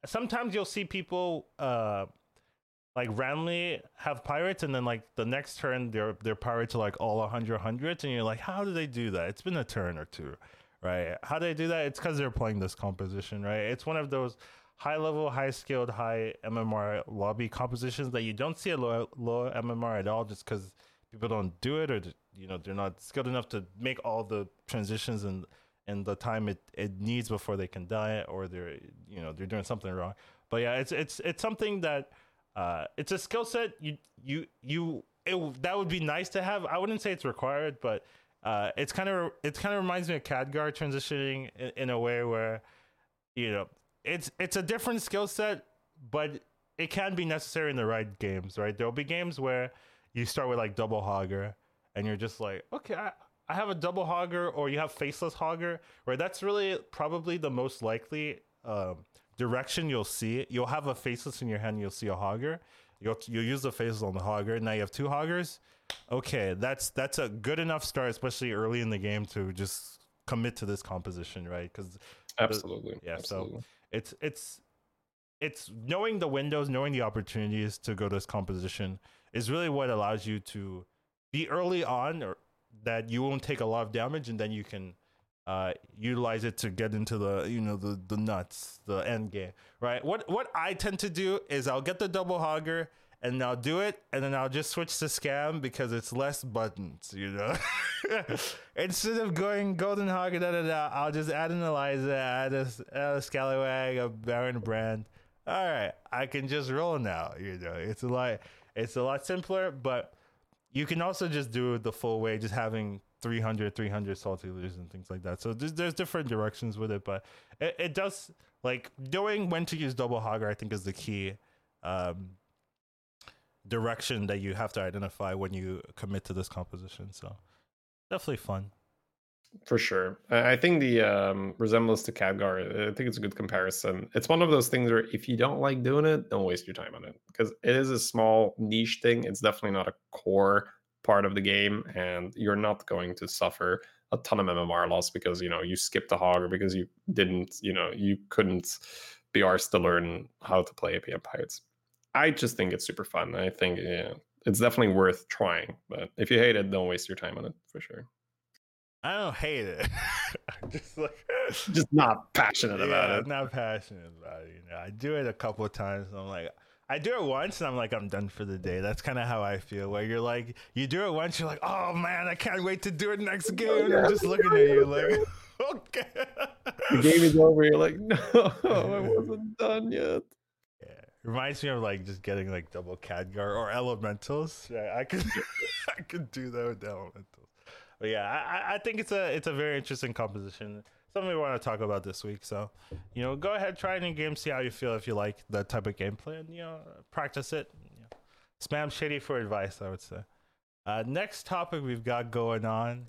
sometimes 0.06 0.56
you'll 0.56 0.64
see 0.64 0.86
people 0.86 1.48
uh 1.58 2.06
like 2.96 3.10
randomly 3.18 3.82
have 3.96 4.24
pirates 4.24 4.64
and 4.64 4.74
then 4.74 4.86
like 4.86 5.04
the 5.16 5.26
next 5.26 5.60
turn 5.60 5.92
their 5.92 6.14
their 6.24 6.36
pirates 6.36 6.76
are 6.76 6.80
like 6.80 6.96
all 7.00 7.18
100 7.18 7.60
hundreds 7.60 8.04
and 8.04 8.14
you're 8.14 8.24
like 8.24 8.40
how 8.40 8.64
do 8.64 8.74
they 8.74 8.88
do 8.88 9.12
that? 9.12 9.30
It's 9.30 9.42
been 9.42 9.58
a 9.58 9.64
turn 9.64 9.98
or 9.98 10.06
two 10.06 10.36
right? 10.82 11.18
How 11.24 11.40
do 11.40 11.46
they 11.46 11.54
do 11.54 11.68
that? 11.68 11.88
It's 11.88 12.00
because 12.00 12.18
they're 12.18 12.32
playing 12.32 12.60
this 12.60 12.76
composition 12.76 13.44
right? 13.44 13.62
It's 13.62 13.86
one 13.86 13.98
of 13.98 14.10
those 14.10 14.38
high 14.76 14.98
level 14.98 15.30
high 15.30 15.50
skilled 15.50 15.90
high 15.90 16.34
mmr 16.46 17.04
lobby 17.08 17.50
compositions 17.50 18.12
that 18.12 18.22
you 18.22 18.32
don't 18.32 18.58
see 18.58 18.72
at 18.72 18.80
low, 18.80 19.10
low 19.18 19.52
mmr 19.56 20.00
at 20.00 20.08
all 20.08 20.24
just 20.24 20.46
because 20.46 20.74
people 21.12 21.28
don't 21.28 21.60
do 21.62 21.82
it 21.82 21.92
or 21.92 22.02
you 22.34 22.48
know 22.48 22.58
they're 22.58 22.74
not 22.74 23.02
skilled 23.02 23.28
enough 23.28 23.50
to 23.50 23.66
make 23.80 24.00
all 24.06 24.24
the 24.24 24.48
transitions 24.68 25.24
and 25.24 25.46
and 25.88 26.06
the 26.06 26.16
time 26.16 26.48
it, 26.48 26.62
it 26.74 27.00
needs 27.02 27.30
before 27.30 27.58
they 27.58 27.68
can 27.68 27.88
die 27.88 28.24
or 28.28 28.48
they're 28.48 28.78
you 29.08 29.22
know 29.22 29.34
they're 29.34 29.48
doing 29.48 29.64
something 29.64 29.92
wrong. 29.92 30.14
But 30.50 30.58
yeah 30.58 30.76
it's 30.76 30.92
it's 30.92 31.20
it's 31.26 31.42
something 31.42 31.82
that 31.82 32.12
uh 32.56 32.86
it's 32.98 33.12
a 33.12 33.18
skill 33.18 33.46
set 33.46 33.74
you 33.80 33.98
you 34.24 34.46
you 34.62 35.04
it, 35.26 35.62
that 35.62 35.78
would 35.78 35.90
be 35.90 36.00
nice 36.00 36.30
to 36.30 36.42
have. 36.42 36.66
I 36.66 36.78
wouldn't 36.78 37.02
say 37.02 37.12
it's 37.12 37.26
required 37.26 37.78
but 37.82 38.06
uh 38.44 38.72
it's 38.78 38.92
kind 38.92 39.10
of 39.10 39.32
it 39.44 39.56
kind 39.56 39.76
of 39.76 39.82
reminds 39.82 40.10
me 40.10 40.16
of 40.16 40.24
Khadgar 40.24 40.74
transitioning 40.74 41.50
in, 41.58 41.72
in 41.76 41.90
a 41.90 42.00
way 42.00 42.24
where 42.24 42.62
you 43.36 43.52
know 43.52 43.68
it's 44.04 44.32
it's 44.40 44.56
a 44.56 44.62
different 44.62 45.02
skill 45.02 45.28
set 45.28 45.66
but 46.12 46.42
it 46.78 46.90
can 46.90 47.14
be 47.16 47.26
necessary 47.26 47.70
in 47.70 47.76
the 47.76 47.86
right 47.86 48.18
games 48.20 48.58
right? 48.58 48.78
There'll 48.78 48.92
be 48.92 49.04
games 49.04 49.40
where 49.40 49.72
you 50.14 50.26
start 50.26 50.50
with 50.50 50.58
like 50.58 50.76
double 50.76 51.02
hogger 51.02 51.54
and 51.96 52.08
you're 52.08 52.16
just 52.16 52.40
like 52.40 52.64
okay 52.74 52.96
I, 52.96 53.12
I 53.50 53.54
have 53.56 53.70
a 53.70 53.76
double 53.76 54.06
hogger 54.06 54.52
or 54.56 54.70
you 54.70 54.80
have 54.80 54.92
faceless 54.92 55.34
hogger 55.34 55.80
where 56.06 56.16
that's 56.16 56.44
really 56.44 56.78
probably 56.92 57.38
the 57.38 57.50
most 57.50 57.82
likely 57.82 58.40
um, 58.64 59.06
direction 59.40 59.90
you'll 59.90 60.04
see 60.04 60.40
it. 60.40 60.52
You'll 60.52 60.68
have 60.68 60.88
a 60.88 60.94
faceless 60.94 61.42
in 61.42 61.48
your 61.48 61.60
hand 61.60 61.80
you'll 61.80 61.90
see 61.90 62.08
a 62.08 62.16
hogger. 62.16 62.60
You'll, 63.00 63.18
you'll 63.28 63.46
use 63.46 63.62
the 63.62 63.72
faceless 63.72 64.04
on 64.04 64.14
the 64.14 64.20
hogger. 64.20 64.62
Now 64.62 64.74
you 64.74 64.82
have 64.82 64.92
two 64.92 65.08
hoggers. 65.08 65.60
Okay 66.12 66.54
that's 66.56 66.92
that's 66.92 67.18
a 67.18 67.30
good 67.30 67.58
enough 67.58 67.84
start 67.84 68.12
especially 68.12 68.52
early 68.52 68.82
in 68.82 68.92
the 68.92 69.00
game 69.00 69.26
to 69.28 69.52
just 69.54 70.06
commit 70.28 70.56
to 70.58 70.66
this 70.68 70.84
composition 70.84 71.48
right? 71.48 71.72
Because 71.74 71.98
absolutely. 72.38 73.00
yeah, 73.02 73.18
so- 73.18 73.62
it's 73.92 74.14
it's 74.22 74.62
it's 75.42 75.72
knowing 75.86 76.20
the 76.20 76.28
windows, 76.28 76.70
knowing 76.70 76.92
the 76.92 77.02
opportunities 77.02 77.78
to 77.80 77.96
go 77.96 78.10
to 78.10 78.16
this 78.16 78.26
composition 78.26 79.00
is 79.34 79.50
really 79.50 79.70
what 79.70 79.90
allows 79.90 80.28
you 80.28 80.40
to 80.40 80.86
be 81.32 81.50
early 81.50 81.84
on 81.84 82.22
or 82.22 82.38
that 82.84 83.10
you 83.10 83.24
won't 83.24 83.42
take 83.42 83.62
a 83.62 83.66
lot 83.66 83.86
of 83.86 83.92
damage 83.92 84.30
and 84.30 84.40
then 84.40 84.52
you 84.52 84.64
can 84.64 84.94
uh, 85.50 85.74
utilize 85.98 86.44
it 86.44 86.58
to 86.60 86.70
get 86.70 86.94
into 86.94 87.18
the 87.18 87.48
you 87.50 87.60
know 87.60 87.76
the 87.76 88.00
the 88.08 88.18
nuts, 88.18 88.82
the 88.86 88.98
end 88.98 89.32
game, 89.32 89.52
right? 89.82 90.06
What 90.06 90.30
what 90.30 90.48
I 90.54 90.76
tend 90.76 91.00
to 91.00 91.10
do 91.10 91.40
is 91.50 91.68
I'll 91.68 91.82
get 91.82 91.98
the 91.98 92.08
double 92.08 92.38
hogger 92.38 92.88
and 93.24 93.42
I'll 93.42 93.56
do 93.56 93.80
it 93.80 94.00
and 94.14 94.24
then 94.24 94.36
I'll 94.36 94.48
just 94.48 94.70
switch 94.70 95.00
to 95.00 95.06
scam 95.06 95.60
because 95.60 95.92
it's 95.92 96.14
less 96.14 96.44
buttons, 96.44 97.16
you 97.18 97.30
know. 97.30 97.56
Instead 98.76 99.18
of 99.18 99.34
going 99.34 99.76
golden 99.76 100.08
hogger, 100.08 100.40
da 100.40 100.52
da 100.52 100.62
da, 100.62 100.90
I'll 100.94 101.12
just 101.12 101.32
add 101.32 101.50
an 101.50 101.64
Eliza, 101.64 102.16
add 102.16 102.54
a, 102.54 102.68
add 102.94 103.16
a 103.16 103.22
Scallywag, 103.22 103.98
a 103.98 104.08
Baron 104.08 104.60
Brann. 104.60 105.08
All 105.48 105.66
right, 105.66 105.94
I 106.12 106.28
can 106.28 106.48
just 106.48 106.70
roll 106.70 107.00
now. 107.00 107.34
You 107.40 107.58
know, 107.58 107.74
it's 107.74 108.04
a 108.04 108.08
lot, 108.08 108.42
it's 108.76 108.98
a 108.98 109.02
lot 109.02 109.26
simpler, 109.26 109.72
but 109.72 110.14
you 110.72 110.86
can 110.86 111.02
also 111.02 111.28
just 111.28 111.50
do 111.50 111.74
it 111.74 111.82
the 111.82 111.92
full 111.92 112.22
way, 112.22 112.38
just 112.38 112.54
having 112.54 113.02
300, 113.22 113.76
300 113.76 114.18
salty 114.18 114.50
losers 114.50 114.78
and 114.78 114.90
things 114.90 115.10
like 115.10 115.24
that. 115.24 115.42
So 115.42 115.54
there's, 115.54 115.74
there's 115.74 115.94
different 115.94 116.28
directions 116.30 116.78
with 116.78 116.92
it, 116.92 117.04
but 117.04 117.26
it, 117.60 117.76
it 117.80 117.94
does 117.94 118.32
like 118.64 118.92
knowing 119.12 119.50
when 119.50 119.66
to 119.68 119.78
use 119.78 119.94
double 119.94 120.20
hogger. 120.20 120.50
I 120.50 120.54
think 120.54 120.74
is 120.74 120.84
the 120.84 120.94
key 120.94 121.34
um, 121.84 122.30
direction 123.68 124.28
that 124.28 124.40
you 124.40 124.54
have 124.54 124.74
to 124.74 124.82
identify 124.82 125.34
when 125.34 125.54
you 125.54 125.82
commit 125.96 126.26
to 126.26 126.34
this 126.34 126.48
composition. 126.48 127.12
So 127.12 127.36
definitely 128.10 128.38
fun. 128.38 128.72
For 129.66 129.78
sure. 129.78 130.20
I 130.30 130.52
I 130.52 130.58
think 130.58 130.80
the 130.80 131.02
um, 131.02 131.56
resemblance 131.58 132.04
to 132.04 132.12
Khadgar 132.12 132.92
I 132.92 132.94
think 132.94 133.08
it's 133.08 133.18
a 133.18 133.22
good 133.22 133.36
comparison. 133.36 134.08
It's 134.14 134.30
one 134.30 134.42
of 134.42 134.52
those 134.52 134.68
things 134.68 134.92
where 134.92 135.06
if 135.12 135.28
you 135.28 135.38
don't 135.38 135.60
like 135.60 135.84
doing 135.84 136.06
it, 136.06 136.30
don't 136.30 136.44
waste 136.44 136.68
your 136.68 136.76
time 136.76 136.94
on 136.96 137.04
it 137.04 137.20
because 137.28 137.52
it 137.64 137.76
is 137.76 137.90
a 137.90 138.00
small 138.00 138.54
niche 138.58 139.00
thing. 139.02 139.24
It's 139.24 139.42
definitely 139.42 139.72
not 139.72 139.88
a 139.88 139.94
core 140.12 140.68
part 141.04 141.26
of 141.26 141.36
the 141.36 141.42
game, 141.42 141.84
and 141.96 142.34
you're 142.36 142.56
not 142.56 142.86
going 142.86 143.16
to 143.16 143.28
suffer 143.28 143.82
a 144.12 144.18
ton 144.18 144.40
of 144.40 144.48
MMR 144.48 144.90
loss 144.90 145.10
because 145.10 145.42
you 145.42 145.50
know 145.50 145.62
you 145.62 145.76
skipped 145.76 146.12
a 146.12 146.18
hog 146.18 146.42
or 146.42 146.48
because 146.48 146.76
you 146.76 146.88
didn't, 147.14 147.56
you 147.62 147.74
know, 147.74 147.92
you 147.96 148.18
couldn't 148.30 148.78
be 149.34 149.42
arsed 149.42 149.72
to 149.72 149.80
learn 149.80 150.28
how 150.42 150.64
to 150.64 150.74
play 150.74 151.00
APM 151.00 151.24
Pirates. 151.24 151.62
I 152.16 152.32
just 152.32 152.58
think 152.58 152.74
it's 152.74 152.86
super 152.86 153.04
fun. 153.04 153.36
I 153.36 153.50
think 153.50 153.80
yeah, 153.80 154.14
it's 154.46 154.60
definitely 154.60 154.94
worth 154.94 155.28
trying. 155.30 155.76
But 155.90 156.10
if 156.18 156.32
you 156.32 156.40
hate 156.40 156.56
it, 156.56 156.72
don't 156.72 156.88
waste 156.88 157.08
your 157.08 157.16
time 157.16 157.38
on 157.38 157.46
it 157.46 157.54
for 157.68 157.80
sure. 157.80 158.08
I 159.04 159.18
don't 159.18 159.36
hate 159.36 159.66
it. 159.66 159.88
I'm 160.64 160.72
just 160.72 160.98
like 160.98 161.16
Just 161.72 161.88
not 161.92 162.34
passionate 162.34 162.82
about 162.82 163.12
it. 163.12 163.28
Not 163.28 163.52
passionate 163.52 164.12
about 164.20 164.44
it. 164.44 164.50
You 164.56 164.70
know, 164.70 164.78
I 164.78 164.90
do 164.90 165.16
it 165.16 165.28
a 165.28 165.34
couple 165.34 165.66
of 165.66 165.72
times. 165.72 166.10
And 166.12 166.20
I'm 166.20 166.28
like, 166.28 166.50
I 166.92 166.98
do 166.98 167.14
it 167.14 167.24
once, 167.24 167.62
and 167.62 167.68
I'm 167.68 167.76
like, 167.76 167.94
I'm 167.94 168.08
done 168.08 168.30
for 168.30 168.46
the 168.46 168.58
day. 168.58 168.80
That's 168.82 169.02
kind 169.02 169.20
of 169.20 169.28
how 169.28 169.44
I 169.44 169.60
feel. 169.60 169.90
Where 169.90 170.04
you're 170.04 170.20
like, 170.20 170.56
you 170.74 170.88
do 170.88 171.06
it 171.06 171.12
once, 171.12 171.40
you're 171.40 171.48
like, 171.48 171.60
oh 171.62 171.94
man, 171.94 172.28
I 172.28 172.34
can't 172.36 172.64
wait 172.64 172.82
to 172.84 172.92
do 172.92 173.12
it 173.12 173.20
next 173.20 173.52
game. 173.56 173.86
And 173.86 173.94
I'm 173.94 174.10
just 174.10 174.26
looking 174.26 174.52
at 174.52 174.68
you 174.70 174.86
like, 174.86 175.20
okay. 175.76 176.08
the 176.92 176.98
game 177.02 177.22
is 177.22 177.38
over. 177.38 177.64
You're 177.64 177.78
like, 177.78 178.00
no, 178.00 178.54
I 178.64 179.00
wasn't 179.02 179.58
done 179.58 179.92
yet. 179.92 180.24
Yeah, 180.82 180.94
reminds 181.24 181.62
me 181.62 181.70
of 181.70 181.82
like 181.84 182.06
just 182.06 182.24
getting 182.24 182.50
like 182.50 182.72
double 182.72 182.98
Khadgar 182.98 183.56
or 183.56 183.70
elementals. 183.70 184.68
Yeah, 184.72 184.96
I 184.98 185.04
could, 185.04 185.24
I 185.98 186.02
could 186.02 186.32
do 186.32 186.50
that 186.50 186.68
with 186.70 186.84
elementals. 186.84 187.26
But 188.00 188.10
yeah, 188.10 188.24
I, 188.24 188.72
I- 188.72 188.76
I 188.76 188.78
think 188.80 189.00
it's 189.00 189.12
a 189.12 189.28
it's 189.36 189.48
a 189.48 189.54
very 189.54 189.78
interesting 189.78 190.14
composition. 190.14 190.84
Something 191.14 191.30
we 191.30 191.36
want 191.36 191.60
to 191.60 191.64
talk 191.64 191.82
about 191.82 192.04
this 192.04 192.24
week. 192.24 192.44
So, 192.44 192.70
you 193.14 193.24
know, 193.24 193.36
go 193.36 193.56
ahead, 193.56 193.78
try 193.78 193.96
it 193.96 194.04
in 194.04 194.14
game, 194.14 194.36
see 194.36 194.52
how 194.52 194.60
you 194.60 194.70
feel 194.70 194.96
if 194.96 195.08
you 195.08 195.16
like 195.16 195.44
that 195.50 195.68
type 195.68 195.88
of 195.88 195.96
gameplay, 195.96 196.40
and 196.40 196.50
you 196.50 196.62
know, 196.62 196.80
practice 197.12 197.52
it. 197.52 197.72
You 197.84 198.02
know, 198.02 198.18
spam 198.62 198.92
shady 198.92 199.20
for 199.20 199.40
advice, 199.40 199.82
I 199.82 199.90
would 199.90 200.02
say. 200.02 200.18
Uh, 200.86 201.04
next 201.06 201.46
topic 201.46 201.84
we've 201.84 202.04
got 202.04 202.32
going 202.32 202.66
on 202.66 203.08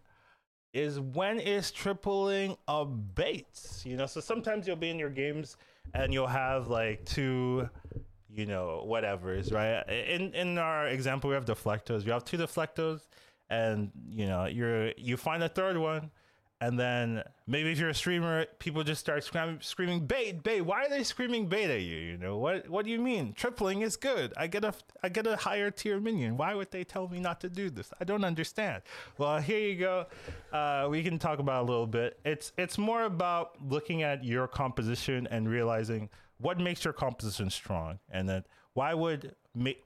is 0.72 1.00
when 1.00 1.40
is 1.40 1.70
tripling 1.70 2.56
a 2.68 2.84
bait? 2.84 3.82
You 3.84 3.96
know, 3.96 4.06
so 4.06 4.20
sometimes 4.20 4.66
you'll 4.66 4.76
be 4.76 4.90
in 4.90 4.98
your 4.98 5.10
games 5.10 5.56
and 5.94 6.12
you'll 6.12 6.26
have 6.26 6.68
like 6.68 7.04
two, 7.04 7.68
you 8.28 8.46
know, 8.46 8.82
whatever's 8.84 9.52
right. 9.52 9.82
In 9.88 10.32
in 10.34 10.58
our 10.58 10.88
example, 10.88 11.28
we 11.28 11.34
have 11.34 11.44
deflectos. 11.44 12.04
You 12.04 12.12
have 12.12 12.24
two 12.24 12.38
deflectos, 12.38 13.06
and 13.48 13.90
you 14.08 14.26
know, 14.26 14.46
you're 14.46 14.92
you 14.96 15.16
find 15.16 15.42
a 15.42 15.48
third 15.48 15.76
one, 15.76 16.10
and 16.60 16.78
then 16.78 17.22
maybe 17.46 17.72
if 17.72 17.78
you're 17.78 17.88
a 17.88 17.94
streamer, 17.94 18.44
people 18.58 18.84
just 18.84 19.00
start 19.00 19.24
screaming, 19.24 19.58
screaming 19.62 20.06
bait, 20.06 20.42
bait. 20.42 20.60
Why 20.60 20.84
are 20.84 20.90
they 20.90 21.02
screaming 21.02 21.46
bait 21.46 21.70
at 21.70 21.80
you? 21.80 21.96
You 21.96 22.18
know 22.18 22.36
what? 22.36 22.68
What 22.68 22.84
do 22.84 22.90
you 22.90 22.98
mean? 22.98 23.32
Tripling 23.32 23.80
is 23.80 23.96
good. 23.96 24.34
I 24.36 24.46
get 24.46 24.64
a 24.64 24.74
I 25.02 25.08
get 25.08 25.26
a 25.26 25.36
higher 25.36 25.70
tier 25.70 25.98
minion. 25.98 26.36
Why 26.36 26.54
would 26.54 26.70
they 26.70 26.84
tell 26.84 27.08
me 27.08 27.18
not 27.18 27.40
to 27.40 27.48
do 27.48 27.70
this? 27.70 27.90
I 27.98 28.04
don't 28.04 28.24
understand. 28.24 28.82
Well, 29.16 29.38
here 29.38 29.58
you 29.58 29.76
go. 29.76 30.06
Uh, 30.52 30.88
we 30.90 31.02
can 31.02 31.18
talk 31.18 31.38
about 31.38 31.62
a 31.62 31.66
little 31.66 31.86
bit. 31.86 32.20
It's 32.24 32.52
it's 32.58 32.76
more 32.76 33.04
about 33.04 33.56
looking 33.66 34.02
at 34.02 34.22
your 34.22 34.46
composition 34.46 35.26
and 35.30 35.48
realizing 35.48 36.10
what 36.38 36.58
makes 36.58 36.84
your 36.84 36.92
composition 36.92 37.48
strong, 37.48 37.98
and 38.10 38.28
then 38.28 38.44
why 38.74 38.92
would 38.92 39.34
make 39.54 39.82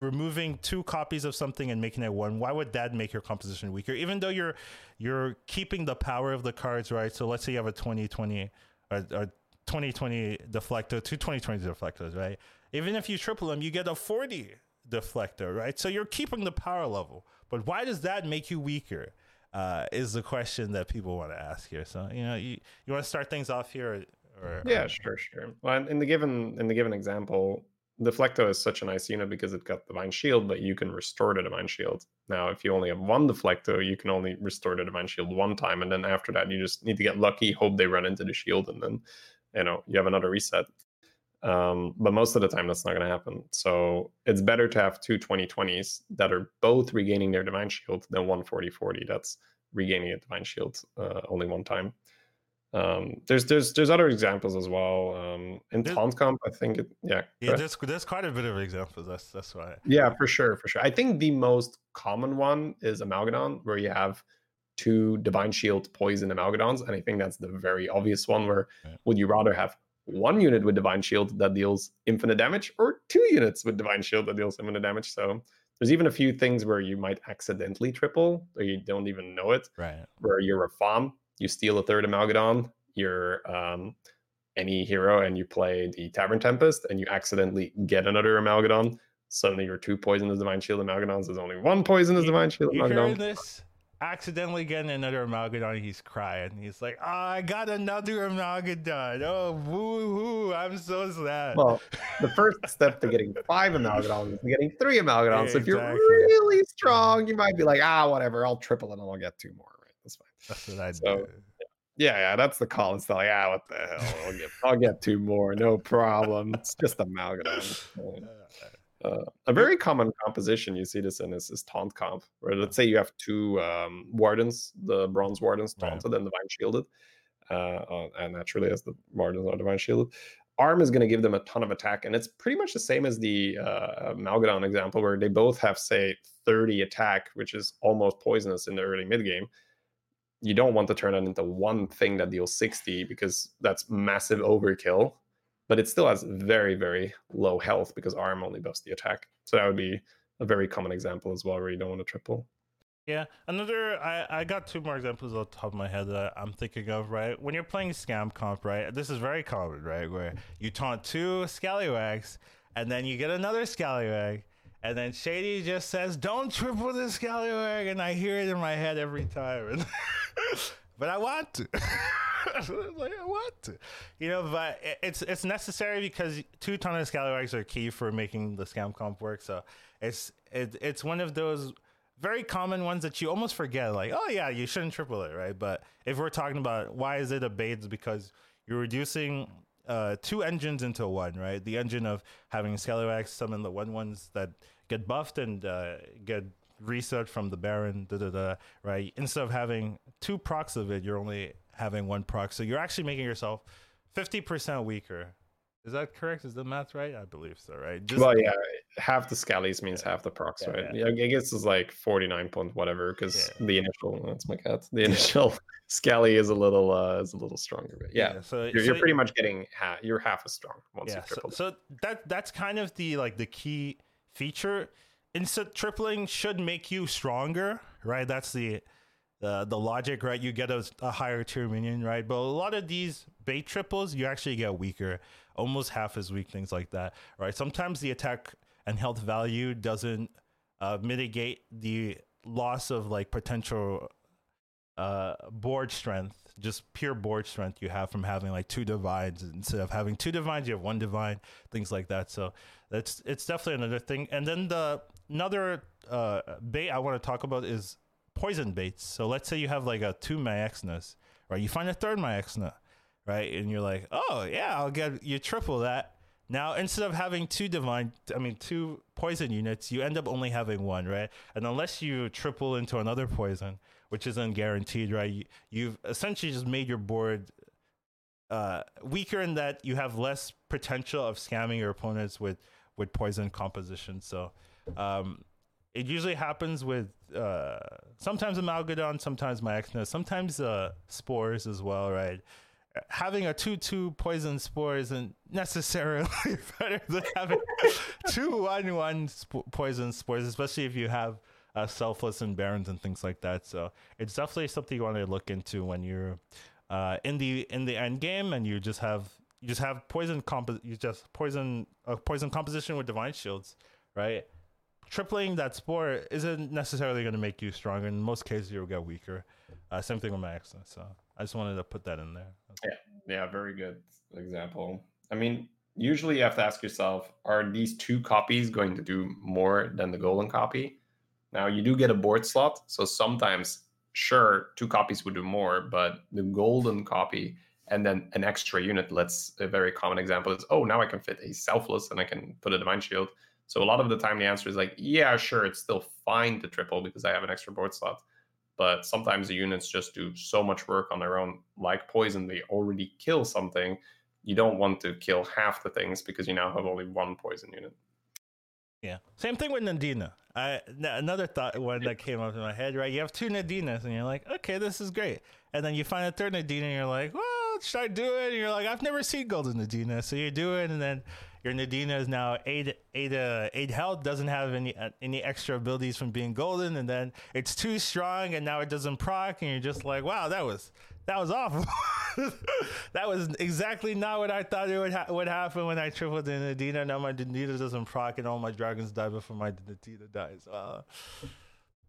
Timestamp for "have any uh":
374.48-375.10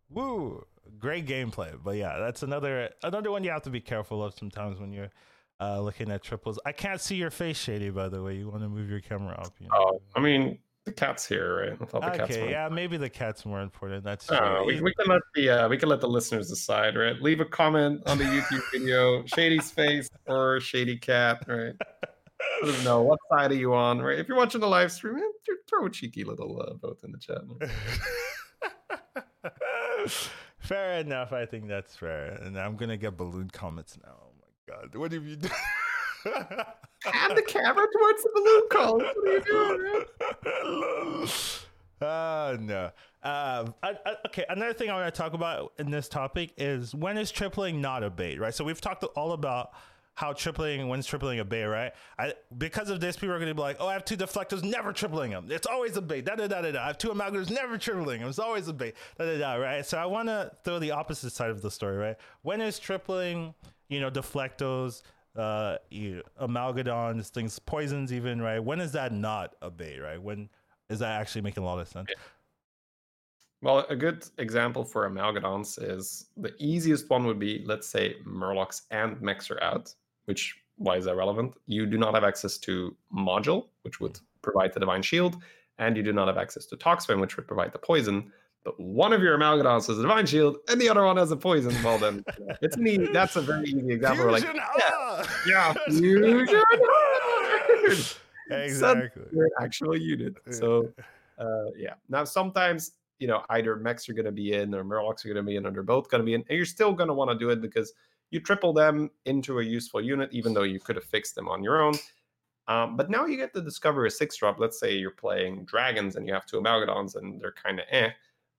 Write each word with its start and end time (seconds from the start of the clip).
woo! 0.09 0.65
Great 0.97 1.27
gameplay, 1.27 1.77
but 1.83 1.97
yeah, 1.97 2.17
that's 2.17 2.43
another 2.43 2.89
another 3.03 3.29
one 3.29 3.43
you 3.43 3.51
have 3.51 3.63
to 3.63 3.69
be 3.69 3.81
careful 3.81 4.23
of 4.23 4.33
sometimes 4.33 4.79
when 4.79 4.91
you're 4.91 5.11
uh, 5.59 5.81
looking 5.81 6.11
at 6.11 6.23
triples. 6.23 6.59
I 6.65 6.71
can't 6.71 7.01
see 7.01 7.15
your 7.15 7.31
face, 7.31 7.57
Shady. 7.57 7.89
By 7.89 8.09
the 8.09 8.21
way, 8.23 8.35
you 8.35 8.49
want 8.49 8.61
to 8.61 8.69
move 8.69 8.89
your 8.89 9.01
camera 9.01 9.35
up? 9.35 9.53
You 9.59 9.67
know? 9.67 9.73
Oh, 9.75 10.01
I 10.15 10.19
mean, 10.19 10.59
the 10.85 10.91
cat's 10.93 11.27
here, 11.27 11.59
right? 11.61 11.77
I 11.79 11.85
thought 11.85 12.13
cat's 12.15 12.35
okay, 12.35 12.49
yeah, 12.49 12.69
maybe 12.69 12.97
the 12.97 13.09
cat's 13.09 13.45
more 13.45 13.61
important. 13.61 14.03
That's 14.03 14.25
true. 14.27 14.65
we, 14.65 14.81
we, 14.81 14.93
can 14.93 15.07
let 15.07 15.21
the 15.35 15.49
uh, 15.49 15.69
we 15.69 15.77
can 15.77 15.89
let 15.89 16.01
the 16.01 16.07
listeners 16.07 16.49
decide, 16.49 16.95
right? 16.95 17.21
Leave 17.21 17.41
a 17.41 17.45
comment 17.45 18.01
on 18.07 18.17
the 18.17 18.23
YouTube 18.23 18.63
video, 18.71 19.23
Shady's 19.25 19.69
face 19.71 20.09
or 20.27 20.59
Shady 20.59 20.97
cat, 20.97 21.43
right? 21.47 21.73
Let 22.63 22.75
us 22.75 22.83
know 22.85 23.01
what 23.01 23.19
side 23.31 23.51
are 23.51 23.55
you 23.55 23.73
on, 23.73 24.01
right? 24.01 24.17
If 24.17 24.27
you're 24.27 24.37
watching 24.37 24.61
the 24.61 24.67
live 24.67 24.91
stream, 24.91 25.17
eh, 25.17 25.53
throw 25.67 25.85
a 25.85 25.89
cheeky 25.89 26.23
little 26.23 26.59
uh, 26.61 26.73
vote 26.75 26.99
in 27.03 27.11
the 27.11 27.19
chat. 27.19 27.41
fair 30.59 30.99
enough. 30.99 31.33
I 31.33 31.45
think 31.45 31.67
that's 31.67 31.95
fair, 31.95 32.39
and 32.41 32.57
I'm 32.57 32.77
gonna 32.77 32.97
get 32.97 33.17
balloon 33.17 33.49
comments 33.49 33.97
now. 34.01 34.28
God, 34.69 34.95
what 34.95 35.11
have 35.11 35.25
you 35.25 35.35
done? 35.35 35.51
Have 37.05 37.35
the 37.35 37.41
camera 37.41 37.87
towards 37.91 38.23
the 38.23 38.29
balloon 38.35 38.69
column. 38.69 39.01
What 39.01 39.27
are 39.27 39.33
you 39.33 39.41
doing? 39.87 41.29
Uh, 42.01 42.57
no. 42.61 42.91
Uh, 43.23 43.65
I, 43.81 43.97
I, 44.05 44.15
okay, 44.27 44.45
another 44.47 44.73
thing 44.73 44.89
I 44.89 44.93
want 44.93 45.13
to 45.13 45.17
talk 45.17 45.33
about 45.33 45.73
in 45.79 45.89
this 45.89 46.07
topic 46.07 46.53
is 46.57 46.93
when 46.93 47.17
is 47.17 47.31
tripling 47.31 47.81
not 47.81 48.03
a 48.03 48.09
bait, 48.09 48.39
right? 48.39 48.53
So 48.53 48.63
we've 48.63 48.79
talked 48.79 49.03
all 49.03 49.31
about 49.31 49.71
how 50.19 50.33
tripling, 50.33 50.87
when's 50.89 51.07
tripling 51.07 51.39
a 51.39 51.45
bait, 51.45 51.63
right? 51.63 51.93
I, 52.19 52.33
because 52.57 52.89
of 52.89 52.99
this, 52.99 53.15
people 53.15 53.33
are 53.33 53.39
going 53.39 53.49
to 53.49 53.55
be 53.55 53.61
like, 53.61 53.77
oh, 53.79 53.87
I 53.87 53.93
have 53.93 54.03
two 54.03 54.17
deflectors, 54.17 54.63
never 54.63 54.91
tripling 54.91 55.31
them. 55.31 55.47
It's 55.49 55.65
always 55.65 55.95
a 55.95 56.01
bait. 56.01 56.25
Da 56.25 56.35
da 56.35 56.47
da 56.47 56.61
da 56.61 56.71
da. 56.71 56.83
I 56.83 56.87
have 56.87 56.97
two 56.97 57.09
amalgators, 57.09 57.49
never 57.49 57.77
tripling 57.77 58.19
them. 58.19 58.29
It's 58.29 58.37
always 58.37 58.67
a 58.67 58.73
bait. 58.73 58.95
Da 59.17 59.25
da 59.25 59.37
da, 59.37 59.53
right? 59.55 59.85
So 59.85 59.97
I 59.97 60.05
want 60.05 60.27
to 60.27 60.51
throw 60.63 60.77
the 60.77 60.91
opposite 60.91 61.31
side 61.31 61.49
of 61.49 61.61
the 61.61 61.71
story, 61.71 61.95
right? 61.95 62.17
When 62.41 62.59
is 62.59 62.79
tripling, 62.79 63.53
you 63.89 63.99
know, 63.99 64.09
deflectos, 64.09 65.01
uh, 65.35 65.77
you, 65.89 66.23
amalgadons, 66.41 67.29
things, 67.29 67.59
poisons, 67.59 68.13
even 68.13 68.41
right. 68.41 68.59
When 68.59 68.79
is 68.79 68.91
that 68.93 69.11
not 69.11 69.55
a 69.61 69.69
bait, 69.69 69.99
right? 69.99 70.21
When 70.21 70.49
is 70.89 70.99
that 70.99 71.19
actually 71.19 71.41
making 71.41 71.63
a 71.63 71.65
lot 71.65 71.79
of 71.79 71.87
sense? 71.87 72.09
Well, 73.61 73.85
a 73.89 73.95
good 73.95 74.25
example 74.37 74.85
for 74.85 75.09
amalgadons 75.09 75.81
is 75.81 76.27
the 76.37 76.53
easiest 76.59 77.09
one 77.09 77.25
would 77.25 77.39
be, 77.39 77.63
let's 77.65 77.87
say, 77.89 78.15
Murlocs 78.25 78.83
and 78.91 79.21
Mechs 79.21 79.51
are 79.51 79.61
out, 79.61 79.93
which 80.25 80.55
why 80.77 80.95
is 80.95 81.05
that 81.05 81.17
relevant? 81.17 81.53
You 81.67 81.85
do 81.85 81.97
not 81.97 82.13
have 82.13 82.23
access 82.23 82.57
to 82.59 82.95
module, 83.13 83.67
which 83.81 83.99
would 83.99 84.17
provide 84.41 84.73
the 84.73 84.79
divine 84.79 85.01
shield, 85.01 85.43
and 85.77 85.97
you 85.97 86.03
do 86.03 86.13
not 86.13 86.27
have 86.27 86.37
access 86.37 86.65
to 86.67 86.77
Toxfin, 86.77 87.19
which 87.19 87.35
would 87.35 87.47
provide 87.47 87.73
the 87.73 87.79
poison 87.79 88.31
but 88.63 88.79
one 88.79 89.13
of 89.13 89.21
your 89.21 89.37
amalgadons 89.37 89.87
has 89.87 89.97
a 89.97 90.01
divine 90.01 90.25
shield 90.25 90.57
and 90.69 90.79
the 90.79 90.89
other 90.89 91.03
one 91.03 91.17
has 91.17 91.31
a 91.31 91.37
poison. 91.37 91.75
Well, 91.83 91.97
then 91.97 92.23
it's 92.61 92.77
neat. 92.77 93.13
That's 93.13 93.35
a 93.35 93.41
very 93.41 93.69
easy 93.69 93.93
example. 93.93 94.27
Fusion 94.29 94.55
like, 94.55 94.67
yeah, 94.77 95.25
yeah, 95.47 95.73
fusion. 95.87 96.61
exactly. 98.51 99.23
Your 99.31 99.49
actual 99.61 99.97
unit. 99.97 100.35
So, 100.51 100.91
uh, 101.37 101.71
yeah. 101.77 101.93
Now, 102.09 102.25
sometimes 102.25 102.91
you 103.19 103.27
know 103.27 103.43
either 103.49 103.75
mechs 103.77 104.09
are 104.09 104.13
going 104.13 104.25
to 104.25 104.31
be 104.31 104.53
in 104.53 104.75
or 104.75 104.83
murlocs 104.83 105.25
are 105.25 105.29
going 105.29 105.43
to 105.45 105.49
be 105.49 105.55
in, 105.55 105.65
or 105.65 105.71
they're 105.71 105.83
both 105.83 106.09
going 106.09 106.21
to 106.21 106.25
be 106.25 106.33
in, 106.33 106.43
and 106.49 106.57
you're 106.57 106.65
still 106.65 106.93
going 106.93 107.07
to 107.07 107.13
want 107.13 107.31
to 107.31 107.37
do 107.37 107.49
it 107.49 107.61
because 107.61 107.93
you 108.31 108.39
triple 108.39 108.73
them 108.73 109.09
into 109.25 109.59
a 109.59 109.63
useful 109.63 110.01
unit, 110.01 110.29
even 110.31 110.53
though 110.53 110.63
you 110.63 110.79
could 110.79 110.95
have 110.95 111.05
fixed 111.05 111.33
them 111.33 111.47
on 111.47 111.63
your 111.63 111.81
own. 111.81 111.95
Um, 112.67 112.95
but 112.95 113.09
now 113.09 113.25
you 113.25 113.35
get 113.37 113.51
to 113.55 113.61
discover 113.61 114.05
a 114.05 114.11
six 114.11 114.37
drop. 114.37 114.59
Let's 114.59 114.79
say 114.79 114.95
you're 114.95 115.09
playing 115.09 115.65
dragons 115.65 116.15
and 116.15 116.27
you 116.27 116.33
have 116.33 116.45
two 116.45 116.61
amalgadons 116.61 117.15
and 117.15 117.41
they're 117.41 117.53
kind 117.53 117.79
of 117.79 117.85
eh 117.89 118.11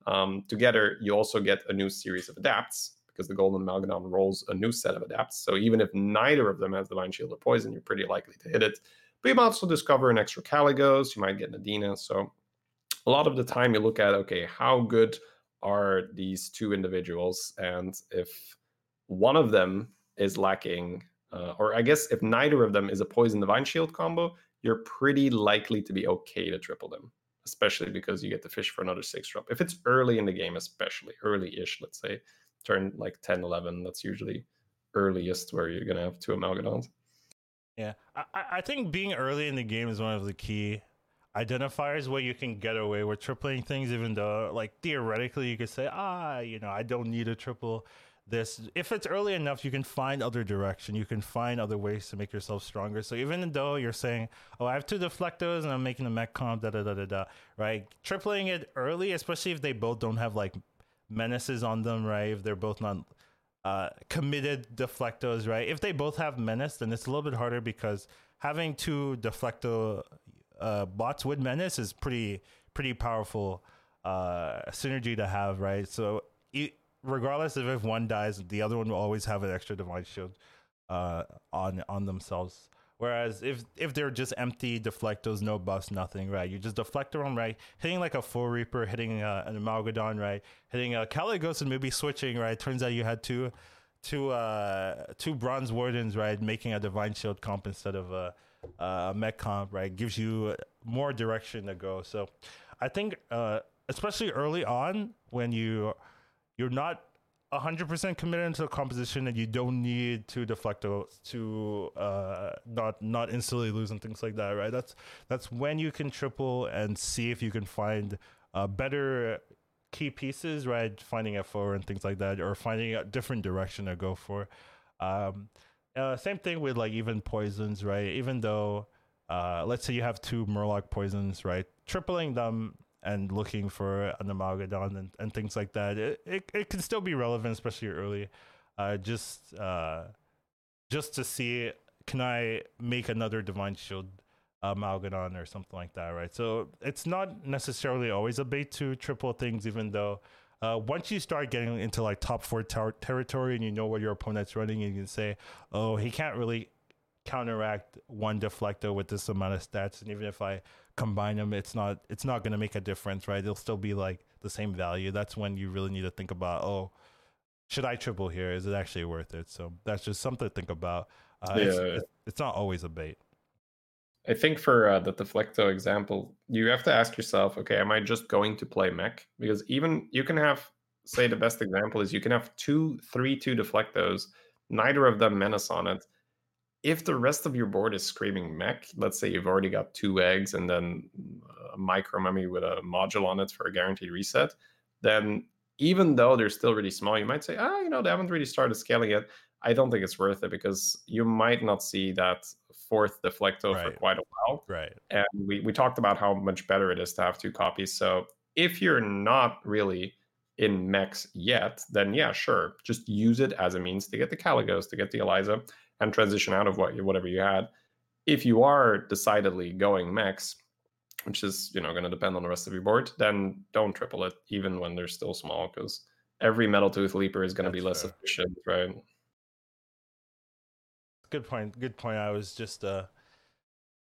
um, 0.06 0.44
together, 0.48 0.96
you 1.00 1.12
also 1.12 1.40
get 1.40 1.62
a 1.68 1.72
new 1.72 1.90
series 1.90 2.28
of 2.28 2.36
adapts 2.36 2.92
because 3.08 3.28
the 3.28 3.34
Golden 3.34 3.66
Amalgadon 3.66 4.10
rolls 4.10 4.44
a 4.48 4.54
new 4.54 4.72
set 4.72 4.94
of 4.94 5.02
adapts. 5.02 5.38
So 5.38 5.56
even 5.56 5.80
if 5.80 5.92
neither 5.92 6.48
of 6.48 6.58
them 6.58 6.72
has 6.72 6.88
the 6.88 6.94
Divine 6.94 7.12
Shield 7.12 7.32
or 7.32 7.36
Poison, 7.36 7.72
you're 7.72 7.82
pretty 7.82 8.06
likely 8.06 8.34
to 8.40 8.48
hit 8.48 8.62
it. 8.62 8.80
But 9.22 9.28
you 9.28 9.34
might 9.34 9.44
also 9.44 9.68
discover 9.68 10.10
an 10.10 10.18
extra 10.18 10.42
Kalecgos, 10.42 11.14
you 11.14 11.20
might 11.20 11.38
get 11.38 11.52
Nadina. 11.52 11.98
So 11.98 12.32
a 13.06 13.10
lot 13.10 13.26
of 13.26 13.36
the 13.36 13.44
time 13.44 13.74
you 13.74 13.80
look 13.80 13.98
at, 13.98 14.14
okay, 14.14 14.46
how 14.46 14.80
good 14.80 15.18
are 15.62 16.04
these 16.14 16.48
two 16.48 16.72
individuals? 16.72 17.52
And 17.58 17.94
if 18.10 18.56
one 19.08 19.36
of 19.36 19.50
them 19.50 19.88
is 20.16 20.38
lacking, 20.38 21.02
uh, 21.32 21.54
or 21.58 21.74
I 21.74 21.82
guess 21.82 22.06
if 22.10 22.22
neither 22.22 22.64
of 22.64 22.72
them 22.72 22.88
is 22.88 23.00
a 23.00 23.04
Poison 23.04 23.40
Divine 23.40 23.64
Shield 23.64 23.92
combo, 23.92 24.34
you're 24.62 24.82
pretty 24.86 25.28
likely 25.28 25.82
to 25.82 25.92
be 25.92 26.06
okay 26.06 26.48
to 26.50 26.58
triple 26.58 26.88
them 26.88 27.12
especially 27.46 27.90
because 27.90 28.22
you 28.22 28.30
get 28.30 28.42
the 28.42 28.48
fish 28.48 28.70
for 28.70 28.82
another 28.82 29.02
six 29.02 29.28
drop. 29.28 29.46
If 29.50 29.60
it's 29.60 29.76
early 29.86 30.18
in 30.18 30.24
the 30.24 30.32
game, 30.32 30.56
especially 30.56 31.14
early-ish, 31.22 31.78
let's 31.80 32.00
say, 32.00 32.20
turn 32.64 32.92
like 32.96 33.20
10, 33.22 33.42
11, 33.42 33.82
that's 33.82 34.04
usually 34.04 34.44
earliest 34.94 35.52
where 35.52 35.68
you're 35.68 35.84
gonna 35.84 36.02
have 36.02 36.18
two 36.18 36.32
amalgadons. 36.32 36.88
Yeah, 37.76 37.94
I, 38.14 38.44
I 38.52 38.60
think 38.60 38.92
being 38.92 39.14
early 39.14 39.48
in 39.48 39.54
the 39.54 39.62
game 39.62 39.88
is 39.88 40.00
one 40.00 40.14
of 40.14 40.24
the 40.24 40.34
key 40.34 40.82
identifiers 41.36 42.08
where 42.08 42.20
you 42.20 42.34
can 42.34 42.58
get 42.58 42.76
away 42.76 43.04
with 43.04 43.20
tripling 43.20 43.62
things, 43.62 43.92
even 43.92 44.14
though 44.14 44.50
like 44.52 44.72
theoretically 44.82 45.48
you 45.48 45.56
could 45.56 45.68
say, 45.68 45.88
ah, 45.90 46.40
you 46.40 46.58
know, 46.58 46.68
I 46.68 46.82
don't 46.82 47.08
need 47.08 47.28
a 47.28 47.34
triple 47.34 47.86
this. 48.30 48.60
If 48.74 48.92
it's 48.92 49.06
early 49.06 49.34
enough 49.34 49.64
you 49.64 49.70
can 49.70 49.82
find 49.82 50.22
other 50.22 50.44
direction. 50.44 50.94
You 50.94 51.04
can 51.04 51.20
find 51.20 51.60
other 51.60 51.76
ways 51.76 52.08
to 52.08 52.16
make 52.16 52.32
yourself 52.32 52.62
stronger. 52.62 53.02
So 53.02 53.14
even 53.14 53.52
though 53.52 53.76
you're 53.76 53.92
saying 53.92 54.28
oh 54.58 54.66
i 54.66 54.74
have 54.74 54.86
two 54.86 54.98
deflectors 54.98 55.64
and 55.64 55.72
i'm 55.72 55.82
making 55.82 56.06
a 56.06 56.10
mech 56.10 56.32
comp 56.32 56.62
da 56.62 56.70
da 56.70 56.82
da 56.82 56.94
da 56.94 57.04
da 57.04 57.24
right? 57.56 57.86
Tripling 58.02 58.48
it 58.48 58.70
early 58.76 59.12
especially 59.12 59.52
if 59.52 59.60
they 59.60 59.72
both 59.72 59.98
don't 59.98 60.16
have 60.16 60.36
like 60.36 60.54
menaces 61.08 61.62
on 61.62 61.82
them 61.82 62.04
right? 62.04 62.30
If 62.30 62.42
they're 62.42 62.56
both 62.56 62.80
not 62.80 62.98
uh, 63.64 63.90
committed 64.08 64.68
deflectors 64.74 65.46
right? 65.46 65.68
If 65.68 65.80
they 65.80 65.92
both 65.92 66.16
have 66.16 66.38
menace 66.38 66.76
then 66.76 66.92
it's 66.92 67.06
a 67.06 67.10
little 67.10 67.28
bit 67.28 67.34
harder 67.34 67.60
because 67.60 68.08
having 68.38 68.74
two 68.74 69.18
deflector 69.20 70.02
uh, 70.60 70.86
bots 70.86 71.24
with 71.24 71.40
menace 71.40 71.78
is 71.78 71.92
pretty 71.92 72.42
pretty 72.74 72.94
powerful 72.94 73.64
uh, 74.04 74.60
synergy 74.70 75.16
to 75.16 75.26
have 75.26 75.60
right? 75.60 75.86
So 75.88 76.22
regardless 77.02 77.56
of 77.56 77.68
if 77.68 77.82
one 77.82 78.06
dies, 78.08 78.42
the 78.48 78.62
other 78.62 78.76
one 78.76 78.88
will 78.88 78.96
always 78.96 79.24
have 79.24 79.42
an 79.42 79.50
extra 79.50 79.76
divine 79.76 80.04
shield 80.04 80.32
uh, 80.88 81.24
on 81.52 81.82
on 81.88 82.04
themselves. 82.06 82.70
Whereas 82.98 83.42
if 83.42 83.64
if 83.76 83.94
they're 83.94 84.10
just 84.10 84.34
empty 84.36 84.78
deflectos, 84.78 85.40
no 85.40 85.58
buffs, 85.58 85.90
nothing, 85.90 86.30
right? 86.30 86.48
You 86.50 86.58
just 86.58 86.76
deflect 86.76 87.12
them, 87.12 87.36
right? 87.36 87.56
Hitting 87.78 87.98
like 87.98 88.14
a 88.14 88.20
Foe 88.20 88.44
Reaper, 88.44 88.84
hitting 88.84 89.22
uh, 89.22 89.44
an 89.46 89.58
amalgadon, 89.58 90.20
right? 90.20 90.42
Hitting 90.68 90.94
a 90.94 91.06
Kalecgos 91.06 91.62
and 91.62 91.70
maybe 91.70 91.88
switching, 91.90 92.36
right? 92.36 92.58
Turns 92.58 92.82
out 92.82 92.92
you 92.92 93.04
had 93.04 93.22
two 93.22 93.52
two 94.02 94.30
uh 94.30 95.06
two 95.16 95.34
bronze 95.34 95.72
wardens, 95.72 96.14
right? 96.14 96.40
Making 96.42 96.74
a 96.74 96.80
divine 96.80 97.14
shield 97.14 97.40
comp 97.40 97.66
instead 97.66 97.94
of 97.94 98.12
a, 98.12 98.34
a 98.78 99.14
mech 99.16 99.38
comp, 99.38 99.72
right? 99.72 99.94
Gives 99.94 100.18
you 100.18 100.54
more 100.84 101.12
direction 101.14 101.66
to 101.66 101.74
go. 101.74 102.02
So 102.02 102.28
I 102.82 102.88
think 102.88 103.16
uh 103.30 103.60
especially 103.88 104.30
early 104.30 104.64
on 104.64 105.14
when 105.30 105.52
you 105.52 105.94
you're 106.60 106.68
not 106.68 107.00
100% 107.54 108.16
committed 108.18 108.46
into 108.46 108.64
a 108.64 108.68
composition 108.68 109.26
and 109.26 109.36
you 109.36 109.46
don't 109.46 109.82
need 109.82 110.28
to 110.28 110.44
deflecto 110.44 111.06
to 111.24 111.90
uh, 111.96 112.50
not 112.66 113.00
not 113.02 113.32
instantly 113.32 113.70
lose 113.70 113.90
and 113.90 114.00
things 114.00 114.22
like 114.22 114.36
that, 114.36 114.50
right? 114.50 114.70
That's 114.70 114.94
that's 115.28 115.50
when 115.50 115.78
you 115.78 115.90
can 115.90 116.10
triple 116.10 116.66
and 116.66 116.96
see 116.96 117.30
if 117.30 117.42
you 117.42 117.50
can 117.50 117.64
find 117.64 118.18
uh, 118.52 118.66
better 118.66 119.38
key 119.90 120.10
pieces, 120.10 120.66
right? 120.66 121.00
Finding 121.00 121.38
a 121.38 121.42
four 121.42 121.74
and 121.74 121.84
things 121.84 122.04
like 122.04 122.18
that, 122.18 122.40
or 122.40 122.54
finding 122.54 122.94
a 122.94 123.04
different 123.04 123.42
direction 123.42 123.86
to 123.86 123.96
go 123.96 124.14
for. 124.14 124.48
Um, 125.00 125.48
uh, 125.96 126.16
same 126.16 126.38
thing 126.38 126.60
with 126.60 126.76
like 126.76 126.92
even 126.92 127.20
poisons, 127.20 127.82
right? 127.82 128.06
Even 128.08 128.42
though, 128.42 128.86
uh, 129.28 129.64
let's 129.66 129.84
say 129.86 129.94
you 129.94 130.02
have 130.02 130.20
two 130.20 130.46
Murloc 130.46 130.90
poisons, 130.90 131.44
right? 131.44 131.66
Tripling 131.86 132.34
them 132.34 132.74
and 133.02 133.32
looking 133.32 133.68
for 133.68 134.08
an 134.20 134.28
Amalgadon 134.28 134.96
and, 134.98 135.10
and 135.18 135.32
things 135.32 135.56
like 135.56 135.72
that, 135.72 135.98
it, 135.98 136.20
it, 136.26 136.50
it 136.54 136.68
can 136.68 136.80
still 136.80 137.00
be 137.00 137.14
relevant, 137.14 137.52
especially 137.52 137.88
early. 137.88 138.28
Uh, 138.78 138.96
just 138.96 139.54
uh, 139.58 140.04
just 140.90 141.14
to 141.14 141.24
see, 141.24 141.70
can 142.06 142.20
I 142.20 142.62
make 142.80 143.08
another 143.08 143.42
Divine 143.42 143.74
Shield 143.74 144.08
Amalgadon 144.62 145.40
or 145.40 145.46
something 145.46 145.76
like 145.76 145.94
that, 145.94 146.10
right? 146.10 146.34
So 146.34 146.68
it's 146.80 147.06
not 147.06 147.46
necessarily 147.46 148.10
always 148.10 148.38
a 148.38 148.44
bait 148.44 148.70
to 148.72 148.94
triple 148.96 149.32
things, 149.32 149.66
even 149.66 149.90
though 149.90 150.20
uh, 150.62 150.78
once 150.86 151.10
you 151.10 151.20
start 151.20 151.50
getting 151.50 151.78
into 151.80 152.02
like 152.02 152.20
top 152.20 152.42
four 152.42 152.62
ter- 152.62 152.92
territory 152.92 153.54
and 153.54 153.64
you 153.64 153.70
know 153.70 153.86
what 153.86 154.00
your 154.00 154.12
opponent's 154.12 154.56
running, 154.56 154.80
you 154.80 154.92
can 154.92 155.06
say, 155.06 155.36
oh, 155.72 155.96
he 155.96 156.10
can't 156.10 156.36
really 156.36 156.68
counteract 157.24 157.98
one 158.06 158.40
deflector 158.40 158.94
with 158.94 159.08
this 159.08 159.28
amount 159.28 159.54
of 159.54 159.60
stats, 159.70 160.02
and 160.02 160.10
even 160.10 160.26
if 160.26 160.42
I 160.42 160.60
combine 160.96 161.36
them, 161.36 161.52
it's 161.52 161.74
not 161.74 161.98
it's 162.08 162.24
not 162.24 162.42
going 162.42 162.52
to 162.52 162.58
make 162.58 162.74
a 162.74 162.80
difference, 162.80 163.28
right? 163.28 163.38
It'll 163.38 163.54
still 163.54 163.76
be 163.76 163.94
like 163.94 164.24
the 164.40 164.50
same 164.50 164.74
value. 164.74 165.10
That's 165.10 165.36
when 165.36 165.56
you 165.56 165.70
really 165.70 165.90
need 165.90 166.02
to 166.02 166.10
think 166.10 166.30
about, 166.30 166.64
oh, 166.64 166.92
should 167.68 167.84
I 167.84 167.96
triple 167.96 168.28
here? 168.28 168.52
Is 168.52 168.66
it 168.66 168.74
actually 168.74 169.04
worth 169.04 169.34
it? 169.34 169.48
So 169.48 169.72
that's 169.84 170.04
just 170.04 170.20
something 170.20 170.48
to 170.48 170.54
think 170.54 170.70
about. 170.70 171.08
Uh, 171.42 171.54
yeah. 171.56 171.64
it's, 171.64 172.04
it's 172.26 172.40
not 172.40 172.54
always 172.54 172.84
a 172.84 172.88
bait. 172.88 173.18
I 174.28 174.34
think 174.34 174.58
for 174.58 174.88
uh, 174.88 175.00
the 175.00 175.12
Deflecto 175.12 175.70
example, 175.70 176.34
you 176.48 176.66
have 176.66 176.82
to 176.82 176.92
ask 176.92 177.16
yourself, 177.16 177.56
okay, 177.56 177.76
am 177.76 177.90
I 177.90 178.00
just 178.00 178.28
going 178.28 178.56
to 178.58 178.66
play 178.66 178.90
mech? 178.90 179.26
Because 179.38 179.64
even 179.66 180.08
you 180.10 180.24
can 180.24 180.36
have, 180.36 180.68
say, 181.06 181.26
the 181.26 181.36
best 181.36 181.62
example 181.62 182.02
is 182.02 182.12
you 182.12 182.20
can 182.20 182.32
have 182.32 182.54
two, 182.56 182.98
three, 183.12 183.34
two 183.38 183.54
Deflectos, 183.54 184.24
neither 184.68 185.06
of 185.06 185.18
them 185.18 185.38
menace 185.38 185.70
on 185.70 185.86
it. 185.86 186.04
If 186.82 187.04
the 187.04 187.14
rest 187.14 187.44
of 187.44 187.54
your 187.54 187.66
board 187.66 187.94
is 187.94 188.02
screaming 188.02 188.56
mech, 188.56 188.86
let's 188.96 189.18
say 189.18 189.28
you've 189.28 189.46
already 189.46 189.68
got 189.68 189.92
two 189.92 190.20
eggs 190.22 190.54
and 190.54 190.68
then 190.68 191.10
a 191.74 191.76
micro 191.76 192.20
mummy 192.20 192.46
with 192.46 192.62
a 192.62 192.80
module 192.84 193.26
on 193.26 193.38
it 193.40 193.50
for 193.50 193.66
a 193.66 193.72
guaranteed 193.72 194.10
reset, 194.10 194.54
then 195.02 195.44
even 195.78 196.14
though 196.14 196.36
they're 196.36 196.50
still 196.50 196.74
really 196.74 196.90
small, 196.90 197.18
you 197.18 197.26
might 197.26 197.44
say, 197.44 197.56
ah, 197.58 197.68
oh, 197.70 197.80
you 197.80 197.90
know, 197.90 198.02
they 198.02 198.10
haven't 198.10 198.30
really 198.30 198.44
started 198.44 198.74
scaling 198.74 199.10
yet. 199.10 199.24
I 199.62 199.72
don't 199.72 199.90
think 199.90 200.02
it's 200.02 200.18
worth 200.18 200.42
it 200.42 200.50
because 200.50 201.02
you 201.06 201.24
might 201.24 201.62
not 201.62 201.82
see 201.82 202.12
that 202.12 202.44
fourth 202.88 203.20
Deflecto 203.22 203.74
right. 203.74 203.92
for 203.92 203.98
quite 203.98 204.18
a 204.18 204.22
while. 204.30 204.64
Right. 204.68 204.92
And 205.10 205.26
we, 205.34 205.60
we 205.60 205.72
talked 205.72 205.98
about 205.98 206.18
how 206.18 206.34
much 206.34 206.66
better 206.66 206.90
it 206.90 206.98
is 206.98 207.12
to 207.14 207.22
have 207.22 207.38
two 207.38 207.52
copies. 207.52 207.92
So 207.92 208.26
if 208.56 208.80
you're 208.82 209.00
not 209.00 209.58
really 209.64 210.14
in 210.58 210.90
mechs 210.90 211.28
yet, 211.34 211.82
then 211.90 212.12
yeah, 212.12 212.32
sure. 212.32 212.74
Just 212.84 213.08
use 213.08 213.40
it 213.40 213.52
as 213.52 213.74
a 213.74 213.80
means 213.80 214.06
to 214.08 214.16
get 214.16 214.28
the 214.28 214.36
Kalecgos, 214.36 214.88
to 214.90 214.96
get 214.96 215.10
the 215.10 215.18
Eliza, 215.18 215.62
and 216.00 216.12
transition 216.12 216.54
out 216.54 216.66
of 216.66 216.78
what 216.78 216.94
you, 216.94 217.04
whatever 217.04 217.28
you 217.28 217.40
had. 217.40 217.68
If 218.26 218.44
you 218.44 218.62
are 218.62 218.98
decidedly 218.98 219.72
going 219.72 220.12
mechs, 220.12 220.56
which 221.24 221.42
is 221.42 221.70
you 221.74 221.80
know 221.80 221.92
going 221.92 222.04
to 222.04 222.10
depend 222.10 222.36
on 222.36 222.42
the 222.42 222.48
rest 222.48 222.66
of 222.66 222.72
your 222.72 222.82
board, 222.82 223.10
then 223.18 223.62
don't 223.72 223.92
triple 223.92 224.24
it 224.24 224.34
even 224.48 224.80
when 224.80 224.94
they're 224.94 225.08
still 225.08 225.34
small 225.34 225.70
because 225.74 226.02
every 226.40 226.66
metal 226.66 226.90
tooth 226.90 227.14
leaper 227.14 227.44
is 227.44 227.52
going 227.52 227.66
to 227.66 227.70
be 227.70 227.80
less 227.80 228.02
fair. 228.02 228.12
efficient, 228.22 228.56
right? 228.66 228.94
good 231.30 231.46
point. 231.46 231.78
Good 231.78 231.96
point. 231.96 232.18
I 232.18 232.30
was 232.30 232.54
just 232.54 232.84
uh, 232.84 233.04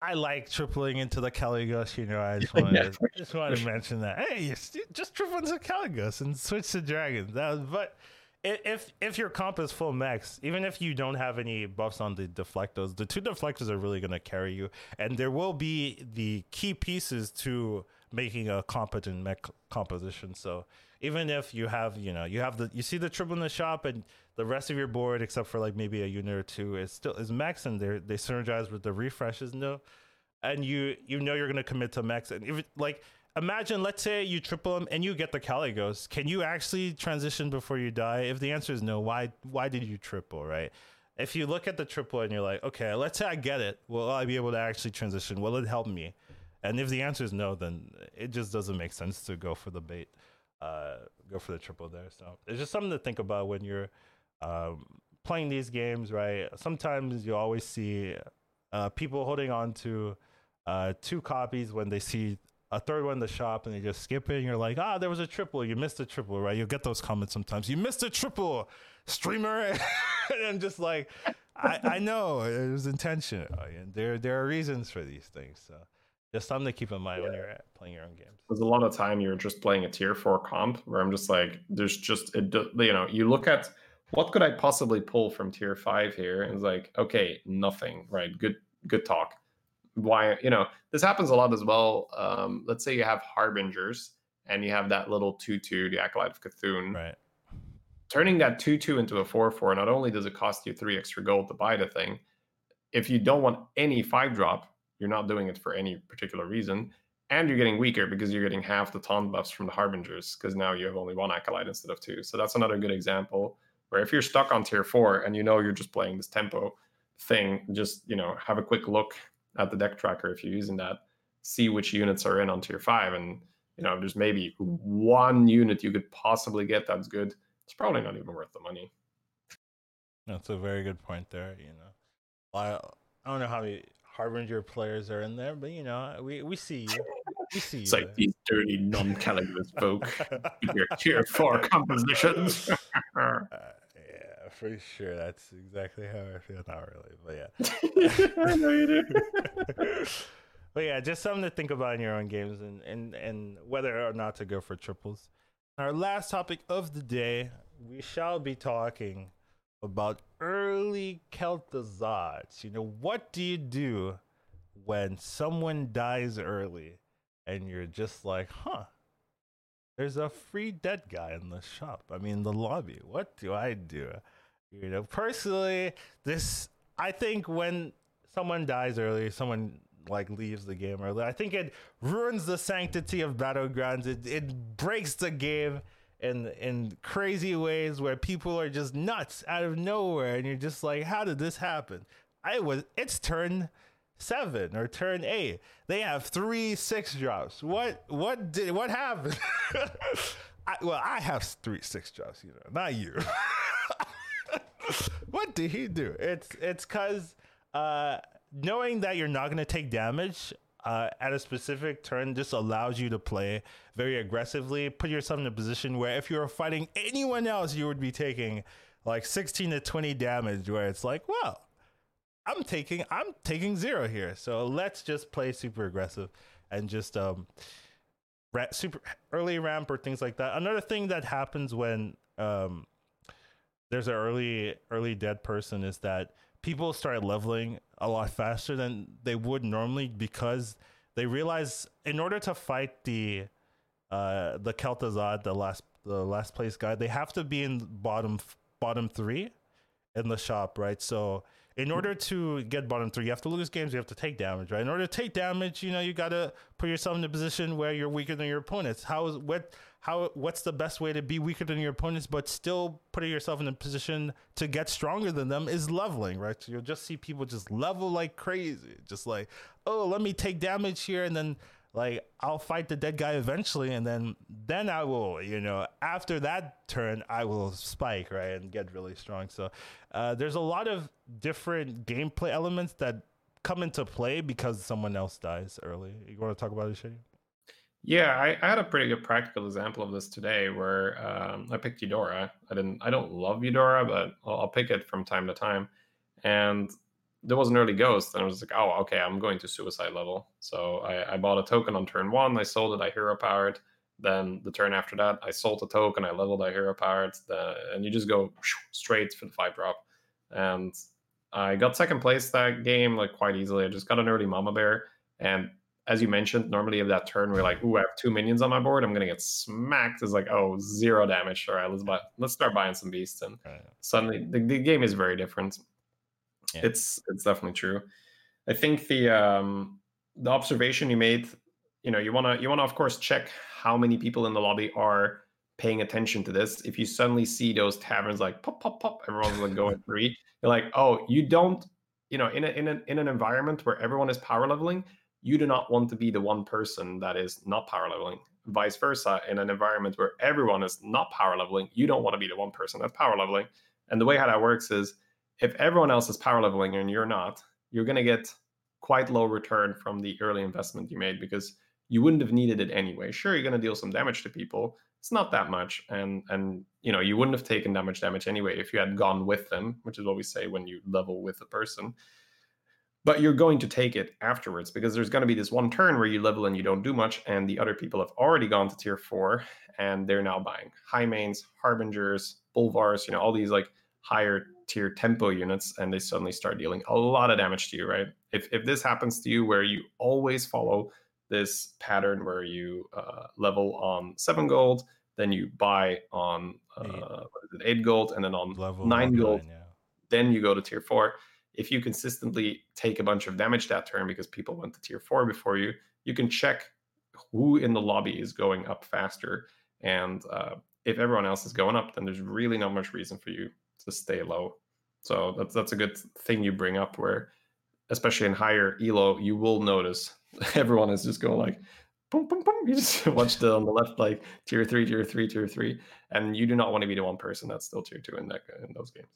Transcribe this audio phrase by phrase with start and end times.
[0.02, 1.98] I like tripling into the Kalecgos.
[1.98, 4.20] You know, I just wanted, yeah, to, just wanted to mention that.
[4.20, 4.54] Hey,
[4.92, 7.34] just triple into Kalecgos and switch to dragons.
[7.34, 7.98] That was, but
[8.44, 12.16] if if your comp is full mechs, even if you don't have any buffs on
[12.16, 16.04] the deflectors, the two deflectors are really going to carry you, and there will be
[16.14, 20.34] the key pieces to making a competent mech composition.
[20.34, 20.66] So
[21.02, 23.50] even if you have, you know, you have the you see the triple in the
[23.50, 24.04] shop and
[24.38, 27.14] the rest of your board, except for like maybe a unit or two, is still
[27.14, 29.82] is mechs and they they synergize with the refreshes, no,
[30.42, 32.32] and you you know you're gonna commit to mechs.
[32.32, 33.04] And if like
[33.36, 37.49] imagine let's say you triple them and you get the Kalecgos, can you actually transition
[37.49, 38.21] before you die?
[38.21, 40.71] If the answer is no, why why did you triple, right?
[41.17, 43.79] If you look at the triple and you're like, okay, let's say I get it,
[43.88, 45.41] will I be able to actually transition?
[45.41, 46.15] Will it help me?
[46.63, 49.71] And if the answer is no, then it just doesn't make sense to go for
[49.71, 50.09] the bait,
[50.61, 50.97] uh,
[51.29, 52.09] go for the triple there.
[52.17, 53.89] So it's just something to think about when you're
[54.41, 54.86] um,
[55.23, 56.47] playing these games, right?
[56.55, 58.15] Sometimes you always see
[58.71, 60.15] uh, people holding on to
[60.65, 62.38] uh, two copies when they see
[62.72, 64.97] a third one in the shop and they just skip it and you're like, ah,
[64.97, 65.63] there was a triple.
[65.65, 66.55] You missed a triple, right?
[66.55, 67.69] You'll get those comments sometimes.
[67.69, 68.69] You missed a triple,
[69.07, 69.65] streamer.
[70.34, 71.09] and I'm just like,
[71.55, 73.47] I, I know it was intentional.
[73.59, 75.61] And There, there are reasons for these things.
[75.67, 75.76] So
[76.34, 77.30] just something to keep in mind yeah.
[77.30, 78.39] when you're playing your own games.
[78.47, 81.30] There's a lot of time you're just playing a tier four comp where I'm just
[81.30, 83.69] like, there's just, it, you know, you look at
[84.11, 86.43] what could I possibly pull from tier five here?
[86.43, 88.38] And it's like, okay, nothing, right?
[88.38, 88.55] Good,
[88.88, 89.34] good talk.
[89.96, 92.10] Why, you know, this happens a lot as well.
[92.16, 94.12] Um, let's say you have harbingers
[94.48, 96.94] and you have that little two-two, the acolyte of C'Thun.
[96.94, 97.16] Right.
[98.10, 101.48] Turning that two-two into a four-four, not only does it cost you three extra gold
[101.48, 102.20] to buy the thing,
[102.92, 104.68] if you don't want any five drop,
[105.00, 106.92] you're not doing it for any particular reason,
[107.30, 110.56] and you're getting weaker because you're getting half the taunt buffs from the harbingers because
[110.56, 112.22] now you have only one acolyte instead of two.
[112.22, 113.58] So that's another good example
[113.89, 116.76] where if you're stuck on tier four and you know you're just playing this tempo
[117.22, 119.14] thing, just you know have a quick look
[119.58, 120.99] at the deck tracker if you're using that,
[121.41, 123.39] see which units are in on tier five, and
[123.78, 127.34] you know there's maybe one unit you could possibly get that's good.
[127.66, 128.91] It's probably not even worth the money.
[130.28, 131.56] That's a very good point there.
[131.60, 132.76] You know, I
[133.26, 136.56] I don't know how many Harbinger players are in there, but you know, we, we
[136.56, 137.06] see you.
[137.54, 137.99] We see it's you.
[137.99, 140.08] like these dirty non-Caligulous folk.
[140.76, 142.70] your tier four compositions.
[143.20, 143.39] Uh,
[144.62, 145.16] for sure.
[145.16, 146.62] That's exactly how I feel.
[146.68, 148.43] Not really, but yeah.
[148.45, 149.03] I know you do.
[150.76, 154.07] but yeah, just something to think about in your own games and, and, and whether
[154.07, 155.30] or not to go for triples.
[155.80, 157.49] Our last topic of the day,
[157.80, 159.32] we shall be talking
[159.82, 162.64] about early Kel'Thuzad.
[162.64, 164.20] You know, what do you do
[164.86, 166.99] when someone dies early
[167.47, 168.84] and you're just like, huh,
[169.97, 172.03] there's a free dead guy in the shop.
[172.12, 172.99] I mean, the lobby.
[173.03, 174.12] What do I do?
[174.72, 175.93] You know, personally,
[176.24, 177.91] this I think when
[178.34, 183.22] someone dies early, someone like leaves the game early, I think it ruins the sanctity
[183.22, 184.07] of battlegrounds.
[184.07, 185.82] It it breaks the game
[186.19, 190.84] in in crazy ways where people are just nuts out of nowhere, and you're just
[190.84, 192.05] like, how did this happen?
[192.43, 193.69] I was it's turn
[194.19, 195.59] seven or turn eight.
[195.88, 197.61] They have three six drops.
[197.61, 199.38] What what did what happened?
[200.67, 203.15] I, well, I have three six drops, you know, not you.
[205.30, 206.16] what did he do?
[206.20, 207.36] It's it's cause
[207.74, 208.18] uh,
[208.52, 213.10] knowing that you're not gonna take damage uh, at a specific turn just allows you
[213.10, 213.64] to play
[213.96, 217.88] very aggressively, put yourself in a position where if you were fighting anyone else, you
[217.88, 218.64] would be taking
[219.06, 220.70] like 16 to 20 damage.
[220.70, 221.62] Where it's like, well,
[222.46, 226.30] I'm taking I'm taking zero here, so let's just play super aggressive
[226.72, 227.48] and just um
[228.72, 230.58] super early ramp or things like that.
[230.58, 232.86] Another thing that happens when um
[233.92, 236.32] there's an early early dead person is that
[236.62, 240.76] people start leveling a lot faster than they would normally because
[241.16, 243.46] they realize in order to fight the
[244.10, 248.39] uh the Kel'Thuzad, the last the last place guy, they have to be in bottom
[248.80, 249.52] bottom three
[250.16, 251.02] in the shop, right?
[251.02, 251.44] So
[251.78, 253.94] in order to get bottom three, you have to lose games.
[253.94, 254.82] You have to take damage, right?
[254.82, 257.78] In order to take damage, you know, you got to put yourself in a position
[257.78, 259.04] where you're weaker than your opponents.
[259.04, 259.74] How is what?
[260.02, 260.32] How?
[260.34, 263.68] What's the best way to be weaker than your opponents, but still putting yourself in
[263.68, 266.62] a position to get stronger than them is leveling, right?
[266.62, 269.47] So you'll just see people just level like crazy, just like,
[269.86, 271.56] oh, let me take damage here, and then
[271.93, 274.36] like I'll fight the dead guy eventually, and then
[274.68, 279.16] then I will, you know, after that turn, I will spike right and get really
[279.16, 279.49] strong.
[279.49, 279.72] So
[280.14, 283.24] uh, there's a lot of different gameplay elements that
[283.64, 286.14] come into play because someone else dies early.
[286.28, 287.16] You want to talk about it, Shady?
[288.04, 291.78] Yeah, I, I, had a pretty good practical example of this today where um, I
[291.78, 292.52] picked Eudora.
[292.70, 295.88] I didn't, I don't love Eudora, but I'll, I'll pick it from time to time.
[296.43, 296.89] And
[297.43, 300.14] there was an early ghost, and I was like, oh, okay, I'm going to suicide
[300.14, 300.47] level.
[300.60, 303.80] So I, I bought a token on turn one, I sold it, I hero powered.
[304.20, 307.76] Then the turn after that, I sold a token, I leveled, I hero powered, the,
[307.93, 308.52] and you just go
[308.91, 310.04] straight for the five drop.
[310.52, 310.93] And
[311.54, 313.86] I got second place that game like quite easily.
[313.86, 315.06] I just got an early mama bear,
[315.39, 315.70] and
[316.12, 318.70] as you mentioned, normally of that turn we're like, ooh, I have two minions on
[318.70, 319.05] my board.
[319.05, 320.22] I'm gonna get smacked.
[320.22, 321.68] It's like, oh, zero damage.
[321.70, 323.57] All right, let's buy, let's start buying some beasts, and
[324.01, 325.80] suddenly the, the game is very different.
[326.76, 326.82] Yeah.
[326.84, 328.01] It's it's definitely true.
[328.68, 329.99] I think the um,
[330.36, 331.47] the observation you made,
[332.03, 334.91] you know, you wanna you wanna of course check how many people in the lobby
[334.97, 335.43] are
[335.78, 336.82] paying attention to this.
[336.82, 340.36] If you suddenly see those taverns like pop pop pop, everyone's like going three.
[340.62, 341.86] You're like, oh, you don't,
[342.30, 345.03] you know, in a, in a, in an environment where everyone is power leveling,
[345.42, 348.39] you do not want to be the one person that is not power leveling.
[348.68, 352.39] Vice versa, in an environment where everyone is not power leveling, you don't want to
[352.39, 353.66] be the one person that's power leveling.
[354.10, 355.16] And the way how that works is
[355.60, 357.62] if everyone else is power leveling and you're not,
[357.92, 358.54] you're going to get
[359.00, 361.76] quite low return from the early investment you made because
[362.10, 363.32] you wouldn't have needed it anyway.
[363.32, 364.98] Sure, you're going to deal some damage to people.
[365.20, 368.48] It's not that much, and and you know you wouldn't have taken that much damage
[368.48, 371.44] anyway if you had gone with them, which is what we say when you level
[371.44, 372.14] with a person.
[373.24, 376.17] But you're going to take it afterwards because there's going to be this one turn
[376.17, 378.89] where you level and you don't do much, and the other people have already gone
[378.89, 379.63] to tier four
[379.99, 383.88] and they're now buying Highmanes, harbingers, Bolvars, you know, all these like
[384.22, 388.07] higher tier tempo units and they suddenly start dealing a lot of damage to you,
[388.07, 388.28] right?
[388.51, 391.11] If, if this happens to you where you always follow
[391.49, 395.03] this pattern where you uh, level on seven gold,
[395.38, 397.43] then you buy on uh,
[397.74, 397.82] eight.
[397.86, 399.84] eight gold, and then on level nine gold, yeah.
[400.30, 401.34] then you go to tier four.
[401.74, 405.19] If you consistently take a bunch of damage that turn because people went to tier
[405.19, 405.93] four before you,
[406.26, 406.84] you can check
[407.51, 409.67] who in the lobby is going up faster.
[410.01, 413.49] And uh, if everyone else is going up, then there's really not much reason for
[413.49, 413.69] you
[414.05, 414.76] to stay low.
[415.24, 417.49] So that's that's a good thing you bring up where
[418.09, 420.34] especially in higher elo, you will notice
[420.76, 421.80] everyone is just going like
[422.30, 422.88] boom, boom, boom.
[422.88, 425.99] You just watch the on the left like tier three, tier three, tier three,
[426.32, 428.47] and you do not want to be the one person that's still tier two in
[428.47, 429.28] that in those games.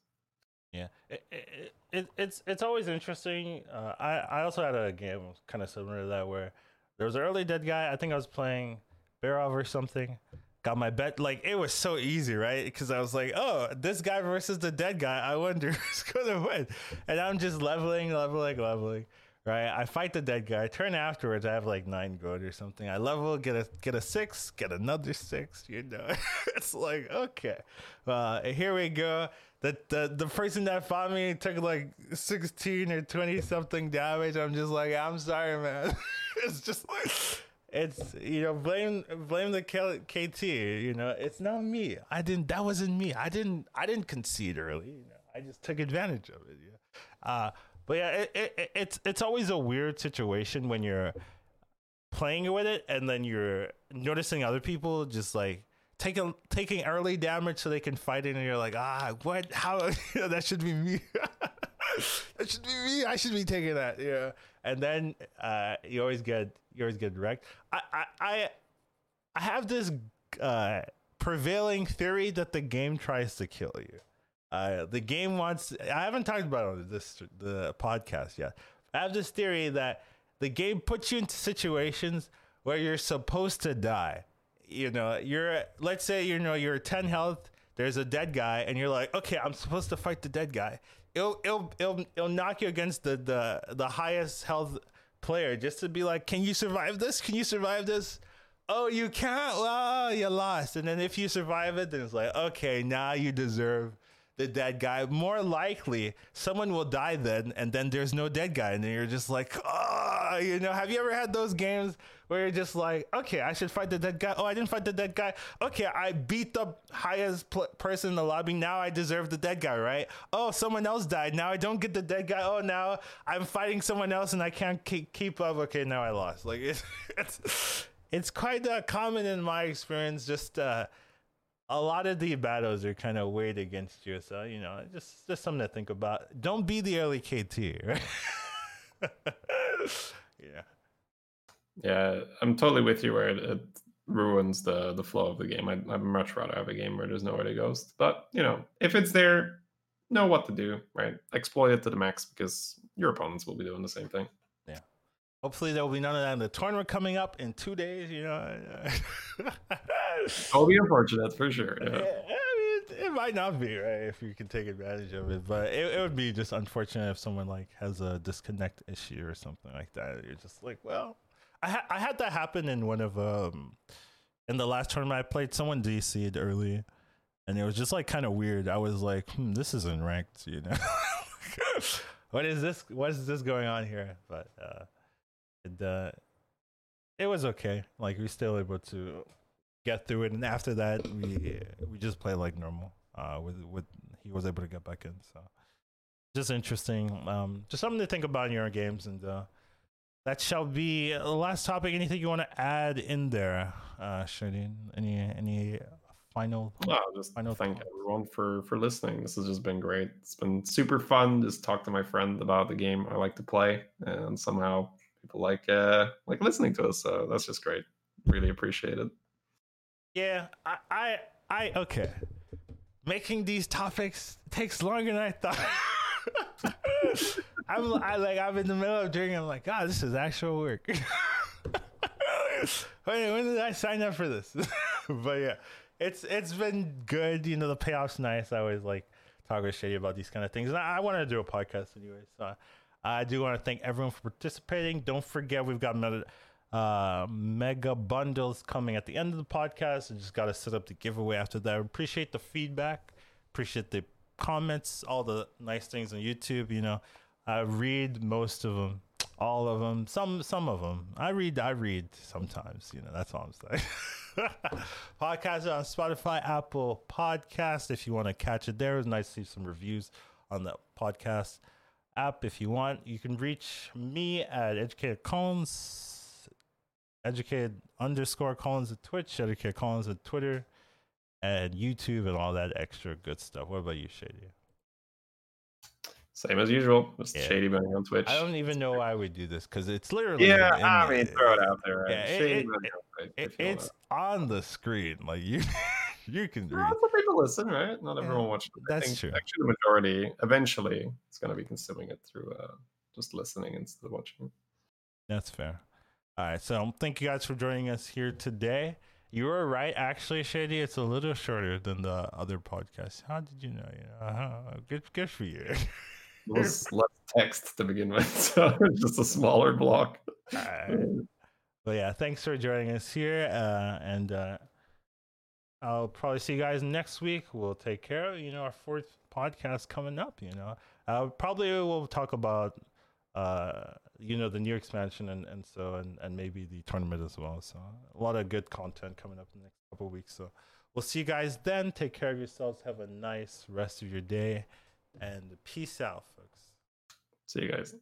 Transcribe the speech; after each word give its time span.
Yeah, 0.75 0.87
it, 1.09 1.23
it, 1.31 1.73
it 1.91 2.07
it's 2.17 2.43
it's 2.45 2.61
always 2.61 2.87
interesting. 2.87 3.63
Uh, 3.71 3.93
I 3.99 4.11
I 4.17 4.43
also 4.43 4.63
had 4.63 4.75
a 4.75 4.91
game 4.91 5.21
kind 5.47 5.63
of 5.63 5.69
similar 5.69 6.01
to 6.01 6.07
that 6.07 6.27
where 6.27 6.51
there 6.97 7.05
was 7.05 7.15
an 7.15 7.21
early 7.21 7.45
dead 7.45 7.65
guy. 7.65 7.91
I 7.91 7.95
think 7.95 8.13
I 8.13 8.15
was 8.15 8.27
playing 8.27 8.79
Barov 9.23 9.51
or 9.51 9.63
something, 9.63 10.17
got 10.63 10.77
my 10.77 10.89
bet. 10.89 11.19
Like 11.19 11.41
it 11.43 11.55
was 11.55 11.73
so 11.73 11.97
easy, 11.97 12.35
right? 12.35 12.65
Because 12.65 12.91
I 12.91 12.99
was 12.99 13.13
like, 13.13 13.31
oh, 13.35 13.69
this 13.75 14.01
guy 14.01 14.21
versus 14.21 14.59
the 14.59 14.71
dead 14.71 14.99
guy. 14.99 15.19
I 15.19 15.35
wonder 15.35 15.71
who's 15.71 16.03
gonna 16.03 16.41
win. 16.41 16.67
And 17.07 17.19
I'm 17.19 17.39
just 17.39 17.61
leveling, 17.61 18.11
leveling, 18.11 18.57
leveling. 18.57 19.05
Right, 19.45 19.69
I 19.69 19.85
fight 19.85 20.11
the 20.11 20.23
dead 20.23 20.47
guy. 20.47 20.65
Turn 20.65 20.95
afterwards. 20.95 21.45
I 21.45 21.53
have 21.53 21.67
like 21.67 21.85
nine 21.85 22.17
gold 22.17 22.41
or 22.41 22.51
something. 22.51 22.89
I 22.89 22.97
level, 22.97 23.37
get 23.37 23.55
a 23.55 23.67
get 23.79 23.93
a 23.93 24.01
six, 24.01 24.49
get 24.49 24.71
another 24.71 25.13
six. 25.13 25.65
You 25.67 25.83
know, 25.83 26.07
it's 26.55 26.73
like 26.73 27.11
okay, 27.11 27.57
uh, 28.07 28.41
here 28.41 28.73
we 28.73 28.89
go. 28.89 29.29
The, 29.61 29.77
the 29.89 30.11
the 30.15 30.25
person 30.25 30.63
that 30.63 30.87
fought 30.87 31.11
me 31.11 31.35
took 31.35 31.57
like 31.57 31.89
sixteen 32.13 32.91
or 32.91 33.03
twenty 33.03 33.39
something 33.41 33.91
damage. 33.91 34.35
I'm 34.35 34.55
just 34.55 34.71
like, 34.71 34.95
I'm 34.95 35.19
sorry, 35.19 35.61
man. 35.61 35.95
it's 36.43 36.61
just 36.61 36.89
like 36.89 37.11
it's 37.71 38.15
you 38.19 38.41
know 38.41 38.53
blame 38.55 39.03
blame 39.27 39.51
the 39.51 39.61
KT. 39.61 40.41
You 40.41 40.95
know, 40.95 41.13
it's 41.19 41.39
not 41.39 41.63
me. 41.63 41.97
I 42.09 42.23
didn't. 42.23 42.47
That 42.47 42.65
wasn't 42.65 42.97
me. 42.97 43.13
I 43.13 43.29
didn't. 43.29 43.67
I 43.75 43.85
didn't 43.85 44.07
concede 44.07 44.57
early. 44.57 44.87
You 44.87 45.05
know, 45.07 45.21
I 45.35 45.41
just 45.41 45.61
took 45.61 45.79
advantage 45.79 46.29
of 46.29 46.41
it. 46.49 46.57
Yeah. 46.65 47.31
Uh, 47.31 47.51
but 47.85 47.97
yeah, 47.97 48.09
it, 48.09 48.31
it, 48.35 48.71
it's 48.75 48.99
it's 49.05 49.21
always 49.21 49.49
a 49.49 49.57
weird 49.57 49.99
situation 49.99 50.67
when 50.69 50.83
you're 50.83 51.13
playing 52.11 52.51
with 52.51 52.65
it 52.65 52.85
and 52.87 53.09
then 53.09 53.23
you're 53.23 53.67
noticing 53.93 54.43
other 54.43 54.59
people 54.59 55.05
just 55.05 55.35
like 55.35 55.63
taking 55.97 56.33
taking 56.49 56.83
early 56.85 57.17
damage 57.17 57.59
so 57.59 57.69
they 57.69 57.79
can 57.79 57.95
fight 57.95 58.25
it 58.25 58.35
and 58.35 58.45
you're 58.45 58.57
like 58.57 58.75
ah 58.75 59.13
what? 59.23 59.51
How? 59.51 59.89
That 60.15 60.43
should 60.43 60.63
be 60.63 60.73
me. 60.73 61.01
That 62.37 62.49
should 62.49 62.63
be 62.63 62.73
me. 62.85 63.05
I 63.05 63.15
should 63.15 63.31
be 63.33 63.45
taking 63.45 63.75
that. 63.75 63.99
Yeah. 63.99 64.31
And 64.63 64.81
then 64.81 65.15
uh 65.41 65.75
you 65.87 66.01
always 66.01 66.21
get 66.21 66.55
you 66.73 66.83
always 66.83 66.97
get 66.97 67.17
wrecked. 67.17 67.45
I 67.71 67.79
i 67.93 68.03
i, 68.19 68.49
I 69.35 69.39
have 69.41 69.67
this 69.67 69.91
uh 70.41 70.81
prevailing 71.19 71.85
theory 71.85 72.29
that 72.31 72.51
the 72.51 72.61
game 72.61 72.97
tries 72.97 73.35
to 73.37 73.47
kill 73.47 73.71
you 73.77 73.99
uh 74.55 74.85
the 74.85 74.99
game 74.99 75.37
wants 75.37 75.73
i 75.93 76.03
haven't 76.03 76.23
talked 76.23 76.43
about 76.43 76.65
it 76.65 76.69
on 76.69 76.87
this 76.89 77.21
the 77.39 77.73
podcast 77.79 78.37
yet 78.37 78.57
i 78.93 78.99
have 78.99 79.13
this 79.13 79.29
theory 79.29 79.69
that 79.69 80.03
the 80.39 80.49
game 80.49 80.79
puts 80.79 81.11
you 81.11 81.17
into 81.17 81.35
situations 81.35 82.29
where 82.63 82.77
you're 82.77 82.97
supposed 82.97 83.61
to 83.61 83.73
die 83.73 84.25
you 84.67 84.91
know, 84.91 85.17
you're 85.17 85.63
let's 85.79 86.03
say 86.03 86.25
you 86.25 86.39
know 86.39 86.53
you're 86.53 86.79
10 86.79 87.05
health, 87.05 87.49
there's 87.75 87.97
a 87.97 88.05
dead 88.05 88.33
guy, 88.33 88.61
and 88.67 88.77
you're 88.77 88.89
like, 88.89 89.13
okay, 89.13 89.37
I'm 89.37 89.53
supposed 89.53 89.89
to 89.89 89.97
fight 89.97 90.21
the 90.21 90.29
dead 90.29 90.53
guy. 90.53 90.79
It'll 91.13 91.39
it'll 91.43 91.73
it'll, 91.79 92.05
it'll 92.15 92.29
knock 92.29 92.61
you 92.61 92.67
against 92.67 93.03
the, 93.03 93.17
the 93.17 93.61
the 93.73 93.87
highest 93.87 94.43
health 94.43 94.79
player 95.21 95.55
just 95.55 95.79
to 95.79 95.89
be 95.89 96.03
like, 96.03 96.27
can 96.27 96.41
you 96.41 96.53
survive 96.53 96.99
this? 96.99 97.21
Can 97.21 97.35
you 97.35 97.43
survive 97.43 97.85
this? 97.85 98.19
Oh, 98.67 98.87
you 98.87 99.09
can't. 99.09 99.57
Well, 99.57 100.13
you 100.13 100.27
lost. 100.27 100.75
And 100.75 100.87
then 100.87 100.99
if 100.99 101.17
you 101.17 101.27
survive 101.27 101.77
it, 101.77 101.91
then 101.91 102.01
it's 102.01 102.13
like, 102.13 102.35
okay, 102.35 102.81
now 102.81 103.13
you 103.13 103.31
deserve 103.31 103.95
the 104.37 104.47
dead 104.47 104.79
guy. 104.79 105.05
More 105.05 105.41
likely, 105.41 106.13
someone 106.33 106.73
will 106.73 106.85
die 106.85 107.15
then, 107.15 107.53
and 107.55 107.71
then 107.71 107.89
there's 107.89 108.13
no 108.13 108.29
dead 108.29 108.53
guy, 108.53 108.71
and 108.71 108.83
then 108.83 108.91
you're 108.91 109.05
just 109.05 109.29
like, 109.29 109.55
oh, 109.65 110.39
you 110.41 110.59
know. 110.59 110.73
Have 110.73 110.91
you 110.91 110.99
ever 110.99 111.13
had 111.13 111.33
those 111.33 111.53
games 111.53 111.97
where 112.27 112.41
you're 112.41 112.51
just 112.51 112.75
like, 112.75 113.07
okay, 113.13 113.41
I 113.41 113.53
should 113.53 113.69
fight 113.69 113.89
the 113.89 113.99
dead 113.99 114.19
guy. 114.19 114.33
Oh, 114.37 114.45
I 114.45 114.53
didn't 114.53 114.69
fight 114.69 114.85
the 114.85 114.93
dead 114.93 115.15
guy. 115.15 115.33
Okay, 115.61 115.85
I 115.85 116.11
beat 116.11 116.53
the 116.53 116.75
highest 116.91 117.49
pl- 117.49 117.67
person 117.77 118.11
in 118.11 118.15
the 118.15 118.23
lobby. 118.23 118.53
Now 118.53 118.79
I 118.79 118.89
deserve 118.89 119.29
the 119.29 119.37
dead 119.37 119.61
guy, 119.61 119.77
right? 119.77 120.07
Oh, 120.33 120.51
someone 120.51 120.87
else 120.87 121.05
died. 121.05 121.35
Now 121.35 121.51
I 121.51 121.57
don't 121.57 121.79
get 121.79 121.93
the 121.93 122.01
dead 122.01 122.27
guy. 122.27 122.41
Oh, 122.43 122.61
now 122.61 122.99
I'm 123.27 123.45
fighting 123.45 123.81
someone 123.81 124.11
else 124.11 124.33
and 124.33 124.41
I 124.41 124.49
can't 124.49 124.83
keep, 124.83 125.13
keep 125.13 125.39
up. 125.39 125.57
Okay, 125.57 125.83
now 125.83 126.03
I 126.03 126.09
lost. 126.09 126.45
Like 126.45 126.61
it's 126.61 126.83
it's, 127.17 127.87
it's 128.11 128.31
quite 128.31 128.67
uh, 128.67 128.81
common 128.81 129.25
in 129.25 129.41
my 129.41 129.63
experience. 129.63 130.25
Just 130.25 130.57
uh, 130.57 130.87
a 131.69 131.81
lot 131.81 132.05
of 132.05 132.19
the 132.19 132.35
battles 132.35 132.85
are 132.85 132.93
kind 132.93 133.17
of 133.17 133.31
weighed 133.31 133.57
against 133.57 134.05
you. 134.05 134.19
So 134.21 134.43
you 134.43 134.59
know, 134.59 134.83
just 134.93 135.27
just 135.27 135.43
something 135.43 135.67
to 135.67 135.67
think 135.67 135.89
about. 135.89 136.41
Don't 136.41 136.65
be 136.65 136.81
the 136.81 136.99
early 136.99 137.19
KT, 137.19 137.85
right? 137.85 138.01
yeah. 140.39 140.61
Yeah, 141.83 142.21
I'm 142.41 142.55
totally 142.55 142.81
with 142.81 143.03
you 143.03 143.13
where 143.13 143.29
it, 143.29 143.43
it 143.43 143.59
ruins 144.07 144.63
the 144.63 144.93
the 144.93 145.03
flow 145.03 145.27
of 145.27 145.37
the 145.37 145.47
game. 145.47 145.67
I'd, 145.67 145.89
I'd 145.89 146.01
much 146.01 146.35
rather 146.35 146.55
have 146.55 146.67
a 146.67 146.73
game 146.73 146.97
where 146.97 147.07
there's 147.07 147.23
nowhere 147.23 147.43
to 147.43 147.53
go. 147.53 147.73
But 147.97 148.27
you 148.31 148.43
know, 148.43 148.63
if 148.79 148.95
it's 148.95 149.11
there, 149.11 149.59
know 150.09 150.27
what 150.27 150.45
to 150.45 150.53
do, 150.53 150.79
right? 150.93 151.15
Exploit 151.33 151.71
it 151.71 151.83
to 151.83 151.89
the 151.89 151.95
max 151.95 152.25
because 152.25 152.79
your 152.95 153.09
opponents 153.09 153.45
will 153.45 153.55
be 153.55 153.65
doing 153.65 153.81
the 153.81 153.89
same 153.89 154.07
thing. 154.07 154.27
Hopefully 155.45 155.73
there 155.73 155.83
will 155.83 155.91
be 155.91 155.99
none 155.99 156.15
of 156.15 156.23
that 156.23 156.33
in 156.33 156.39
the 156.39 156.47
tournament 156.47 156.87
coming 156.87 157.17
up 157.17 157.35
in 157.37 157.53
two 157.53 157.75
days. 157.75 158.09
You 158.09 158.23
know. 158.23 158.57
It'll 160.25 160.65
be 160.65 160.75
unfortunate 160.75 161.37
for 161.37 161.51
sure. 161.51 161.77
Yeah. 161.79 161.87
I 161.87 161.99
mean, 161.99 163.05
it 163.05 163.13
might 163.13 163.35
not 163.35 163.59
be 163.59 163.77
right 163.77 164.07
if 164.07 164.23
you 164.23 164.33
can 164.33 164.47
take 164.47 164.65
advantage 164.65 165.13
of 165.13 165.29
it, 165.29 165.47
but 165.47 165.67
it, 165.67 165.93
it 165.93 166.01
would 166.01 166.15
be 166.15 166.33
just 166.33 166.51
unfortunate 166.51 167.11
if 167.11 167.19
someone 167.19 167.45
like 167.45 167.67
has 167.79 168.01
a 168.01 168.17
disconnect 168.17 168.81
issue 168.87 169.23
or 169.23 169.35
something 169.35 169.71
like 169.71 169.93
that. 169.93 170.23
You're 170.25 170.33
just 170.33 170.63
like, 170.63 170.79
well, 170.81 171.17
I 171.61 171.69
ha- 171.69 171.85
I 171.91 171.99
had 171.99 172.17
that 172.17 172.31
happen 172.31 172.67
in 172.67 172.87
one 172.87 172.99
of 172.99 173.19
um 173.19 173.75
in 174.49 174.57
the 174.57 174.65
last 174.65 174.89
tournament 174.89 175.19
I 175.19 175.21
played. 175.21 175.53
Someone 175.53 175.83
DC'd 175.83 176.37
early, 176.37 176.83
and 177.47 177.59
it 177.59 177.63
was 177.63 177.75
just 177.75 177.91
like 177.91 178.07
kind 178.07 178.25
of 178.25 178.31
weird. 178.31 178.67
I 178.67 178.77
was 178.77 179.03
like, 179.03 179.29
hmm, 179.29 179.53
this 179.53 179.75
isn't 179.75 180.03
ranked, 180.03 180.47
you 180.47 180.61
know. 180.61 180.75
what 182.31 182.45
is 182.45 182.63
this? 182.63 182.83
What 182.89 183.11
is 183.11 183.27
this 183.27 183.43
going 183.43 183.67
on 183.67 183.85
here? 183.85 184.17
But 184.27 184.47
uh, 184.59 184.85
it 185.65 185.81
uh, 185.81 186.11
it 187.17 187.27
was 187.27 187.45
okay. 187.45 187.83
Like 187.99 188.17
we 188.17 188.27
still 188.27 188.57
able 188.57 188.79
to 188.79 189.25
get 189.85 190.07
through 190.07 190.23
it, 190.23 190.31
and 190.31 190.43
after 190.43 190.73
that 190.75 191.07
we 191.13 191.59
we 191.91 191.97
just 191.97 192.19
played 192.19 192.35
like 192.35 192.57
normal. 192.57 192.93
Uh, 193.15 193.39
with 193.41 193.63
with 193.63 193.85
he 194.23 194.29
was 194.29 194.45
able 194.45 194.61
to 194.61 194.67
get 194.67 194.83
back 194.83 195.05
in, 195.05 195.13
so 195.33 195.39
just 196.35 196.51
interesting. 196.51 197.09
Um, 197.27 197.63
just 197.69 197.81
something 197.81 197.99
to 197.99 198.07
think 198.07 198.25
about 198.25 198.47
in 198.47 198.53
your 198.53 198.69
games, 198.69 199.07
and 199.07 199.23
uh, 199.23 199.43
that 200.25 200.41
shall 200.41 200.65
be 200.65 201.13
the 201.13 201.23
last 201.23 201.65
topic. 201.65 201.93
Anything 201.93 202.19
you 202.19 202.27
want 202.27 202.41
to 202.41 202.61
add 202.61 202.99
in 202.99 203.29
there, 203.29 203.73
uh? 203.99 204.25
Any 204.41 205.31
any 205.37 205.79
final? 206.33 206.73
No, 206.85 206.99
just 207.15 207.33
final 207.33 207.55
thank 207.55 207.77
thoughts? 207.77 207.89
everyone 207.93 208.25
for 208.25 208.63
for 208.63 208.77
listening. 208.77 209.21
This 209.21 209.35
has 209.35 209.45
just 209.45 209.63
been 209.63 209.79
great. 209.79 210.09
It's 210.19 210.35
been 210.35 210.65
super 210.65 210.99
fun. 210.99 211.41
Just 211.41 211.63
talk 211.63 211.83
to 211.85 211.91
my 211.91 212.03
friend 212.03 212.41
about 212.41 212.67
the 212.67 212.75
game 212.75 213.07
I 213.09 213.15
like 213.15 213.35
to 213.37 213.43
play, 213.43 213.83
and 214.01 214.37
somehow 214.37 214.89
people 215.25 215.41
like 215.41 215.67
uh 215.69 216.07
like 216.27 216.41
listening 216.41 216.73
to 216.75 216.87
us. 216.87 216.99
So 216.99 217.27
that's 217.29 217.45
just 217.45 217.63
great. 217.63 217.83
Really 218.27 218.49
appreciate 218.49 218.99
it. 218.99 219.07
Yeah, 220.13 220.47
I 220.65 220.77
I, 220.89 221.17
I 221.49 221.71
okay. 221.75 222.11
Making 223.05 223.45
these 223.45 223.67
topics 223.67 224.37
takes 224.49 224.81
longer 224.81 225.13
than 225.13 225.21
I 225.21 225.31
thought. 225.31 225.59
I'm 227.67 227.93
I, 228.03 228.15
like 228.17 228.37
I'm 228.39 228.57
in 228.57 228.67
the 228.67 228.75
middle 228.75 228.97
of 228.97 229.11
drinking. 229.11 229.37
I'm 229.37 229.47
like, 229.47 229.63
God, 229.63 229.89
this 229.89 230.03
is 230.03 230.13
actual 230.13 230.59
work. 230.59 230.87
when, 233.03 233.33
when 233.33 233.45
did 233.45 233.59
I 233.59 233.71
sign 233.71 234.01
up 234.01 234.15
for 234.15 234.27
this? 234.27 234.55
but 235.09 235.39
yeah, 235.39 235.55
it's 235.99 236.23
it's 236.23 236.53
been 236.53 237.03
good. 237.05 237.45
You 237.45 237.57
know, 237.57 237.67
the 237.67 237.77
payoff's 237.77 238.19
nice. 238.19 238.51
I 238.51 238.59
always 238.59 238.83
like 238.83 239.07
talk 239.47 239.63
with 239.63 239.75
Shady 239.75 239.95
about 239.95 240.15
these 240.15 240.29
kind 240.29 240.45
of 240.45 240.51
things. 240.51 240.69
And 240.69 240.77
I, 240.77 240.97
I 240.97 240.99
want 240.99 241.17
to 241.17 241.25
do 241.25 241.39
a 241.39 241.43
podcast 241.43 241.89
anyway. 241.97 242.21
So 242.37 242.53
I 243.05 243.23
do 243.23 243.41
want 243.41 243.55
to 243.55 243.63
thank 243.63 243.81
everyone 243.83 244.09
for 244.09 244.21
participating. 244.21 245.01
Don't 245.01 245.23
forget, 245.23 245.63
we've 245.63 245.79
got 245.79 245.95
meta, 245.95 246.23
uh, 246.73 247.27
mega 247.29 247.93
bundles 247.93 248.63
coming 248.65 248.95
at 248.95 249.05
the 249.05 249.15
end 249.15 249.31
of 249.31 249.37
the 249.37 249.45
podcast. 249.45 250.11
I 250.11 250.15
just 250.15 250.33
got 250.33 250.45
to 250.45 250.55
set 250.55 250.73
up 250.73 250.87
the 250.87 250.95
giveaway 250.95 251.37
after 251.37 251.59
that. 251.59 251.79
Appreciate 251.79 252.31
the 252.31 252.39
feedback. 252.39 253.13
Appreciate 253.53 253.91
the 253.91 254.03
comments, 254.37 255.03
all 255.03 255.23
the 255.23 255.47
nice 255.59 255.85
things 255.85 256.13
on 256.13 256.19
YouTube. 256.19 256.71
You 256.71 256.81
know, 256.81 257.01
I 257.45 257.59
read 257.59 258.23
most 258.23 258.65
of 258.65 258.75
them, 258.75 259.01
all 259.37 259.67
of 259.67 259.79
them, 259.81 260.07
some 260.07 260.41
some 260.41 260.67
of 260.67 260.81
them. 260.81 261.09
I 261.15 261.29
read, 261.29 261.59
I 261.59 261.69
read 261.69 262.09
sometimes. 262.15 262.89
You 262.91 263.01
know, 263.01 263.11
that's 263.13 263.35
all 263.35 263.51
I'm 263.51 263.77
saying. 263.77 263.83
Podcast 265.21 265.71
on 265.71 265.83
Spotify, 265.83 266.43
Apple 266.43 267.03
Podcast. 267.07 267.91
If 267.91 268.07
you 268.07 268.13
want 268.13 268.27
to 268.27 268.33
catch 268.33 268.67
it 268.67 268.79
there, 268.79 268.97
it's 268.97 269.05
nice 269.05 269.27
to 269.27 269.33
see 269.33 269.43
some 269.43 269.63
reviews 269.63 270.09
on 270.49 270.63
the 270.63 270.73
podcast 270.99 271.59
app. 272.17 272.45
If 272.45 272.61
you 272.61 272.69
want, 272.69 273.05
you 273.05 273.19
can 273.19 273.37
reach 273.37 273.91
me 273.95 274.43
at 274.43 274.77
Educated 274.77 275.23
Collins, 275.23 276.49
Educated 277.23 277.81
underscore 277.99 278.55
Collins 278.55 278.91
at 278.91 279.01
Twitch, 279.03 279.39
Educated 279.39 279.75
Collins 279.75 280.07
at 280.07 280.23
Twitter 280.23 280.65
and 281.41 281.73
YouTube 281.73 282.27
and 282.27 282.35
all 282.35 282.53
that 282.53 282.73
extra 282.75 283.15
good 283.15 283.39
stuff. 283.39 283.67
What 283.67 283.77
about 283.77 283.97
you, 283.97 284.07
Shady? 284.07 284.51
Same 286.33 286.59
as 286.59 286.69
usual, 286.69 287.13
just 287.17 287.35
yeah. 287.35 287.43
Shady 287.43 287.69
Bunny 287.69 287.93
on 287.93 288.03
Twitch. 288.03 288.27
I 288.27 288.37
don't 288.39 288.55
even 288.55 288.77
know 288.77 288.91
why 288.91 289.15
we 289.15 289.29
do 289.29 289.47
this 289.47 289.65
because 289.65 289.87
it's 289.87 290.11
literally 290.11 290.45
yeah. 290.45 290.71
I 290.73 291.09
mean, 291.09 291.25
throw 291.27 291.53
it 291.53 291.59
out 291.61 291.79
there. 291.85 292.05
Yeah, 292.09 292.25
it, 292.25 292.65
it, 293.17 293.33
it, 293.37 293.55
it's 293.57 293.89
on 294.11 294.47
the 294.49 294.61
screen. 294.61 295.17
Like 295.25 295.41
you, 295.41 295.61
you 296.27 296.47
can 296.47 296.67
read. 296.67 296.91
Well, 297.01 297.09
people 297.15 297.37
listen, 297.37 297.67
right? 297.67 298.01
Not 298.01 298.17
everyone 298.17 298.43
yeah, 298.43 298.49
watches. 298.49 298.71
That's 298.87 299.19
true. 299.19 299.31
Actually, 299.35 299.67
the 299.67 299.75
majority 299.79 300.31
eventually 300.43 301.09
is 301.31 301.37
going 301.37 301.49
to 301.49 301.55
be 301.55 301.65
consuming 301.65 302.09
it 302.09 302.19
through 302.29 302.51
uh, 302.53 302.73
just 303.13 303.33
listening 303.33 303.73
instead 303.75 304.05
of 304.05 304.11
watching. 304.11 304.51
That's 305.27 305.49
fair. 305.49 305.79
All 306.37 306.45
right, 306.45 306.61
so 306.61 306.93
thank 306.99 307.21
you 307.21 307.29
guys 307.29 307.45
for 307.45 307.55
joining 307.55 307.89
us 307.89 308.07
here 308.07 308.31
today. 308.31 308.97
You 309.31 309.45
were 309.45 309.67
right, 309.67 309.93
actually, 309.95 310.43
Shady. 310.43 310.81
It's 310.81 310.97
a 310.97 311.03
little 311.03 311.33
shorter 311.33 311.79
than 311.79 312.01
the 312.01 312.29
other 312.33 312.59
podcasts. 312.59 313.23
How 313.27 313.39
did 313.39 313.63
you 313.63 313.69
know? 313.69 313.89
You 313.91 314.03
know, 314.03 314.25
uh, 314.25 314.73
good, 314.87 315.03
good 315.13 315.29
for 315.29 315.45
you. 315.45 315.61
it 315.61 315.87
was 316.47 316.89
less 316.91 317.07
text 317.35 317.77
to 317.77 317.83
begin 317.83 318.09
with, 318.09 318.27
so 318.39 318.77
just 318.95 319.17
a 319.19 319.25
smaller 319.25 319.73
block. 319.73 320.19
Right. 320.53 320.97
But 321.85 321.95
yeah, 321.95 322.13
thanks 322.13 322.43
for 322.43 322.57
joining 322.57 322.91
us 322.91 323.13
here, 323.13 323.49
uh, 323.51 324.03
and 324.03 324.31
uh, 324.31 324.57
I'll 325.85 326.07
probably 326.07 326.39
see 326.39 326.53
you 326.53 326.59
guys 326.59 326.81
next 326.81 327.21
week. 327.21 327.45
We'll 327.53 327.75
take 327.75 328.01
care 328.01 328.33
of 328.33 328.39
you 328.39 328.51
know 328.51 328.63
our 328.63 328.71
fourth 328.71 329.17
podcast 329.33 329.87
coming 329.87 330.17
up. 330.19 330.41
You 330.41 330.51
know, 330.51 330.75
uh, 331.07 331.27
probably 331.27 331.69
we'll 331.69 332.07
talk 332.07 332.33
about 332.33 332.73
uh, 333.35 333.91
you 334.17 334.37
know, 334.37 334.49
the 334.49 334.59
new 334.59 334.75
expansion 334.75 335.29
and, 335.29 335.45
and 335.45 335.65
so 335.65 335.95
and, 335.95 336.17
and 336.21 336.35
maybe 336.35 336.65
the 336.65 336.81
tournament 336.83 337.21
as 337.23 337.37
well. 337.37 337.61
So 337.61 337.79
a 338.17 338.23
lot 338.23 338.35
of 338.35 338.49
good 338.49 338.69
content 338.69 339.17
coming 339.17 339.39
up 339.39 339.47
in 339.53 339.59
the 339.59 339.65
next 339.65 339.81
couple 339.89 340.07
of 340.07 340.13
weeks. 340.13 340.33
So 340.33 340.51
we'll 340.93 341.03
see 341.03 341.19
you 341.19 341.25
guys 341.25 341.59
then. 341.63 341.91
Take 341.91 342.13
care 342.13 342.31
of 342.31 342.37
yourselves. 342.37 342.81
Have 342.83 343.01
a 343.01 343.07
nice 343.07 343.65
rest 343.67 344.01
of 344.01 344.11
your 344.11 344.21
day 344.21 344.65
and 345.21 345.57
peace 345.63 346.01
out, 346.01 346.25
folks. 346.35 346.59
See 347.45 347.63
you 347.63 347.71
guys. 347.71 347.93